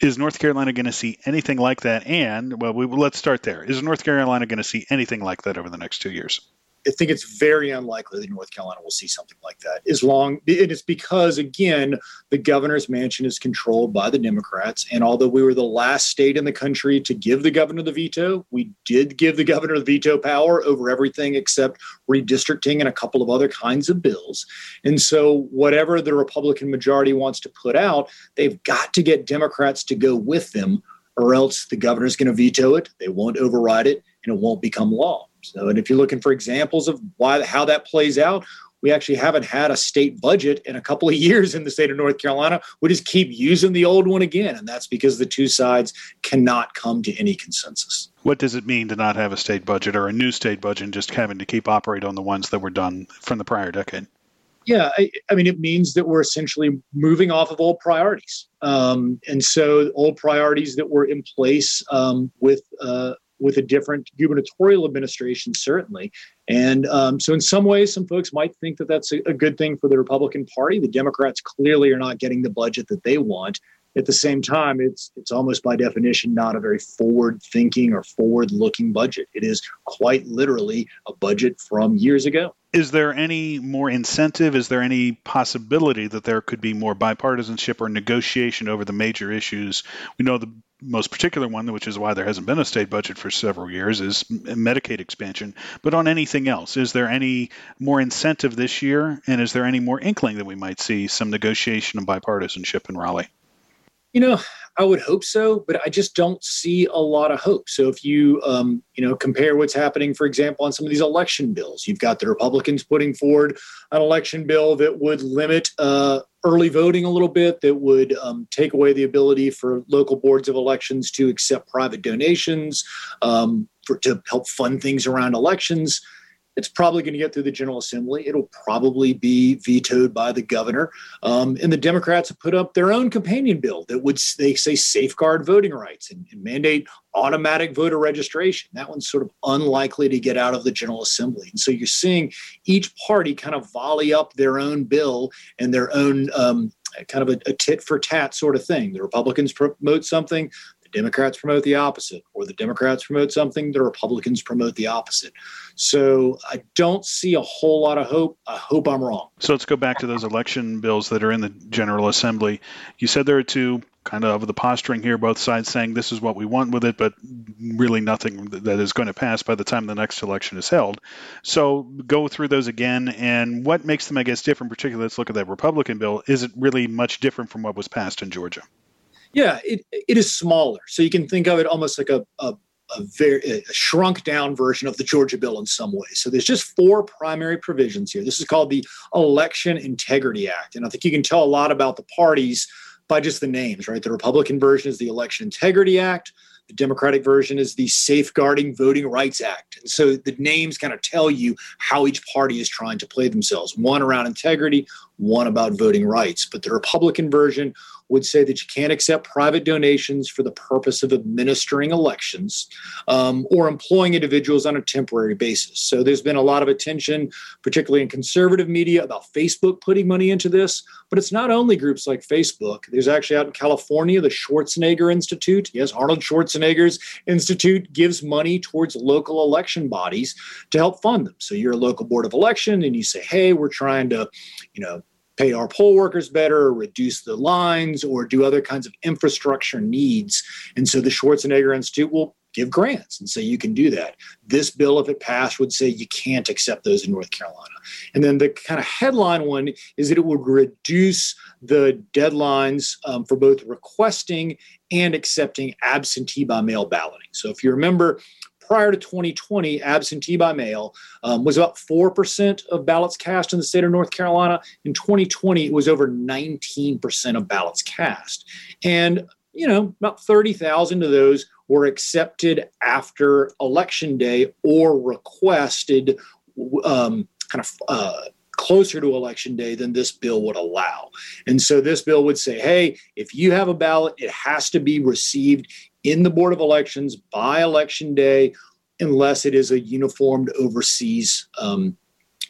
Is 0.00 0.18
North 0.18 0.38
Carolina 0.38 0.72
going 0.72 0.86
to 0.86 0.92
see 0.92 1.18
anything 1.24 1.56
like 1.56 1.82
that? 1.82 2.06
And, 2.06 2.60
well, 2.60 2.74
we, 2.74 2.86
let's 2.86 3.16
start 3.16 3.42
there. 3.42 3.64
Is 3.64 3.82
North 3.82 4.04
Carolina 4.04 4.44
going 4.46 4.58
to 4.58 4.64
see 4.64 4.86
anything 4.90 5.20
like 5.20 5.42
that 5.42 5.56
over 5.56 5.70
the 5.70 5.78
next 5.78 6.00
two 6.00 6.10
years? 6.10 6.40
I 6.86 6.90
think 6.90 7.10
it's 7.10 7.38
very 7.38 7.70
unlikely 7.70 8.20
that 8.20 8.30
North 8.30 8.50
Carolina 8.50 8.80
will 8.82 8.90
see 8.90 9.06
something 9.06 9.38
like 9.42 9.58
that. 9.60 9.80
As 9.88 10.02
long 10.02 10.40
it 10.46 10.70
is 10.70 10.82
because 10.82 11.38
again, 11.38 11.98
the 12.30 12.38
governor's 12.38 12.88
mansion 12.88 13.26
is 13.26 13.38
controlled 13.38 13.92
by 13.92 14.10
the 14.10 14.18
Democrats, 14.18 14.86
and 14.92 15.02
although 15.02 15.28
we 15.28 15.42
were 15.42 15.54
the 15.54 15.62
last 15.62 16.08
state 16.08 16.36
in 16.36 16.44
the 16.44 16.52
country 16.52 17.00
to 17.00 17.14
give 17.14 17.42
the 17.42 17.50
governor 17.50 17.82
the 17.82 17.92
veto, 17.92 18.44
we 18.50 18.70
did 18.84 19.16
give 19.16 19.36
the 19.36 19.44
governor 19.44 19.78
the 19.78 19.84
veto 19.84 20.18
power 20.18 20.64
over 20.64 20.90
everything 20.90 21.34
except 21.34 21.80
redistricting 22.10 22.80
and 22.80 22.88
a 22.88 22.92
couple 22.92 23.22
of 23.22 23.30
other 23.30 23.48
kinds 23.48 23.88
of 23.88 24.02
bills. 24.02 24.46
And 24.84 25.00
so, 25.00 25.48
whatever 25.50 26.00
the 26.00 26.14
Republican 26.14 26.70
majority 26.70 27.12
wants 27.12 27.40
to 27.40 27.48
put 27.48 27.76
out, 27.76 28.10
they've 28.36 28.62
got 28.62 28.92
to 28.94 29.02
get 29.02 29.26
Democrats 29.26 29.84
to 29.84 29.94
go 29.94 30.14
with 30.14 30.52
them, 30.52 30.82
or 31.16 31.34
else 31.34 31.66
the 31.66 31.76
governor's 31.76 32.16
going 32.16 32.26
to 32.26 32.32
veto 32.32 32.74
it. 32.74 32.90
They 32.98 33.08
won't 33.08 33.38
override 33.38 33.86
it, 33.86 34.02
and 34.24 34.34
it 34.34 34.40
won't 34.40 34.62
become 34.62 34.92
law. 34.92 35.28
So, 35.44 35.68
and 35.68 35.78
if 35.78 35.88
you're 35.88 35.98
looking 35.98 36.20
for 36.20 36.32
examples 36.32 36.88
of 36.88 37.00
why 37.16 37.44
how 37.44 37.64
that 37.66 37.86
plays 37.86 38.18
out, 38.18 38.44
we 38.84 38.92
actually 38.92 39.14
haven't 39.14 39.46
had 39.46 39.70
a 39.70 39.76
state 39.78 40.20
budget 40.20 40.60
in 40.66 40.76
a 40.76 40.80
couple 40.80 41.08
of 41.08 41.14
years 41.28 41.54
in 41.54 41.64
the 41.64 41.70
state 41.70 41.90
of 41.90 41.96
North 41.96 42.18
Carolina. 42.18 42.60
We 42.82 42.90
just 42.90 43.06
keep 43.06 43.28
using 43.30 43.72
the 43.72 43.86
old 43.86 44.06
one 44.06 44.22
again, 44.22 44.56
and 44.56 44.68
that's 44.68 44.86
because 44.86 45.18
the 45.18 45.26
two 45.26 45.48
sides 45.48 45.92
cannot 46.22 46.74
come 46.74 47.02
to 47.02 47.18
any 47.18 47.34
consensus. 47.34 48.10
What 48.22 48.38
does 48.38 48.54
it 48.54 48.66
mean 48.66 48.88
to 48.88 48.96
not 48.96 49.16
have 49.16 49.32
a 49.32 49.36
state 49.36 49.64
budget 49.64 49.96
or 49.96 50.06
a 50.06 50.12
new 50.12 50.30
state 50.30 50.60
budget 50.60 50.84
and 50.84 50.94
just 50.94 51.10
having 51.10 51.38
to 51.38 51.46
keep 51.46 51.66
operate 51.66 52.04
on 52.04 52.14
the 52.14 52.22
ones 52.22 52.50
that 52.50 52.58
were 52.58 52.70
done 52.70 53.06
from 53.20 53.38
the 53.38 53.44
prior 53.44 53.72
decade? 53.72 54.06
Yeah, 54.66 54.90
I, 54.96 55.10
I, 55.30 55.34
mean, 55.34 55.46
it 55.46 55.60
means 55.60 55.94
that 55.94 56.08
we're 56.08 56.22
essentially 56.22 56.80
moving 56.94 57.30
off 57.30 57.50
of 57.50 57.60
old 57.60 57.80
priorities. 57.80 58.48
Um, 58.62 59.20
and 59.28 59.44
so, 59.44 59.92
old 59.94 60.16
priorities 60.16 60.76
that 60.76 60.88
were 60.88 61.04
in 61.04 61.22
place 61.36 61.82
um, 61.90 62.30
with 62.40 62.62
uh, 62.80 63.12
with 63.44 63.58
a 63.58 63.62
different 63.62 64.10
gubernatorial 64.18 64.86
administration, 64.86 65.52
certainly. 65.52 66.10
And 66.48 66.86
um, 66.86 67.20
so, 67.20 67.34
in 67.34 67.42
some 67.42 67.64
ways, 67.64 67.92
some 67.92 68.06
folks 68.06 68.32
might 68.32 68.56
think 68.56 68.78
that 68.78 68.88
that's 68.88 69.12
a, 69.12 69.18
a 69.26 69.34
good 69.34 69.58
thing 69.58 69.76
for 69.76 69.88
the 69.88 69.98
Republican 69.98 70.46
Party. 70.46 70.80
The 70.80 70.88
Democrats 70.88 71.42
clearly 71.42 71.92
are 71.92 71.98
not 71.98 72.18
getting 72.18 72.40
the 72.40 72.50
budget 72.50 72.88
that 72.88 73.02
they 73.04 73.18
want. 73.18 73.60
At 73.96 74.06
the 74.06 74.12
same 74.12 74.40
time, 74.40 74.80
it's 74.80 75.12
it's 75.14 75.30
almost 75.30 75.62
by 75.62 75.76
definition 75.76 76.34
not 76.34 76.56
a 76.56 76.60
very 76.60 76.78
forward-thinking 76.78 77.92
or 77.92 78.02
forward-looking 78.02 78.92
budget. 78.92 79.28
It 79.34 79.44
is 79.44 79.62
quite 79.84 80.26
literally 80.26 80.88
a 81.06 81.14
budget 81.14 81.60
from 81.60 81.96
years 81.96 82.24
ago. 82.26 82.56
Is 82.74 82.90
there 82.90 83.14
any 83.14 83.60
more 83.60 83.88
incentive? 83.88 84.56
Is 84.56 84.66
there 84.66 84.82
any 84.82 85.12
possibility 85.12 86.08
that 86.08 86.24
there 86.24 86.40
could 86.40 86.60
be 86.60 86.74
more 86.74 86.96
bipartisanship 86.96 87.80
or 87.80 87.88
negotiation 87.88 88.68
over 88.68 88.84
the 88.84 88.92
major 88.92 89.30
issues? 89.30 89.84
We 90.18 90.24
know 90.24 90.38
the 90.38 90.52
most 90.82 91.12
particular 91.12 91.46
one, 91.46 91.72
which 91.72 91.86
is 91.86 91.96
why 91.96 92.14
there 92.14 92.24
hasn't 92.24 92.48
been 92.48 92.58
a 92.58 92.64
state 92.64 92.90
budget 92.90 93.16
for 93.16 93.30
several 93.30 93.70
years, 93.70 94.00
is 94.00 94.24
Medicaid 94.24 94.98
expansion. 94.98 95.54
But 95.82 95.94
on 95.94 96.08
anything 96.08 96.48
else, 96.48 96.76
is 96.76 96.92
there 96.92 97.08
any 97.08 97.50
more 97.78 98.00
incentive 98.00 98.56
this 98.56 98.82
year? 98.82 99.22
And 99.28 99.40
is 99.40 99.52
there 99.52 99.66
any 99.66 99.78
more 99.78 100.00
inkling 100.00 100.38
that 100.38 100.44
we 100.44 100.56
might 100.56 100.80
see 100.80 101.06
some 101.06 101.30
negotiation 101.30 101.98
and 102.00 102.08
bipartisanship 102.08 102.88
in 102.90 102.96
Raleigh? 102.96 103.28
You 104.12 104.20
know, 104.20 104.40
I 104.76 104.84
would 104.84 105.00
hope 105.00 105.22
so, 105.22 105.64
but 105.66 105.80
I 105.86 105.88
just 105.88 106.16
don't 106.16 106.42
see 106.42 106.86
a 106.86 106.98
lot 106.98 107.30
of 107.30 107.40
hope. 107.40 107.68
So 107.68 107.88
if 107.88 108.04
you, 108.04 108.42
um, 108.44 108.82
you 108.94 109.06
know, 109.06 109.14
compare 109.14 109.56
what's 109.56 109.74
happening, 109.74 110.14
for 110.14 110.26
example, 110.26 110.64
on 110.64 110.72
some 110.72 110.84
of 110.84 110.90
these 110.90 111.00
election 111.00 111.54
bills, 111.54 111.86
you've 111.86 112.00
got 112.00 112.18
the 112.18 112.28
Republicans 112.28 112.82
putting 112.82 113.14
forward 113.14 113.56
an 113.92 114.02
election 114.02 114.46
bill 114.46 114.74
that 114.76 114.98
would 115.00 115.22
limit 115.22 115.70
uh, 115.78 116.20
early 116.44 116.68
voting 116.68 117.04
a 117.04 117.10
little 117.10 117.28
bit, 117.28 117.60
that 117.60 117.76
would 117.76 118.16
um, 118.18 118.48
take 118.50 118.72
away 118.72 118.92
the 118.92 119.04
ability 119.04 119.50
for 119.50 119.84
local 119.88 120.16
boards 120.16 120.48
of 120.48 120.56
elections 120.56 121.10
to 121.12 121.28
accept 121.28 121.68
private 121.68 122.02
donations 122.02 122.84
um, 123.22 123.68
for, 123.86 123.96
to 123.98 124.20
help 124.28 124.48
fund 124.48 124.82
things 124.82 125.06
around 125.06 125.34
elections. 125.34 126.00
It's 126.56 126.68
probably 126.68 127.02
going 127.02 127.14
to 127.14 127.18
get 127.18 127.34
through 127.34 127.42
the 127.44 127.52
General 127.52 127.78
Assembly. 127.78 128.26
It'll 128.26 128.48
probably 128.64 129.12
be 129.12 129.56
vetoed 129.56 130.14
by 130.14 130.32
the 130.32 130.42
governor. 130.42 130.90
Um, 131.22 131.56
and 131.62 131.72
the 131.72 131.76
Democrats 131.76 132.28
have 132.28 132.38
put 132.38 132.54
up 132.54 132.74
their 132.74 132.92
own 132.92 133.10
companion 133.10 133.58
bill 133.58 133.84
that 133.88 134.00
would, 134.00 134.20
they 134.38 134.54
say, 134.54 134.74
safeguard 134.74 135.44
voting 135.44 135.72
rights 135.72 136.10
and, 136.10 136.26
and 136.30 136.42
mandate 136.42 136.86
automatic 137.14 137.74
voter 137.74 137.98
registration. 137.98 138.70
That 138.72 138.88
one's 138.88 139.08
sort 139.08 139.22
of 139.22 139.30
unlikely 139.44 140.08
to 140.08 140.20
get 140.20 140.36
out 140.36 140.54
of 140.54 140.64
the 140.64 140.72
General 140.72 141.02
Assembly. 141.02 141.48
And 141.50 141.58
so 141.58 141.70
you're 141.70 141.86
seeing 141.86 142.32
each 142.64 142.94
party 143.06 143.34
kind 143.34 143.54
of 143.54 143.70
volley 143.72 144.12
up 144.12 144.32
their 144.34 144.58
own 144.58 144.84
bill 144.84 145.30
and 145.58 145.72
their 145.72 145.94
own 145.94 146.30
um, 146.34 146.72
kind 147.08 147.28
of 147.28 147.28
a, 147.28 147.50
a, 147.50 147.52
tit 147.52 147.82
for 147.82 147.98
tat 147.98 148.34
sort 148.34 148.56
of 148.56 148.64
thing. 148.64 148.92
The 148.92 149.02
Republicans 149.02 149.52
promote 149.52 150.04
something, 150.04 150.50
Democrats 150.94 151.38
promote 151.38 151.64
the 151.64 151.74
opposite, 151.74 152.22
or 152.32 152.46
the 152.46 152.52
Democrats 152.54 153.04
promote 153.04 153.32
something, 153.32 153.72
the 153.72 153.82
Republicans 153.82 154.40
promote 154.42 154.76
the 154.76 154.86
opposite. 154.86 155.32
So 155.74 156.38
I 156.48 156.62
don't 156.74 157.04
see 157.04 157.34
a 157.34 157.42
whole 157.42 157.82
lot 157.82 157.98
of 157.98 158.06
hope. 158.06 158.38
I 158.46 158.56
hope 158.56 158.88
I'm 158.88 159.02
wrong. 159.02 159.28
So 159.40 159.52
let's 159.52 159.66
go 159.66 159.76
back 159.76 159.98
to 159.98 160.06
those 160.06 160.24
election 160.24 160.80
bills 160.80 161.10
that 161.10 161.24
are 161.24 161.32
in 161.32 161.40
the 161.40 161.48
General 161.48 162.08
Assembly. 162.08 162.60
You 162.98 163.08
said 163.08 163.26
there 163.26 163.38
are 163.38 163.42
two 163.42 163.82
kind 164.04 164.24
of 164.24 164.46
the 164.46 164.54
posturing 164.54 165.02
here, 165.02 165.16
both 165.16 165.38
sides 165.38 165.68
saying 165.68 165.94
this 165.94 166.12
is 166.12 166.20
what 166.20 166.36
we 166.36 166.44
want 166.44 166.70
with 166.70 166.84
it, 166.84 166.96
but 166.96 167.14
really 167.58 168.00
nothing 168.00 168.44
that 168.50 168.78
is 168.78 168.92
going 168.92 169.06
to 169.06 169.14
pass 169.14 169.42
by 169.42 169.54
the 169.54 169.64
time 169.64 169.86
the 169.86 169.94
next 169.94 170.22
election 170.22 170.58
is 170.58 170.68
held. 170.68 171.00
So 171.42 171.82
go 171.82 172.28
through 172.28 172.48
those 172.48 172.66
again, 172.66 173.08
and 173.08 173.64
what 173.64 173.84
makes 173.84 174.06
them, 174.06 174.18
I 174.18 174.22
guess, 174.22 174.42
different? 174.42 174.70
Particularly, 174.70 175.04
let's 175.04 175.18
look 175.18 175.30
at 175.30 175.36
that 175.36 175.48
Republican 175.48 175.98
bill. 175.98 176.22
Is 176.26 176.42
it 176.42 176.52
really 176.54 176.86
much 176.86 177.20
different 177.20 177.50
from 177.50 177.62
what 177.62 177.76
was 177.76 177.88
passed 177.88 178.22
in 178.22 178.30
Georgia? 178.30 178.62
Yeah, 179.34 179.60
it, 179.64 179.84
it 179.90 180.16
is 180.16 180.34
smaller. 180.34 180.80
So 180.86 181.02
you 181.02 181.10
can 181.10 181.28
think 181.28 181.46
of 181.46 181.58
it 181.58 181.66
almost 181.66 181.98
like 181.98 182.08
a, 182.08 182.24
a, 182.38 182.54
a 182.96 183.02
very 183.16 183.40
a 183.40 183.62
shrunk 183.72 184.24
down 184.24 184.54
version 184.54 184.86
of 184.88 184.96
the 184.96 185.04
Georgia 185.04 185.38
bill 185.38 185.58
in 185.58 185.66
some 185.66 185.92
ways. 185.92 186.20
So 186.20 186.30
there's 186.30 186.44
just 186.44 186.74
four 186.76 187.02
primary 187.02 187.56
provisions 187.58 188.12
here. 188.12 188.24
This 188.24 188.40
is 188.40 188.46
called 188.46 188.70
the 188.70 188.86
Election 189.14 189.76
Integrity 189.76 190.48
Act. 190.48 190.76
And 190.76 190.86
I 190.86 190.88
think 190.88 191.04
you 191.04 191.10
can 191.10 191.22
tell 191.22 191.42
a 191.42 191.46
lot 191.46 191.72
about 191.72 191.96
the 191.96 192.04
parties 192.16 192.68
by 193.08 193.20
just 193.20 193.40
the 193.40 193.46
names, 193.46 193.88
right? 193.88 194.02
The 194.02 194.12
Republican 194.12 194.58
version 194.58 194.88
is 194.88 194.98
the 194.98 195.08
Election 195.08 195.44
Integrity 195.44 195.98
Act. 195.98 196.32
The 196.68 196.74
Democratic 196.74 197.22
version 197.22 197.58
is 197.58 197.74
the 197.74 197.88
Safeguarding 197.88 198.74
Voting 198.74 199.06
Rights 199.06 199.42
Act. 199.42 199.76
And 199.80 199.90
so 199.90 200.16
the 200.16 200.34
names 200.38 200.78
kind 200.78 200.94
of 200.94 201.02
tell 201.02 201.30
you 201.30 201.56
how 201.78 202.06
each 202.06 202.26
party 202.26 202.58
is 202.60 202.70
trying 202.70 202.96
to 202.98 203.06
play 203.06 203.28
themselves 203.28 203.76
one 203.76 204.00
around 204.00 204.26
integrity, 204.26 204.86
one 205.16 205.46
about 205.46 205.78
voting 205.78 206.06
rights. 206.06 206.46
But 206.50 206.62
the 206.62 206.72
Republican 206.72 207.30
version 207.30 207.74
would 208.08 208.24
say 208.24 208.44
that 208.44 208.60
you 208.60 208.68
can't 208.72 208.92
accept 208.92 209.26
private 209.26 209.64
donations 209.64 210.28
for 210.28 210.42
the 210.42 210.50
purpose 210.50 211.02
of 211.02 211.12
administering 211.12 211.90
elections 211.90 212.68
um, 213.08 213.46
or 213.50 213.66
employing 213.66 214.14
individuals 214.14 214.66
on 214.66 214.76
a 214.76 214.82
temporary 214.82 215.34
basis. 215.34 215.80
So 215.80 216.02
there's 216.02 216.20
been 216.20 216.36
a 216.36 216.42
lot 216.42 216.62
of 216.62 216.68
attention, 216.68 217.30
particularly 217.62 218.02
in 218.02 218.08
conservative 218.08 218.68
media, 218.68 219.02
about 219.02 219.24
Facebook 219.32 219.80
putting 219.80 220.06
money 220.06 220.30
into 220.30 220.48
this. 220.48 220.82
But 221.08 221.18
it's 221.18 221.32
not 221.32 221.50
only 221.50 221.76
groups 221.76 222.06
like 222.06 222.20
Facebook. 222.20 222.84
There's 222.90 223.08
actually 223.08 223.36
out 223.36 223.46
in 223.46 223.52
California, 223.52 224.20
the 224.20 224.28
Schwarzenegger 224.28 225.10
Institute. 225.10 225.70
Yes, 225.72 225.92
Arnold 225.92 226.20
Schwarzenegger's 226.20 226.98
Institute 227.26 227.90
gives 227.92 228.22
money 228.22 228.58
towards 228.58 228.96
local 228.96 229.44
election 229.44 229.88
bodies 229.88 230.34
to 230.70 230.78
help 230.78 231.00
fund 231.02 231.26
them. 231.26 231.36
So 231.38 231.54
you're 231.54 231.72
a 231.72 231.76
local 231.76 232.04
board 232.04 232.26
of 232.26 232.32
election 232.32 232.82
and 232.82 232.94
you 232.94 233.02
say, 233.02 233.22
hey, 233.22 233.52
we're 233.52 233.68
trying 233.68 234.10
to, 234.10 234.28
you 234.74 234.82
know, 234.82 235.02
pay 235.36 235.52
our 235.52 235.68
poll 235.68 235.94
workers 235.94 236.28
better, 236.28 236.72
reduce 236.72 237.22
the 237.22 237.36
lines, 237.36 238.04
or 238.04 238.24
do 238.24 238.44
other 238.44 238.60
kinds 238.60 238.86
of 238.86 238.94
infrastructure 239.02 239.80
needs. 239.80 240.42
And 240.76 240.88
so 240.88 241.00
the 241.00 241.10
Schwarzenegger 241.10 241.74
Institute 241.74 242.12
will 242.12 242.36
give 242.54 242.70
grants 242.70 243.18
and 243.20 243.28
say 243.28 243.42
you 243.42 243.58
can 243.58 243.74
do 243.74 243.90
that. 243.90 244.14
This 244.46 244.70
bill, 244.70 244.98
if 245.00 245.08
it 245.08 245.20
passed, 245.20 245.58
would 245.58 245.72
say 245.72 245.88
you 245.88 246.06
can't 246.08 246.48
accept 246.48 246.84
those 246.84 247.04
in 247.04 247.12
North 247.12 247.30
Carolina. 247.30 247.74
And 248.14 248.22
then 248.22 248.38
the 248.38 248.48
kind 248.48 248.78
of 248.78 248.86
headline 248.86 249.44
one 249.44 249.70
is 249.96 250.08
that 250.08 250.18
it 250.18 250.24
would 250.24 250.46
reduce 250.46 251.34
the 251.60 252.00
deadlines 252.12 252.96
um, 253.04 253.24
for 253.24 253.36
both 253.36 253.62
requesting 253.64 254.56
and 254.92 255.14
accepting 255.14 255.74
absentee 255.82 256.44
by 256.44 256.60
mail 256.60 256.86
balloting. 256.86 257.28
So 257.32 257.50
if 257.50 257.64
you 257.64 257.70
remember, 257.72 258.20
prior 258.66 258.90
to 258.90 258.96
2020, 258.96 259.82
absentee 259.82 260.36
by 260.36 260.52
mail 260.52 260.94
um, 261.22 261.44
was 261.44 261.56
about 261.56 261.76
4% 261.76 262.66
of 262.66 262.86
ballots 262.86 263.16
cast 263.16 263.52
in 263.52 263.58
the 263.58 263.64
state 263.64 263.84
of 263.84 263.90
North 263.90 264.10
Carolina. 264.10 264.60
In 264.84 264.94
2020, 264.94 265.66
it 265.66 265.72
was 265.72 265.88
over 265.88 266.08
19% 266.08 267.36
of 267.36 267.48
ballots 267.48 267.82
cast. 267.82 268.48
And, 268.82 269.26
you 269.52 269.66
know, 269.66 269.94
about 270.00 270.20
30,000 270.22 271.02
of 271.02 271.10
those 271.10 271.46
were 271.68 271.86
accepted 271.86 272.68
after 272.82 273.50
election 273.60 274.18
day 274.18 274.52
or 274.62 275.00
requested 275.00 276.18
um, 276.84 277.28
kind 277.50 277.60
of 277.60 277.72
uh, 277.88 278.22
closer 278.52 279.00
to 279.00 279.14
election 279.14 279.56
day 279.56 279.74
than 279.74 279.92
this 279.92 280.12
bill 280.12 280.42
would 280.42 280.56
allow. 280.56 281.10
And 281.46 281.60
so 281.60 281.80
this 281.80 282.02
bill 282.02 282.24
would 282.24 282.38
say, 282.38 282.58
hey, 282.58 282.98
if 283.16 283.34
you 283.34 283.52
have 283.52 283.68
a 283.68 283.74
ballot, 283.74 284.14
it 284.18 284.30
has 284.30 284.70
to 284.70 284.80
be 284.80 285.00
received 285.00 285.66
in 286.04 286.22
the 286.22 286.30
Board 286.30 286.52
of 286.52 286.60
Elections 286.60 287.16
by 287.16 287.62
election 287.62 288.14
day, 288.14 288.54
unless 289.00 289.44
it 289.44 289.54
is 289.54 289.70
a 289.70 289.80
uniformed 289.80 290.50
overseas 290.58 291.48
um, 291.58 291.96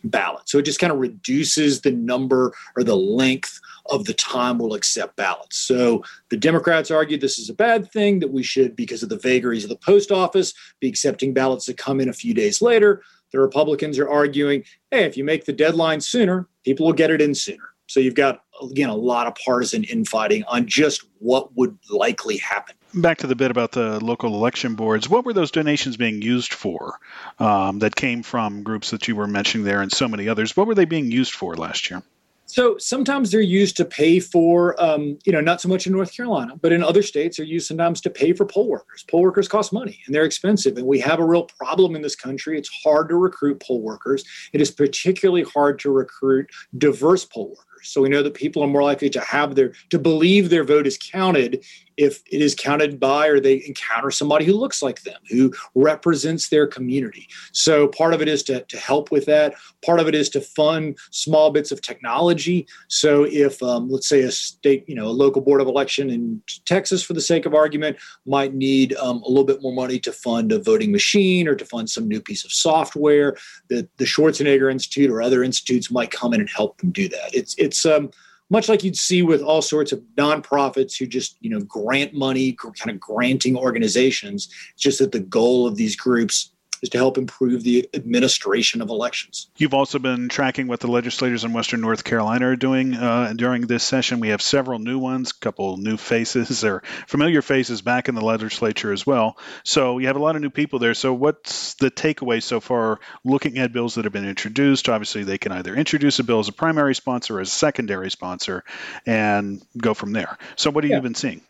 ballot. 0.02 0.48
So 0.48 0.58
it 0.58 0.64
just 0.64 0.80
kind 0.80 0.92
of 0.92 0.98
reduces 0.98 1.80
the 1.80 1.92
number 1.92 2.52
or 2.76 2.84
the 2.84 2.96
length 2.96 3.58
of 3.86 4.04
the 4.04 4.14
time 4.14 4.58
we'll 4.58 4.74
accept 4.74 5.16
ballots. 5.16 5.56
So 5.56 6.02
the 6.30 6.36
Democrats 6.36 6.90
argue 6.90 7.16
this 7.16 7.38
is 7.38 7.48
a 7.48 7.54
bad 7.54 7.90
thing, 7.90 8.18
that 8.20 8.32
we 8.32 8.42
should, 8.42 8.76
because 8.76 9.02
of 9.02 9.08
the 9.08 9.18
vagaries 9.18 9.64
of 9.64 9.70
the 9.70 9.76
post 9.76 10.10
office, 10.10 10.52
be 10.80 10.88
accepting 10.88 11.32
ballots 11.32 11.66
that 11.66 11.78
come 11.78 12.00
in 12.00 12.08
a 12.08 12.14
few 12.14 12.34
days 12.34 12.60
later. 12.60 13.02
The 13.32 13.40
Republicans 13.40 13.98
are 13.98 14.08
arguing, 14.08 14.64
hey, 14.90 15.04
if 15.04 15.16
you 15.16 15.24
make 15.24 15.44
the 15.44 15.52
deadline 15.52 16.00
sooner, 16.00 16.48
people 16.64 16.86
will 16.86 16.92
get 16.92 17.10
it 17.10 17.20
in 17.20 17.34
sooner. 17.34 17.74
So 17.86 18.00
you've 18.00 18.14
got, 18.14 18.42
again, 18.62 18.88
a 18.88 18.94
lot 18.94 19.26
of 19.26 19.34
partisan 19.34 19.84
infighting 19.84 20.44
on 20.44 20.66
just 20.66 21.04
what 21.18 21.54
would 21.56 21.78
likely 21.90 22.38
happen. 22.38 22.76
Back 22.94 23.18
to 23.18 23.26
the 23.26 23.34
bit 23.34 23.50
about 23.50 23.72
the 23.72 23.98
local 24.04 24.34
election 24.34 24.76
boards, 24.76 25.08
what 25.08 25.24
were 25.24 25.32
those 25.32 25.50
donations 25.50 25.96
being 25.96 26.22
used 26.22 26.54
for 26.54 27.00
um, 27.40 27.80
that 27.80 27.96
came 27.96 28.22
from 28.22 28.62
groups 28.62 28.90
that 28.90 29.08
you 29.08 29.16
were 29.16 29.26
mentioning 29.26 29.64
there 29.64 29.82
and 29.82 29.90
so 29.90 30.06
many 30.06 30.28
others? 30.28 30.56
What 30.56 30.68
were 30.68 30.76
they 30.76 30.84
being 30.84 31.10
used 31.10 31.32
for 31.32 31.56
last 31.56 31.90
year? 31.90 32.02
So 32.46 32.78
sometimes 32.78 33.32
they're 33.32 33.40
used 33.40 33.76
to 33.78 33.84
pay 33.84 34.20
for, 34.20 34.80
um, 34.80 35.18
you 35.24 35.32
know, 35.32 35.40
not 35.40 35.60
so 35.60 35.68
much 35.68 35.88
in 35.88 35.92
North 35.92 36.14
Carolina, 36.14 36.56
but 36.60 36.70
in 36.70 36.84
other 36.84 37.02
states, 37.02 37.36
they're 37.36 37.46
used 37.46 37.66
sometimes 37.66 38.00
to 38.02 38.10
pay 38.10 38.32
for 38.32 38.44
poll 38.44 38.68
workers. 38.68 39.04
Poll 39.10 39.22
workers 39.22 39.48
cost 39.48 39.72
money 39.72 39.98
and 40.06 40.14
they're 40.14 40.24
expensive. 40.24 40.76
And 40.76 40.86
we 40.86 41.00
have 41.00 41.18
a 41.18 41.24
real 41.24 41.44
problem 41.58 41.96
in 41.96 42.02
this 42.02 42.14
country. 42.14 42.56
It's 42.56 42.70
hard 42.84 43.08
to 43.08 43.16
recruit 43.16 43.60
poll 43.60 43.80
workers. 43.80 44.24
It 44.52 44.60
is 44.60 44.70
particularly 44.70 45.42
hard 45.42 45.80
to 45.80 45.90
recruit 45.90 46.48
diverse 46.78 47.24
poll 47.24 47.48
workers. 47.48 47.88
So 47.88 48.00
we 48.00 48.08
know 48.08 48.22
that 48.22 48.34
people 48.34 48.62
are 48.62 48.68
more 48.68 48.82
likely 48.82 49.10
to 49.10 49.20
have 49.20 49.56
their 49.56 49.72
to 49.90 49.98
believe 49.98 50.48
their 50.48 50.64
vote 50.64 50.86
is 50.86 50.98
counted 50.98 51.64
if 51.96 52.22
it 52.30 52.40
is 52.40 52.54
counted 52.54 52.98
by 52.98 53.26
or 53.28 53.40
they 53.40 53.64
encounter 53.66 54.10
somebody 54.10 54.44
who 54.44 54.54
looks 54.54 54.82
like 54.82 55.02
them, 55.02 55.20
who 55.30 55.52
represents 55.74 56.48
their 56.48 56.66
community. 56.66 57.28
So 57.52 57.88
part 57.88 58.14
of 58.14 58.22
it 58.22 58.28
is 58.28 58.42
to, 58.44 58.62
to 58.62 58.76
help 58.78 59.10
with 59.10 59.26
that. 59.26 59.54
Part 59.84 60.00
of 60.00 60.08
it 60.08 60.14
is 60.14 60.28
to 60.30 60.40
fund 60.40 60.98
small 61.10 61.50
bits 61.50 61.72
of 61.72 61.80
technology. 61.80 62.66
So 62.88 63.24
if, 63.24 63.62
um, 63.62 63.88
let's 63.88 64.08
say, 64.08 64.22
a 64.22 64.30
state, 64.30 64.84
you 64.88 64.94
know, 64.94 65.06
a 65.06 65.08
local 65.08 65.42
board 65.42 65.60
of 65.60 65.66
election 65.66 66.10
in 66.10 66.42
Texas, 66.64 67.02
for 67.02 67.12
the 67.12 67.20
sake 67.20 67.46
of 67.46 67.54
argument, 67.54 67.96
might 68.26 68.54
need 68.54 68.94
um, 68.96 69.22
a 69.22 69.28
little 69.28 69.44
bit 69.44 69.62
more 69.62 69.72
money 69.72 69.98
to 70.00 70.12
fund 70.12 70.52
a 70.52 70.58
voting 70.58 70.92
machine 70.92 71.46
or 71.46 71.54
to 71.54 71.64
fund 71.64 71.88
some 71.88 72.08
new 72.08 72.20
piece 72.20 72.44
of 72.44 72.52
software, 72.52 73.36
that 73.68 73.88
the 73.98 74.04
Schwarzenegger 74.04 74.70
Institute 74.70 75.10
or 75.10 75.22
other 75.22 75.42
institutes 75.42 75.90
might 75.90 76.10
come 76.10 76.34
in 76.34 76.40
and 76.40 76.50
help 76.50 76.78
them 76.78 76.90
do 76.90 77.08
that. 77.08 77.34
It's 77.34 77.54
it's 77.56 77.84
um, 77.86 78.10
much 78.50 78.68
like 78.68 78.84
you'd 78.84 78.96
see 78.96 79.22
with 79.22 79.42
all 79.42 79.62
sorts 79.62 79.92
of 79.92 80.02
nonprofits 80.16 80.98
who 80.98 81.06
just 81.06 81.36
you 81.40 81.50
know 81.50 81.60
grant 81.60 82.14
money 82.14 82.52
kind 82.52 82.90
of 82.90 83.00
granting 83.00 83.56
organizations 83.56 84.48
it's 84.72 84.82
just 84.82 84.98
that 84.98 85.12
the 85.12 85.20
goal 85.20 85.66
of 85.66 85.76
these 85.76 85.96
groups 85.96 86.53
is 86.84 86.90
to 86.90 86.98
help 86.98 87.18
improve 87.18 87.62
the 87.64 87.88
administration 87.94 88.82
of 88.82 88.90
elections. 88.90 89.48
You've 89.56 89.74
also 89.74 89.98
been 89.98 90.28
tracking 90.28 90.68
what 90.68 90.80
the 90.80 90.86
legislators 90.86 91.42
in 91.42 91.52
Western 91.54 91.80
North 91.80 92.04
Carolina 92.04 92.48
are 92.48 92.56
doing 92.56 92.94
uh, 92.94 93.32
during 93.34 93.62
this 93.62 93.82
session. 93.82 94.20
We 94.20 94.28
have 94.28 94.42
several 94.42 94.78
new 94.78 94.98
ones, 94.98 95.30
a 95.30 95.40
couple 95.40 95.78
new 95.78 95.96
faces, 95.96 96.62
or 96.62 96.82
familiar 97.06 97.40
faces 97.40 97.80
back 97.80 98.08
in 98.08 98.14
the 98.14 98.20
legislature 98.20 98.92
as 98.92 99.06
well. 99.06 99.38
So 99.64 99.98
you 99.98 100.06
have 100.08 100.16
a 100.16 100.20
lot 100.20 100.36
of 100.36 100.42
new 100.42 100.50
people 100.50 100.78
there. 100.78 100.94
So 100.94 101.14
what's 101.14 101.74
the 101.74 101.90
takeaway 101.90 102.42
so 102.42 102.60
far 102.60 103.00
looking 103.24 103.58
at 103.58 103.72
bills 103.72 103.94
that 103.94 104.04
have 104.04 104.12
been 104.12 104.28
introduced? 104.28 104.88
Obviously, 104.88 105.24
they 105.24 105.38
can 105.38 105.52
either 105.52 105.74
introduce 105.74 106.18
a 106.18 106.24
bill 106.24 106.40
as 106.40 106.48
a 106.48 106.52
primary 106.52 106.94
sponsor 106.94 107.38
or 107.38 107.40
as 107.40 107.48
a 107.48 107.52
secondary 107.52 108.10
sponsor 108.10 108.62
and 109.06 109.62
go 109.78 109.94
from 109.94 110.12
there. 110.12 110.36
So 110.56 110.70
what 110.70 110.84
have 110.84 110.90
yeah. 110.90 110.96
you 110.96 111.02
been 111.02 111.14
seeing? 111.14 111.40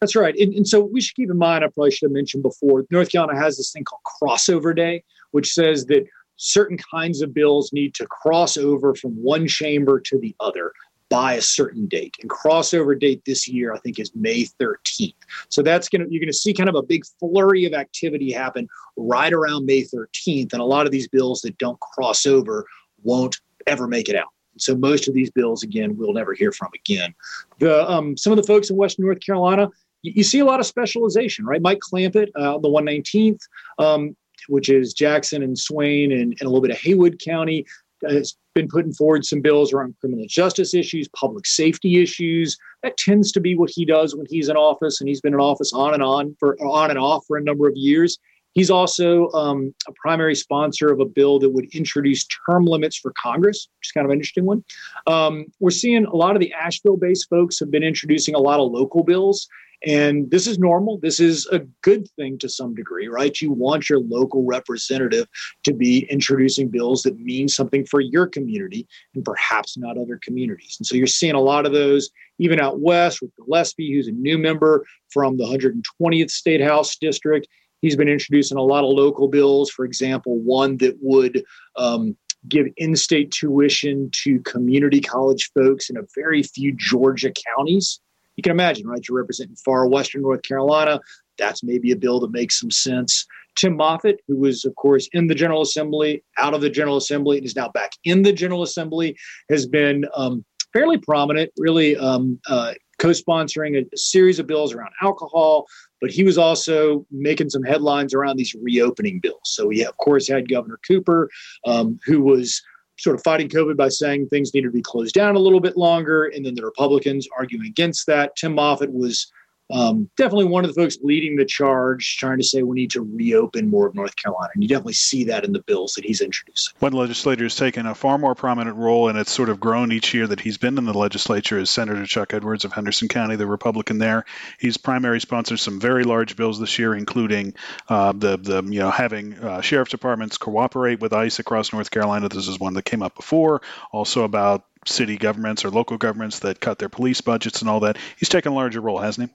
That's 0.00 0.16
right. 0.16 0.34
And, 0.36 0.52
and, 0.54 0.68
so 0.68 0.80
we 0.80 1.00
should 1.00 1.16
keep 1.16 1.30
in 1.30 1.38
mind, 1.38 1.64
I 1.64 1.68
probably 1.68 1.90
should 1.90 2.06
have 2.06 2.12
mentioned 2.12 2.42
before, 2.42 2.84
North 2.90 3.10
Carolina 3.10 3.38
has 3.40 3.56
this 3.56 3.72
thing 3.72 3.84
called 3.84 4.02
crossover 4.04 4.74
day, 4.74 5.02
which 5.30 5.52
says 5.52 5.86
that 5.86 6.06
certain 6.36 6.76
kinds 6.76 7.22
of 7.22 7.32
bills 7.32 7.72
need 7.72 7.94
to 7.94 8.06
cross 8.06 8.56
over 8.56 8.94
from 8.94 9.12
one 9.12 9.46
chamber 9.46 10.00
to 10.00 10.18
the 10.18 10.34
other 10.40 10.72
by 11.08 11.34
a 11.34 11.42
certain 11.42 11.86
date. 11.86 12.16
And 12.20 12.30
crossover 12.30 12.98
date 12.98 13.22
this 13.24 13.46
year, 13.46 13.72
I 13.72 13.78
think, 13.78 13.98
is 13.98 14.10
May 14.14 14.44
13th. 14.60 15.14
So 15.48 15.62
that's 15.62 15.88
going 15.88 16.04
to, 16.04 16.10
you're 16.10 16.20
going 16.20 16.26
to 16.26 16.32
see 16.32 16.52
kind 16.52 16.68
of 16.68 16.74
a 16.74 16.82
big 16.82 17.04
flurry 17.20 17.64
of 17.66 17.72
activity 17.72 18.32
happen 18.32 18.68
right 18.96 19.32
around 19.32 19.66
May 19.66 19.82
13th. 19.82 20.52
And 20.52 20.60
a 20.60 20.64
lot 20.64 20.86
of 20.86 20.92
these 20.92 21.08
bills 21.08 21.42
that 21.42 21.56
don't 21.58 21.78
cross 21.80 22.26
over 22.26 22.66
won't 23.02 23.40
ever 23.66 23.86
make 23.86 24.08
it 24.08 24.16
out. 24.16 24.28
So 24.56 24.76
most 24.76 25.08
of 25.08 25.14
these 25.14 25.30
bills, 25.30 25.62
again, 25.62 25.96
we'll 25.96 26.12
never 26.12 26.32
hear 26.32 26.52
from 26.52 26.70
again. 26.74 27.14
The 27.58 27.88
um, 27.90 28.16
some 28.16 28.32
of 28.32 28.36
the 28.36 28.44
folks 28.44 28.70
in 28.70 28.76
Western 28.76 29.04
North 29.04 29.20
Carolina, 29.20 29.68
you, 30.04 30.22
see 30.22 30.38
a 30.38 30.44
lot 30.44 30.60
of 30.60 30.66
specialization, 30.66 31.44
right? 31.44 31.62
Mike 31.62 31.80
Clampitt, 31.80 32.30
uh, 32.36 32.58
the 32.58 32.68
119th, 32.68 33.40
um, 33.78 34.16
which 34.48 34.68
is 34.68 34.92
Jackson 34.92 35.42
and 35.42 35.58
Swain 35.58 36.12
and, 36.12 36.32
and, 36.32 36.42
a 36.42 36.44
little 36.44 36.60
bit 36.60 36.70
of 36.70 36.78
Haywood 36.78 37.20
County, 37.24 37.64
has 38.06 38.36
been 38.54 38.68
putting 38.68 38.92
forward 38.92 39.24
some 39.24 39.40
bills 39.40 39.72
around 39.72 39.94
criminal 40.00 40.26
justice 40.28 40.74
issues, 40.74 41.08
public 41.08 41.46
safety 41.46 42.02
issues. 42.02 42.56
That 42.82 42.96
tends 42.98 43.32
to 43.32 43.40
be 43.40 43.54
what 43.54 43.70
he 43.70 43.84
does 43.84 44.14
when 44.14 44.26
he's 44.28 44.48
in 44.48 44.56
office, 44.56 45.00
and 45.00 45.08
he's 45.08 45.20
been 45.20 45.34
in 45.34 45.40
office 45.40 45.72
on 45.72 45.94
and 45.94 46.02
on 46.02 46.36
for 46.38 46.60
on 46.62 46.90
and 46.90 46.98
off 46.98 47.24
for 47.26 47.36
a 47.36 47.42
number 47.42 47.66
of 47.66 47.76
years. 47.76 48.18
He's 48.52 48.70
also 48.70 49.30
um, 49.32 49.74
a 49.88 49.92
primary 49.92 50.36
sponsor 50.36 50.92
of 50.92 51.00
a 51.00 51.04
bill 51.04 51.40
that 51.40 51.50
would 51.50 51.66
introduce 51.74 52.24
term 52.48 52.66
limits 52.66 52.96
for 52.96 53.12
Congress, 53.20 53.68
which 53.80 53.88
is 53.88 53.92
kind 53.92 54.04
of 54.04 54.10
an 54.10 54.16
interesting 54.16 54.44
one. 54.44 54.64
Um, 55.08 55.46
we're 55.58 55.70
seeing 55.70 56.04
a 56.06 56.14
lot 56.14 56.36
of 56.36 56.40
the 56.40 56.52
Asheville 56.52 56.96
based 56.96 57.28
folks 57.28 57.58
have 57.58 57.72
been 57.72 57.82
introducing 57.82 58.34
a 58.34 58.38
lot 58.38 58.60
of 58.60 58.70
local 58.70 59.02
bills. 59.02 59.48
And 59.84 60.30
this 60.30 60.46
is 60.46 60.58
normal. 60.58 60.98
This 60.98 61.20
is 61.20 61.46
a 61.52 61.60
good 61.82 62.08
thing 62.16 62.38
to 62.38 62.48
some 62.48 62.74
degree, 62.74 63.08
right? 63.08 63.40
You 63.40 63.52
want 63.52 63.88
your 63.88 64.00
local 64.00 64.44
representative 64.44 65.26
to 65.64 65.72
be 65.72 66.06
introducing 66.10 66.68
bills 66.68 67.02
that 67.02 67.18
mean 67.18 67.48
something 67.48 67.84
for 67.84 68.00
your 68.00 68.26
community 68.26 68.86
and 69.14 69.24
perhaps 69.24 69.76
not 69.76 69.98
other 69.98 70.18
communities. 70.22 70.76
And 70.78 70.86
so 70.86 70.96
you're 70.96 71.06
seeing 71.06 71.34
a 71.34 71.40
lot 71.40 71.66
of 71.66 71.72
those 71.72 72.10
even 72.38 72.60
out 72.60 72.80
west 72.80 73.20
with 73.20 73.30
Gillespie, 73.36 73.92
who's 73.92 74.08
a 74.08 74.12
new 74.12 74.38
member 74.38 74.84
from 75.10 75.36
the 75.36 75.44
120th 75.44 76.30
State 76.30 76.60
House 76.60 76.96
District. 76.96 77.46
He's 77.80 77.96
been 77.96 78.08
introducing 78.08 78.56
a 78.56 78.62
lot 78.62 78.84
of 78.84 78.90
local 78.90 79.28
bills, 79.28 79.70
for 79.70 79.84
example, 79.84 80.38
one 80.38 80.78
that 80.78 80.96
would 81.00 81.44
um, 81.76 82.16
give 82.48 82.66
in 82.76 82.96
state 82.96 83.30
tuition 83.30 84.10
to 84.12 84.40
community 84.40 85.00
college 85.00 85.50
folks 85.54 85.90
in 85.90 85.96
a 85.96 86.02
very 86.14 86.42
few 86.42 86.72
Georgia 86.72 87.32
counties 87.56 88.00
you 88.36 88.42
can 88.42 88.52
imagine, 88.52 88.86
right? 88.86 89.00
You're 89.08 89.18
representing 89.18 89.56
far 89.56 89.86
western 89.86 90.22
North 90.22 90.42
Carolina. 90.42 91.00
That's 91.38 91.62
maybe 91.62 91.90
a 91.90 91.96
bill 91.96 92.20
that 92.20 92.30
makes 92.30 92.58
some 92.60 92.70
sense. 92.70 93.26
Tim 93.56 93.76
Moffitt, 93.76 94.20
who 94.26 94.36
was, 94.36 94.64
of 94.64 94.74
course, 94.74 95.08
in 95.12 95.28
the 95.28 95.34
General 95.34 95.62
Assembly, 95.62 96.24
out 96.38 96.54
of 96.54 96.60
the 96.60 96.70
General 96.70 96.96
Assembly, 96.96 97.36
and 97.38 97.46
is 97.46 97.56
now 97.56 97.68
back 97.68 97.92
in 98.04 98.22
the 98.22 98.32
General 98.32 98.62
Assembly, 98.62 99.16
has 99.48 99.66
been 99.66 100.04
um, 100.14 100.44
fairly 100.72 100.98
prominent, 100.98 101.50
really 101.56 101.96
um, 101.96 102.40
uh, 102.48 102.74
co 102.98 103.10
sponsoring 103.10 103.76
a, 103.76 103.86
a 103.92 103.96
series 103.96 104.38
of 104.38 104.46
bills 104.46 104.72
around 104.72 104.90
alcohol, 105.02 105.66
but 106.00 106.10
he 106.10 106.24
was 106.24 106.36
also 106.36 107.06
making 107.10 107.50
some 107.50 107.62
headlines 107.62 108.12
around 108.12 108.36
these 108.36 108.54
reopening 108.60 109.20
bills. 109.20 109.40
So 109.44 109.68
we, 109.68 109.84
of 109.84 109.96
course, 109.98 110.28
had 110.28 110.48
Governor 110.48 110.78
Cooper, 110.86 111.30
um, 111.64 111.98
who 112.04 112.22
was 112.22 112.60
sort 112.98 113.16
of 113.16 113.22
fighting 113.22 113.48
COVID 113.48 113.76
by 113.76 113.88
saying 113.88 114.28
things 114.28 114.54
needed 114.54 114.68
to 114.68 114.72
be 114.72 114.82
closed 114.82 115.14
down 115.14 115.36
a 115.36 115.40
little 115.40 115.60
bit 115.60 115.76
longer, 115.76 116.26
and 116.26 116.44
then 116.44 116.54
the 116.54 116.64
Republicans 116.64 117.28
arguing 117.36 117.66
against 117.66 118.06
that. 118.06 118.36
Tim 118.36 118.54
Moffitt 118.54 118.92
was 118.92 119.30
um, 119.74 120.08
definitely 120.16 120.44
one 120.44 120.64
of 120.64 120.72
the 120.72 120.80
folks 120.80 120.98
leading 121.02 121.34
the 121.34 121.44
charge, 121.44 122.16
trying 122.16 122.38
to 122.38 122.44
say 122.44 122.62
we 122.62 122.76
need 122.76 122.92
to 122.92 123.02
reopen 123.02 123.68
more 123.68 123.88
of 123.88 123.94
North 123.94 124.14
Carolina. 124.14 124.50
And 124.54 124.62
you 124.62 124.68
definitely 124.68 124.92
see 124.92 125.24
that 125.24 125.44
in 125.44 125.52
the 125.52 125.62
bills 125.62 125.94
that 125.94 126.04
he's 126.04 126.20
introducing. 126.20 126.74
One 126.78 126.92
legislator 126.92 127.42
has 127.42 127.56
taken 127.56 127.84
a 127.84 127.94
far 127.94 128.16
more 128.16 128.36
prominent 128.36 128.76
role, 128.76 129.08
and 129.08 129.18
it's 129.18 129.32
sort 129.32 129.48
of 129.48 129.58
grown 129.58 129.90
each 129.90 130.14
year 130.14 130.28
that 130.28 130.38
he's 130.38 130.58
been 130.58 130.78
in 130.78 130.84
the 130.84 130.94
legislature, 130.94 131.58
is 131.58 131.70
Senator 131.70 132.06
Chuck 132.06 132.32
Edwards 132.32 132.64
of 132.64 132.72
Henderson 132.72 133.08
County, 133.08 133.34
the 133.34 133.48
Republican 133.48 133.98
there. 133.98 134.24
He's 134.60 134.76
primary 134.76 135.20
sponsored 135.20 135.58
some 135.58 135.80
very 135.80 136.04
large 136.04 136.36
bills 136.36 136.60
this 136.60 136.78
year, 136.78 136.94
including 136.94 137.54
uh, 137.88 138.12
the, 138.12 138.36
the 138.36 138.62
you 138.62 138.78
know 138.78 138.90
having 138.90 139.34
uh, 139.34 139.60
sheriff's 139.60 139.90
departments 139.90 140.38
cooperate 140.38 141.00
with 141.00 141.12
ICE 141.12 141.36
across 141.40 141.72
North 141.72 141.90
Carolina. 141.90 142.28
This 142.28 142.46
is 142.46 142.60
one 142.60 142.74
that 142.74 142.84
came 142.84 143.02
up 143.02 143.16
before. 143.16 143.60
Also 143.90 144.22
about 144.22 144.64
city 144.86 145.16
governments 145.16 145.64
or 145.64 145.70
local 145.70 145.96
governments 145.96 146.40
that 146.40 146.60
cut 146.60 146.78
their 146.78 146.88
police 146.88 147.20
budgets 147.22 147.60
and 147.60 147.70
all 147.70 147.80
that. 147.80 147.98
He's 148.18 148.28
taken 148.28 148.52
a 148.52 148.54
larger 148.54 148.80
role, 148.80 148.98
hasn't 148.98 149.30
he? 149.30 149.34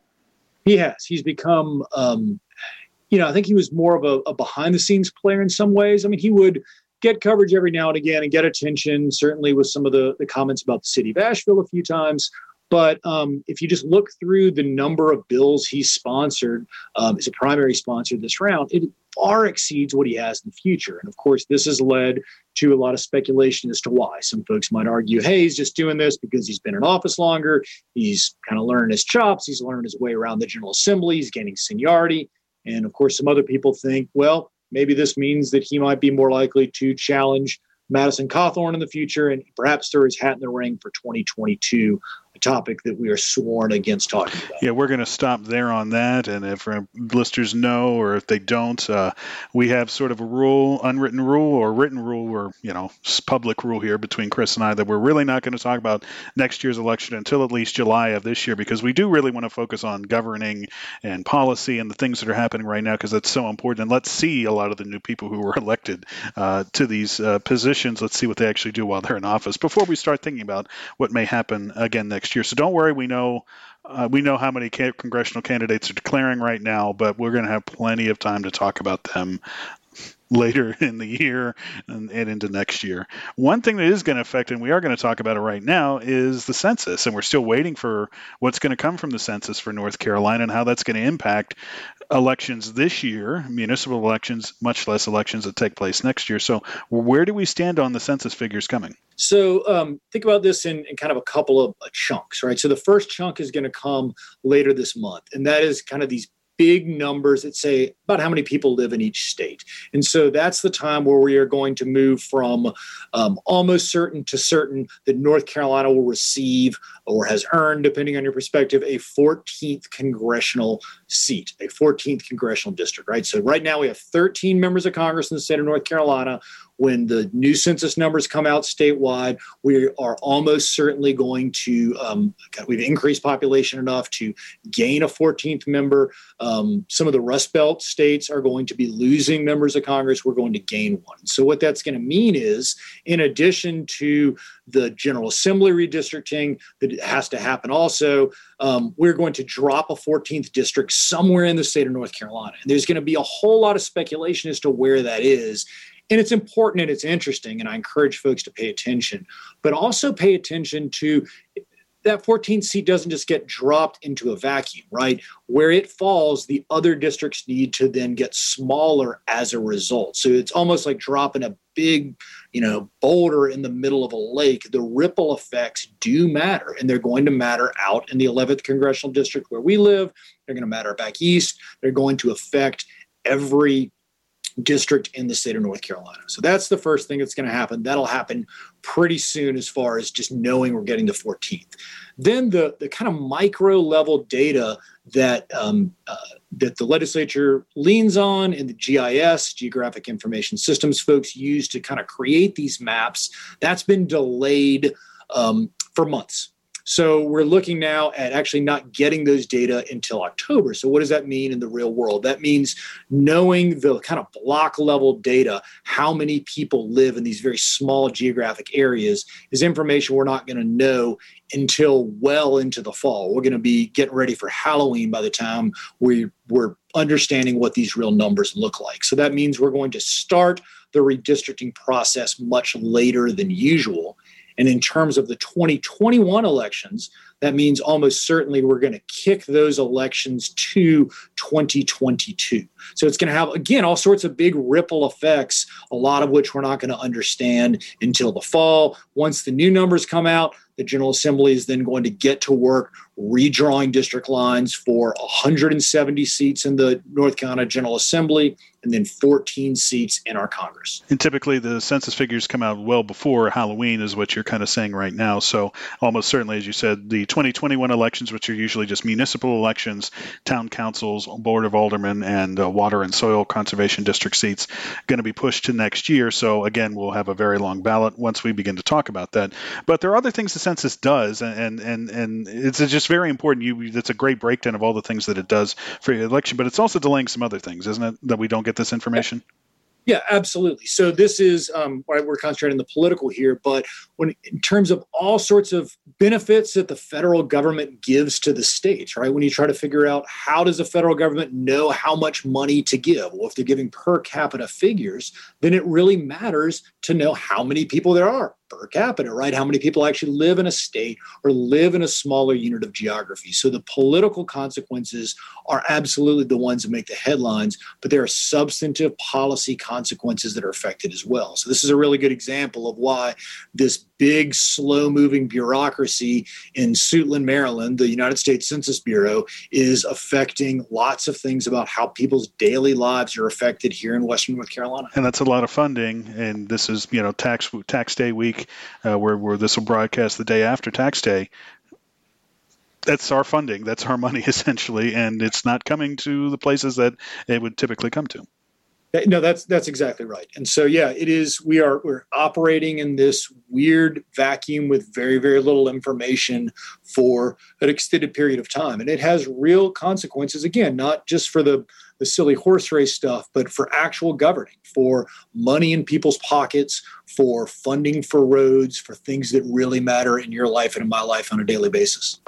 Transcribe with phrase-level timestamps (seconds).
[0.70, 1.06] He has.
[1.06, 2.40] He's become, um,
[3.10, 5.50] you know, I think he was more of a, a behind the scenes player in
[5.50, 6.06] some ways.
[6.06, 6.62] I mean, he would
[7.02, 10.26] get coverage every now and again and get attention, certainly with some of the, the
[10.26, 12.30] comments about the city of Asheville a few times.
[12.70, 17.28] But um, if you just look through the number of bills he's sponsored um, as
[17.28, 18.84] a primary sponsor this round, it
[19.20, 20.98] far exceeds what he has in the future.
[20.98, 22.22] And of course, this has led
[22.56, 24.20] to a lot of speculation as to why.
[24.22, 27.64] Some folks might argue, hey, he's just doing this because he's been in office longer.
[27.94, 29.46] He's kind of learning his chops.
[29.46, 31.18] He's learned his way around the General Assembly.
[31.18, 32.30] He's gaining seniority.
[32.66, 36.12] And of course, some other people think, well, maybe this means that he might be
[36.12, 37.60] more likely to challenge
[37.90, 42.00] Madison Cawthorn in the future and perhaps throw his hat in the ring for 2022
[42.42, 44.62] topic that we are sworn against talking about.
[44.62, 46.28] Yeah, we're going to stop there on that.
[46.28, 49.12] And if our listeners know or if they don't, uh,
[49.54, 52.92] we have sort of a rule, unwritten rule or written rule or, you know,
[53.26, 56.06] public rule here between Chris and I that we're really not going to talk about
[56.36, 59.46] next year's election until at least July of this year because we do really want
[59.46, 60.68] to focus on governing
[61.04, 63.84] and policy and the things that are happening right now because that's so important.
[63.84, 67.20] And let's see a lot of the new people who were elected uh, to these
[67.20, 68.02] uh, positions.
[68.02, 70.68] Let's see what they actually do while they're in office before we start thinking about
[70.98, 72.44] what may happen again next next year.
[72.44, 73.46] So don't worry, we know
[73.86, 77.52] uh, we know how many congressional candidates are declaring right now, but we're going to
[77.52, 79.40] have plenty of time to talk about them
[80.32, 81.56] later in the year
[81.88, 83.08] and, and, into next year.
[83.36, 85.42] One thing that is going to affect, and we are going to talk about it
[85.42, 87.06] right now, is the census.
[87.06, 88.10] And we're still waiting for
[88.40, 91.04] what's going to come from the census for North Carolina and how that's going to
[91.04, 91.56] impact
[92.12, 96.40] elections this year, municipal elections, much less elections that take place next year.
[96.40, 98.96] So, where do we stand on the census figures coming?
[99.16, 102.60] So, um, think about this in, in, kind of a couple of uh, chunks, right?
[102.60, 104.14] So, the first chunk is going to come
[104.44, 106.28] later this month, and that is kind of these
[106.60, 109.64] big numbers that say about how many people live in each state.
[109.94, 112.74] And so that's the time where we are going to move from
[113.14, 118.24] um, almost certain to certain that North Carolina will receive or has earned, depending on
[118.24, 123.26] your perspective, a 14th congressional seat, a 14th congressional district, right?
[123.26, 126.40] So right now we have 13 members of Congress in the state of North Carolina
[126.80, 132.34] when the new census numbers come out statewide, we are almost certainly going to, um,
[132.68, 134.34] we've increased population enough to
[134.72, 136.14] gain a 14th member.
[136.40, 140.24] Um, some of the Rust Belt states are going to be losing members of Congress.
[140.24, 141.26] We're going to gain one.
[141.26, 146.98] So, what that's going to mean is, in addition to the General Assembly redistricting that
[147.02, 151.64] has to happen also, um, we're going to drop a 14th district somewhere in the
[151.64, 152.56] state of North Carolina.
[152.62, 155.66] And there's going to be a whole lot of speculation as to where that is
[156.10, 159.26] and it's important and it's interesting and i encourage folks to pay attention
[159.62, 161.26] but also pay attention to
[162.04, 165.22] that 14th seat doesn't just get dropped into a vacuum right?
[165.48, 170.16] Where it falls the other districts need to then get smaller as a result.
[170.16, 172.16] So it's almost like dropping a big
[172.52, 174.70] you know boulder in the middle of a lake.
[174.72, 179.14] The ripple effects do matter and they're going to matter out in the 11th congressional
[179.14, 180.12] district where we live.
[180.46, 181.60] They're going to matter back east.
[181.82, 182.86] They're going to affect
[183.26, 183.92] every
[184.64, 186.22] district in the state of North Carolina.
[186.28, 187.84] So that's the first thing that's going to happen.
[187.84, 188.48] That'll happen
[188.82, 191.76] pretty soon as far as just knowing we're getting the 14th.
[192.18, 194.78] Then the, the kind of micro level data
[195.14, 196.16] that um, uh,
[196.58, 202.00] that the legislature leans on and the GIS, Geographic Information Systems folks use to kind
[202.00, 203.30] of create these maps,
[203.60, 204.94] that's been delayed
[205.30, 206.52] um, for months.
[206.90, 210.74] So we're looking now at actually not getting those data until October.
[210.74, 212.24] So what does that mean in the real world?
[212.24, 212.76] That means
[213.12, 218.10] knowing the kind of block level data, how many people live in these very small
[218.10, 221.20] geographic areas is information we're not going to know
[221.54, 223.36] until well into the fall.
[223.36, 227.76] We're going to be getting ready for Halloween by the time we, we're understanding what
[227.76, 229.04] these real numbers look like.
[229.04, 230.60] So that means we're going to start
[230.94, 234.18] the redistricting process much later than usual.
[234.60, 237.10] And in terms of the 2021 elections,
[237.42, 241.06] that means almost certainly we're going to kick those elections to
[241.38, 242.68] 2022.
[242.96, 246.30] So it's going to have, again, all sorts of big ripple effects, a lot of
[246.30, 248.98] which we're not going to understand until the fall.
[249.16, 252.54] Once the new numbers come out, the General Assembly is then going to get to
[252.54, 259.04] work redrawing district lines for 170 seats in the North Carolina General Assembly and then
[259.04, 261.04] 14 seats in our Congress.
[261.10, 264.70] And typically the census figures come out well before Halloween, is what you're kind of
[264.70, 265.40] saying right now.
[265.40, 270.12] So almost certainly, as you said, the 2021 elections, which are usually just municipal elections,
[270.44, 274.68] town councils, board of aldermen, and uh, water and soil conservation district seats,
[275.08, 276.32] going to be pushed to next year.
[276.32, 279.54] So again, we'll have a very long ballot once we begin to talk about that.
[279.86, 283.66] But there are other things the census does, and and and it's just very important.
[283.66, 286.58] You, it's a great breakdown of all the things that it does for your election,
[286.58, 288.16] but it's also delaying some other things, isn't it?
[288.24, 289.44] That we don't get this information.
[289.46, 289.56] Yeah,
[290.30, 290.86] absolutely.
[290.86, 292.26] So this is um, right.
[292.26, 293.86] We're concentrating the political here, but
[294.18, 298.64] when in terms of all sorts of benefits that the federal government gives to the
[298.64, 299.34] states, right?
[299.34, 302.82] When you try to figure out how does the federal government know how much money
[302.84, 305.32] to give, well, if they're giving per capita figures,
[305.62, 309.54] then it really matters to know how many people there are per capita, right?
[309.54, 312.94] How many people actually live in a state or live in a smaller unit of
[312.94, 313.52] geography.
[313.52, 315.36] So the political consequences
[315.68, 320.64] are absolutely the ones that make the headlines, but there are substantive policy consequences that
[320.64, 321.56] are affected as well.
[321.56, 323.36] So this is a really good example of why
[323.74, 326.46] this big, slow moving bureaucracy
[326.76, 332.08] in Suitland, Maryland, the United States Census Bureau, is affecting lots of things about how
[332.08, 335.08] people's daily lives are affected here in Western North Carolina.
[335.16, 336.28] And that's a lot of funding.
[336.36, 338.59] And this is, you know, tax tax day week,
[339.06, 341.50] uh, where, where this will broadcast the day after tax day
[343.02, 343.84] that's our funding.
[343.84, 347.16] That's our money essentially, and it's not coming to the places that
[347.48, 348.46] it would typically come to.
[349.26, 350.46] No, that's that's exactly right.
[350.56, 355.40] And so yeah, it is we are we're operating in this weird vacuum with very
[355.40, 356.72] very little information
[357.04, 359.02] for an extended period of time.
[359.02, 361.86] And it has real consequences again, not just for the
[362.20, 367.02] the silly horse race stuff, but for actual governing, for money in people's pockets,
[367.36, 371.22] for funding for roads, for things that really matter in your life and in my
[371.22, 372.40] life on a daily basis.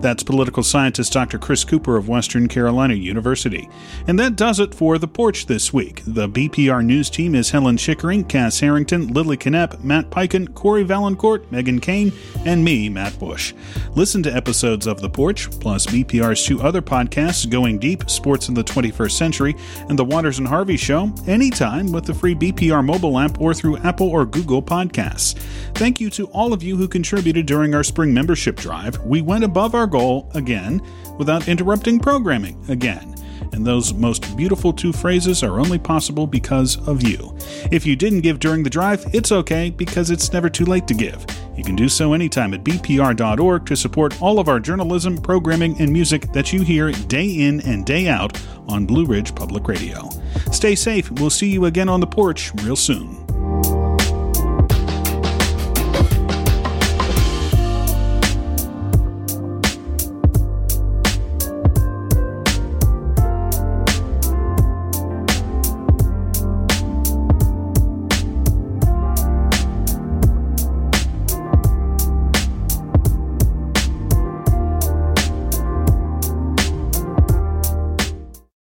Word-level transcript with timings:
That's 0.00 0.22
political 0.22 0.62
scientist 0.62 1.12
Dr. 1.12 1.38
Chris 1.38 1.64
Cooper 1.64 1.96
of 1.96 2.08
Western 2.08 2.46
Carolina 2.46 2.94
University. 2.94 3.68
And 4.06 4.16
that 4.20 4.36
does 4.36 4.60
it 4.60 4.72
for 4.72 4.96
The 4.96 5.08
Porch 5.08 5.46
this 5.46 5.72
week. 5.72 6.02
The 6.06 6.28
BPR 6.28 6.84
News 6.84 7.10
team 7.10 7.34
is 7.34 7.50
Helen 7.50 7.76
Chickering, 7.76 8.24
Cass 8.24 8.60
Herrington, 8.60 9.08
Lilly 9.08 9.36
Knoepp, 9.36 9.82
Matt 9.82 10.08
Peiken, 10.10 10.54
Cory 10.54 10.84
Vaillancourt, 10.84 11.50
Megan 11.50 11.80
Kane, 11.80 12.12
and 12.44 12.64
me, 12.64 12.88
Matt 12.88 13.18
Bush. 13.18 13.54
Listen 13.96 14.22
to 14.22 14.34
episodes 14.34 14.86
of 14.86 15.00
The 15.00 15.10
Porch, 15.10 15.50
plus 15.58 15.86
BPR's 15.86 16.44
two 16.44 16.62
other 16.62 16.80
podcasts, 16.80 17.48
Going 17.50 17.80
Deep, 17.80 18.08
Sports 18.08 18.48
in 18.48 18.54
the 18.54 18.62
21st 18.62 19.12
Century, 19.12 19.56
and 19.88 19.98
The 19.98 20.04
Waters 20.04 20.38
and 20.38 20.46
Harvey 20.46 20.76
Show, 20.76 21.12
anytime 21.26 21.90
with 21.90 22.04
the 22.04 22.14
free 22.14 22.36
BPR 22.36 22.84
mobile 22.84 23.18
app 23.18 23.40
or 23.40 23.52
through 23.52 23.78
Apple 23.78 24.08
or 24.08 24.24
Google 24.24 24.62
Podcasts. 24.62 25.36
Thank 25.74 26.00
you 26.00 26.08
to 26.10 26.26
all 26.28 26.52
of 26.52 26.62
you 26.62 26.76
who 26.76 26.86
contributed 26.86 27.46
during 27.46 27.74
our 27.74 27.84
spring 27.84 28.14
membership 28.14 28.56
drive. 28.56 28.96
We 29.04 29.22
went 29.22 29.42
above 29.42 29.74
our 29.74 29.87
goal 29.88 30.30
again 30.34 30.82
without 31.18 31.48
interrupting 31.48 31.98
programming 31.98 32.62
again. 32.68 33.14
And 33.52 33.66
those 33.66 33.94
most 33.94 34.36
beautiful 34.36 34.72
two 34.72 34.92
phrases 34.92 35.42
are 35.42 35.58
only 35.58 35.78
possible 35.78 36.26
because 36.26 36.76
of 36.86 37.02
you. 37.02 37.36
If 37.70 37.86
you 37.86 37.96
didn't 37.96 38.20
give 38.20 38.40
during 38.40 38.62
the 38.62 38.70
drive, 38.70 39.04
it's 39.12 39.32
okay 39.32 39.70
because 39.70 40.10
it's 40.10 40.32
never 40.32 40.48
too 40.48 40.64
late 40.64 40.86
to 40.88 40.94
give. 40.94 41.24
You 41.56 41.64
can 41.64 41.74
do 41.74 41.88
so 41.88 42.12
anytime 42.12 42.54
at 42.54 42.62
bpr.org 42.62 43.66
to 43.66 43.76
support 43.76 44.20
all 44.22 44.38
of 44.38 44.48
our 44.48 44.60
journalism, 44.60 45.16
programming, 45.16 45.80
and 45.80 45.92
music 45.92 46.32
that 46.32 46.52
you 46.52 46.62
hear 46.62 46.92
day 46.92 47.26
in 47.26 47.60
and 47.62 47.84
day 47.84 48.08
out 48.08 48.40
on 48.68 48.86
Blue 48.86 49.06
Ridge 49.06 49.34
Public 49.34 49.66
Radio. 49.66 50.08
Stay 50.52 50.76
safe. 50.76 51.10
We'll 51.12 51.30
see 51.30 51.48
you 51.48 51.64
again 51.64 51.88
on 51.88 52.00
the 52.00 52.06
porch 52.06 52.52
real 52.62 52.76
soon. 52.76 53.27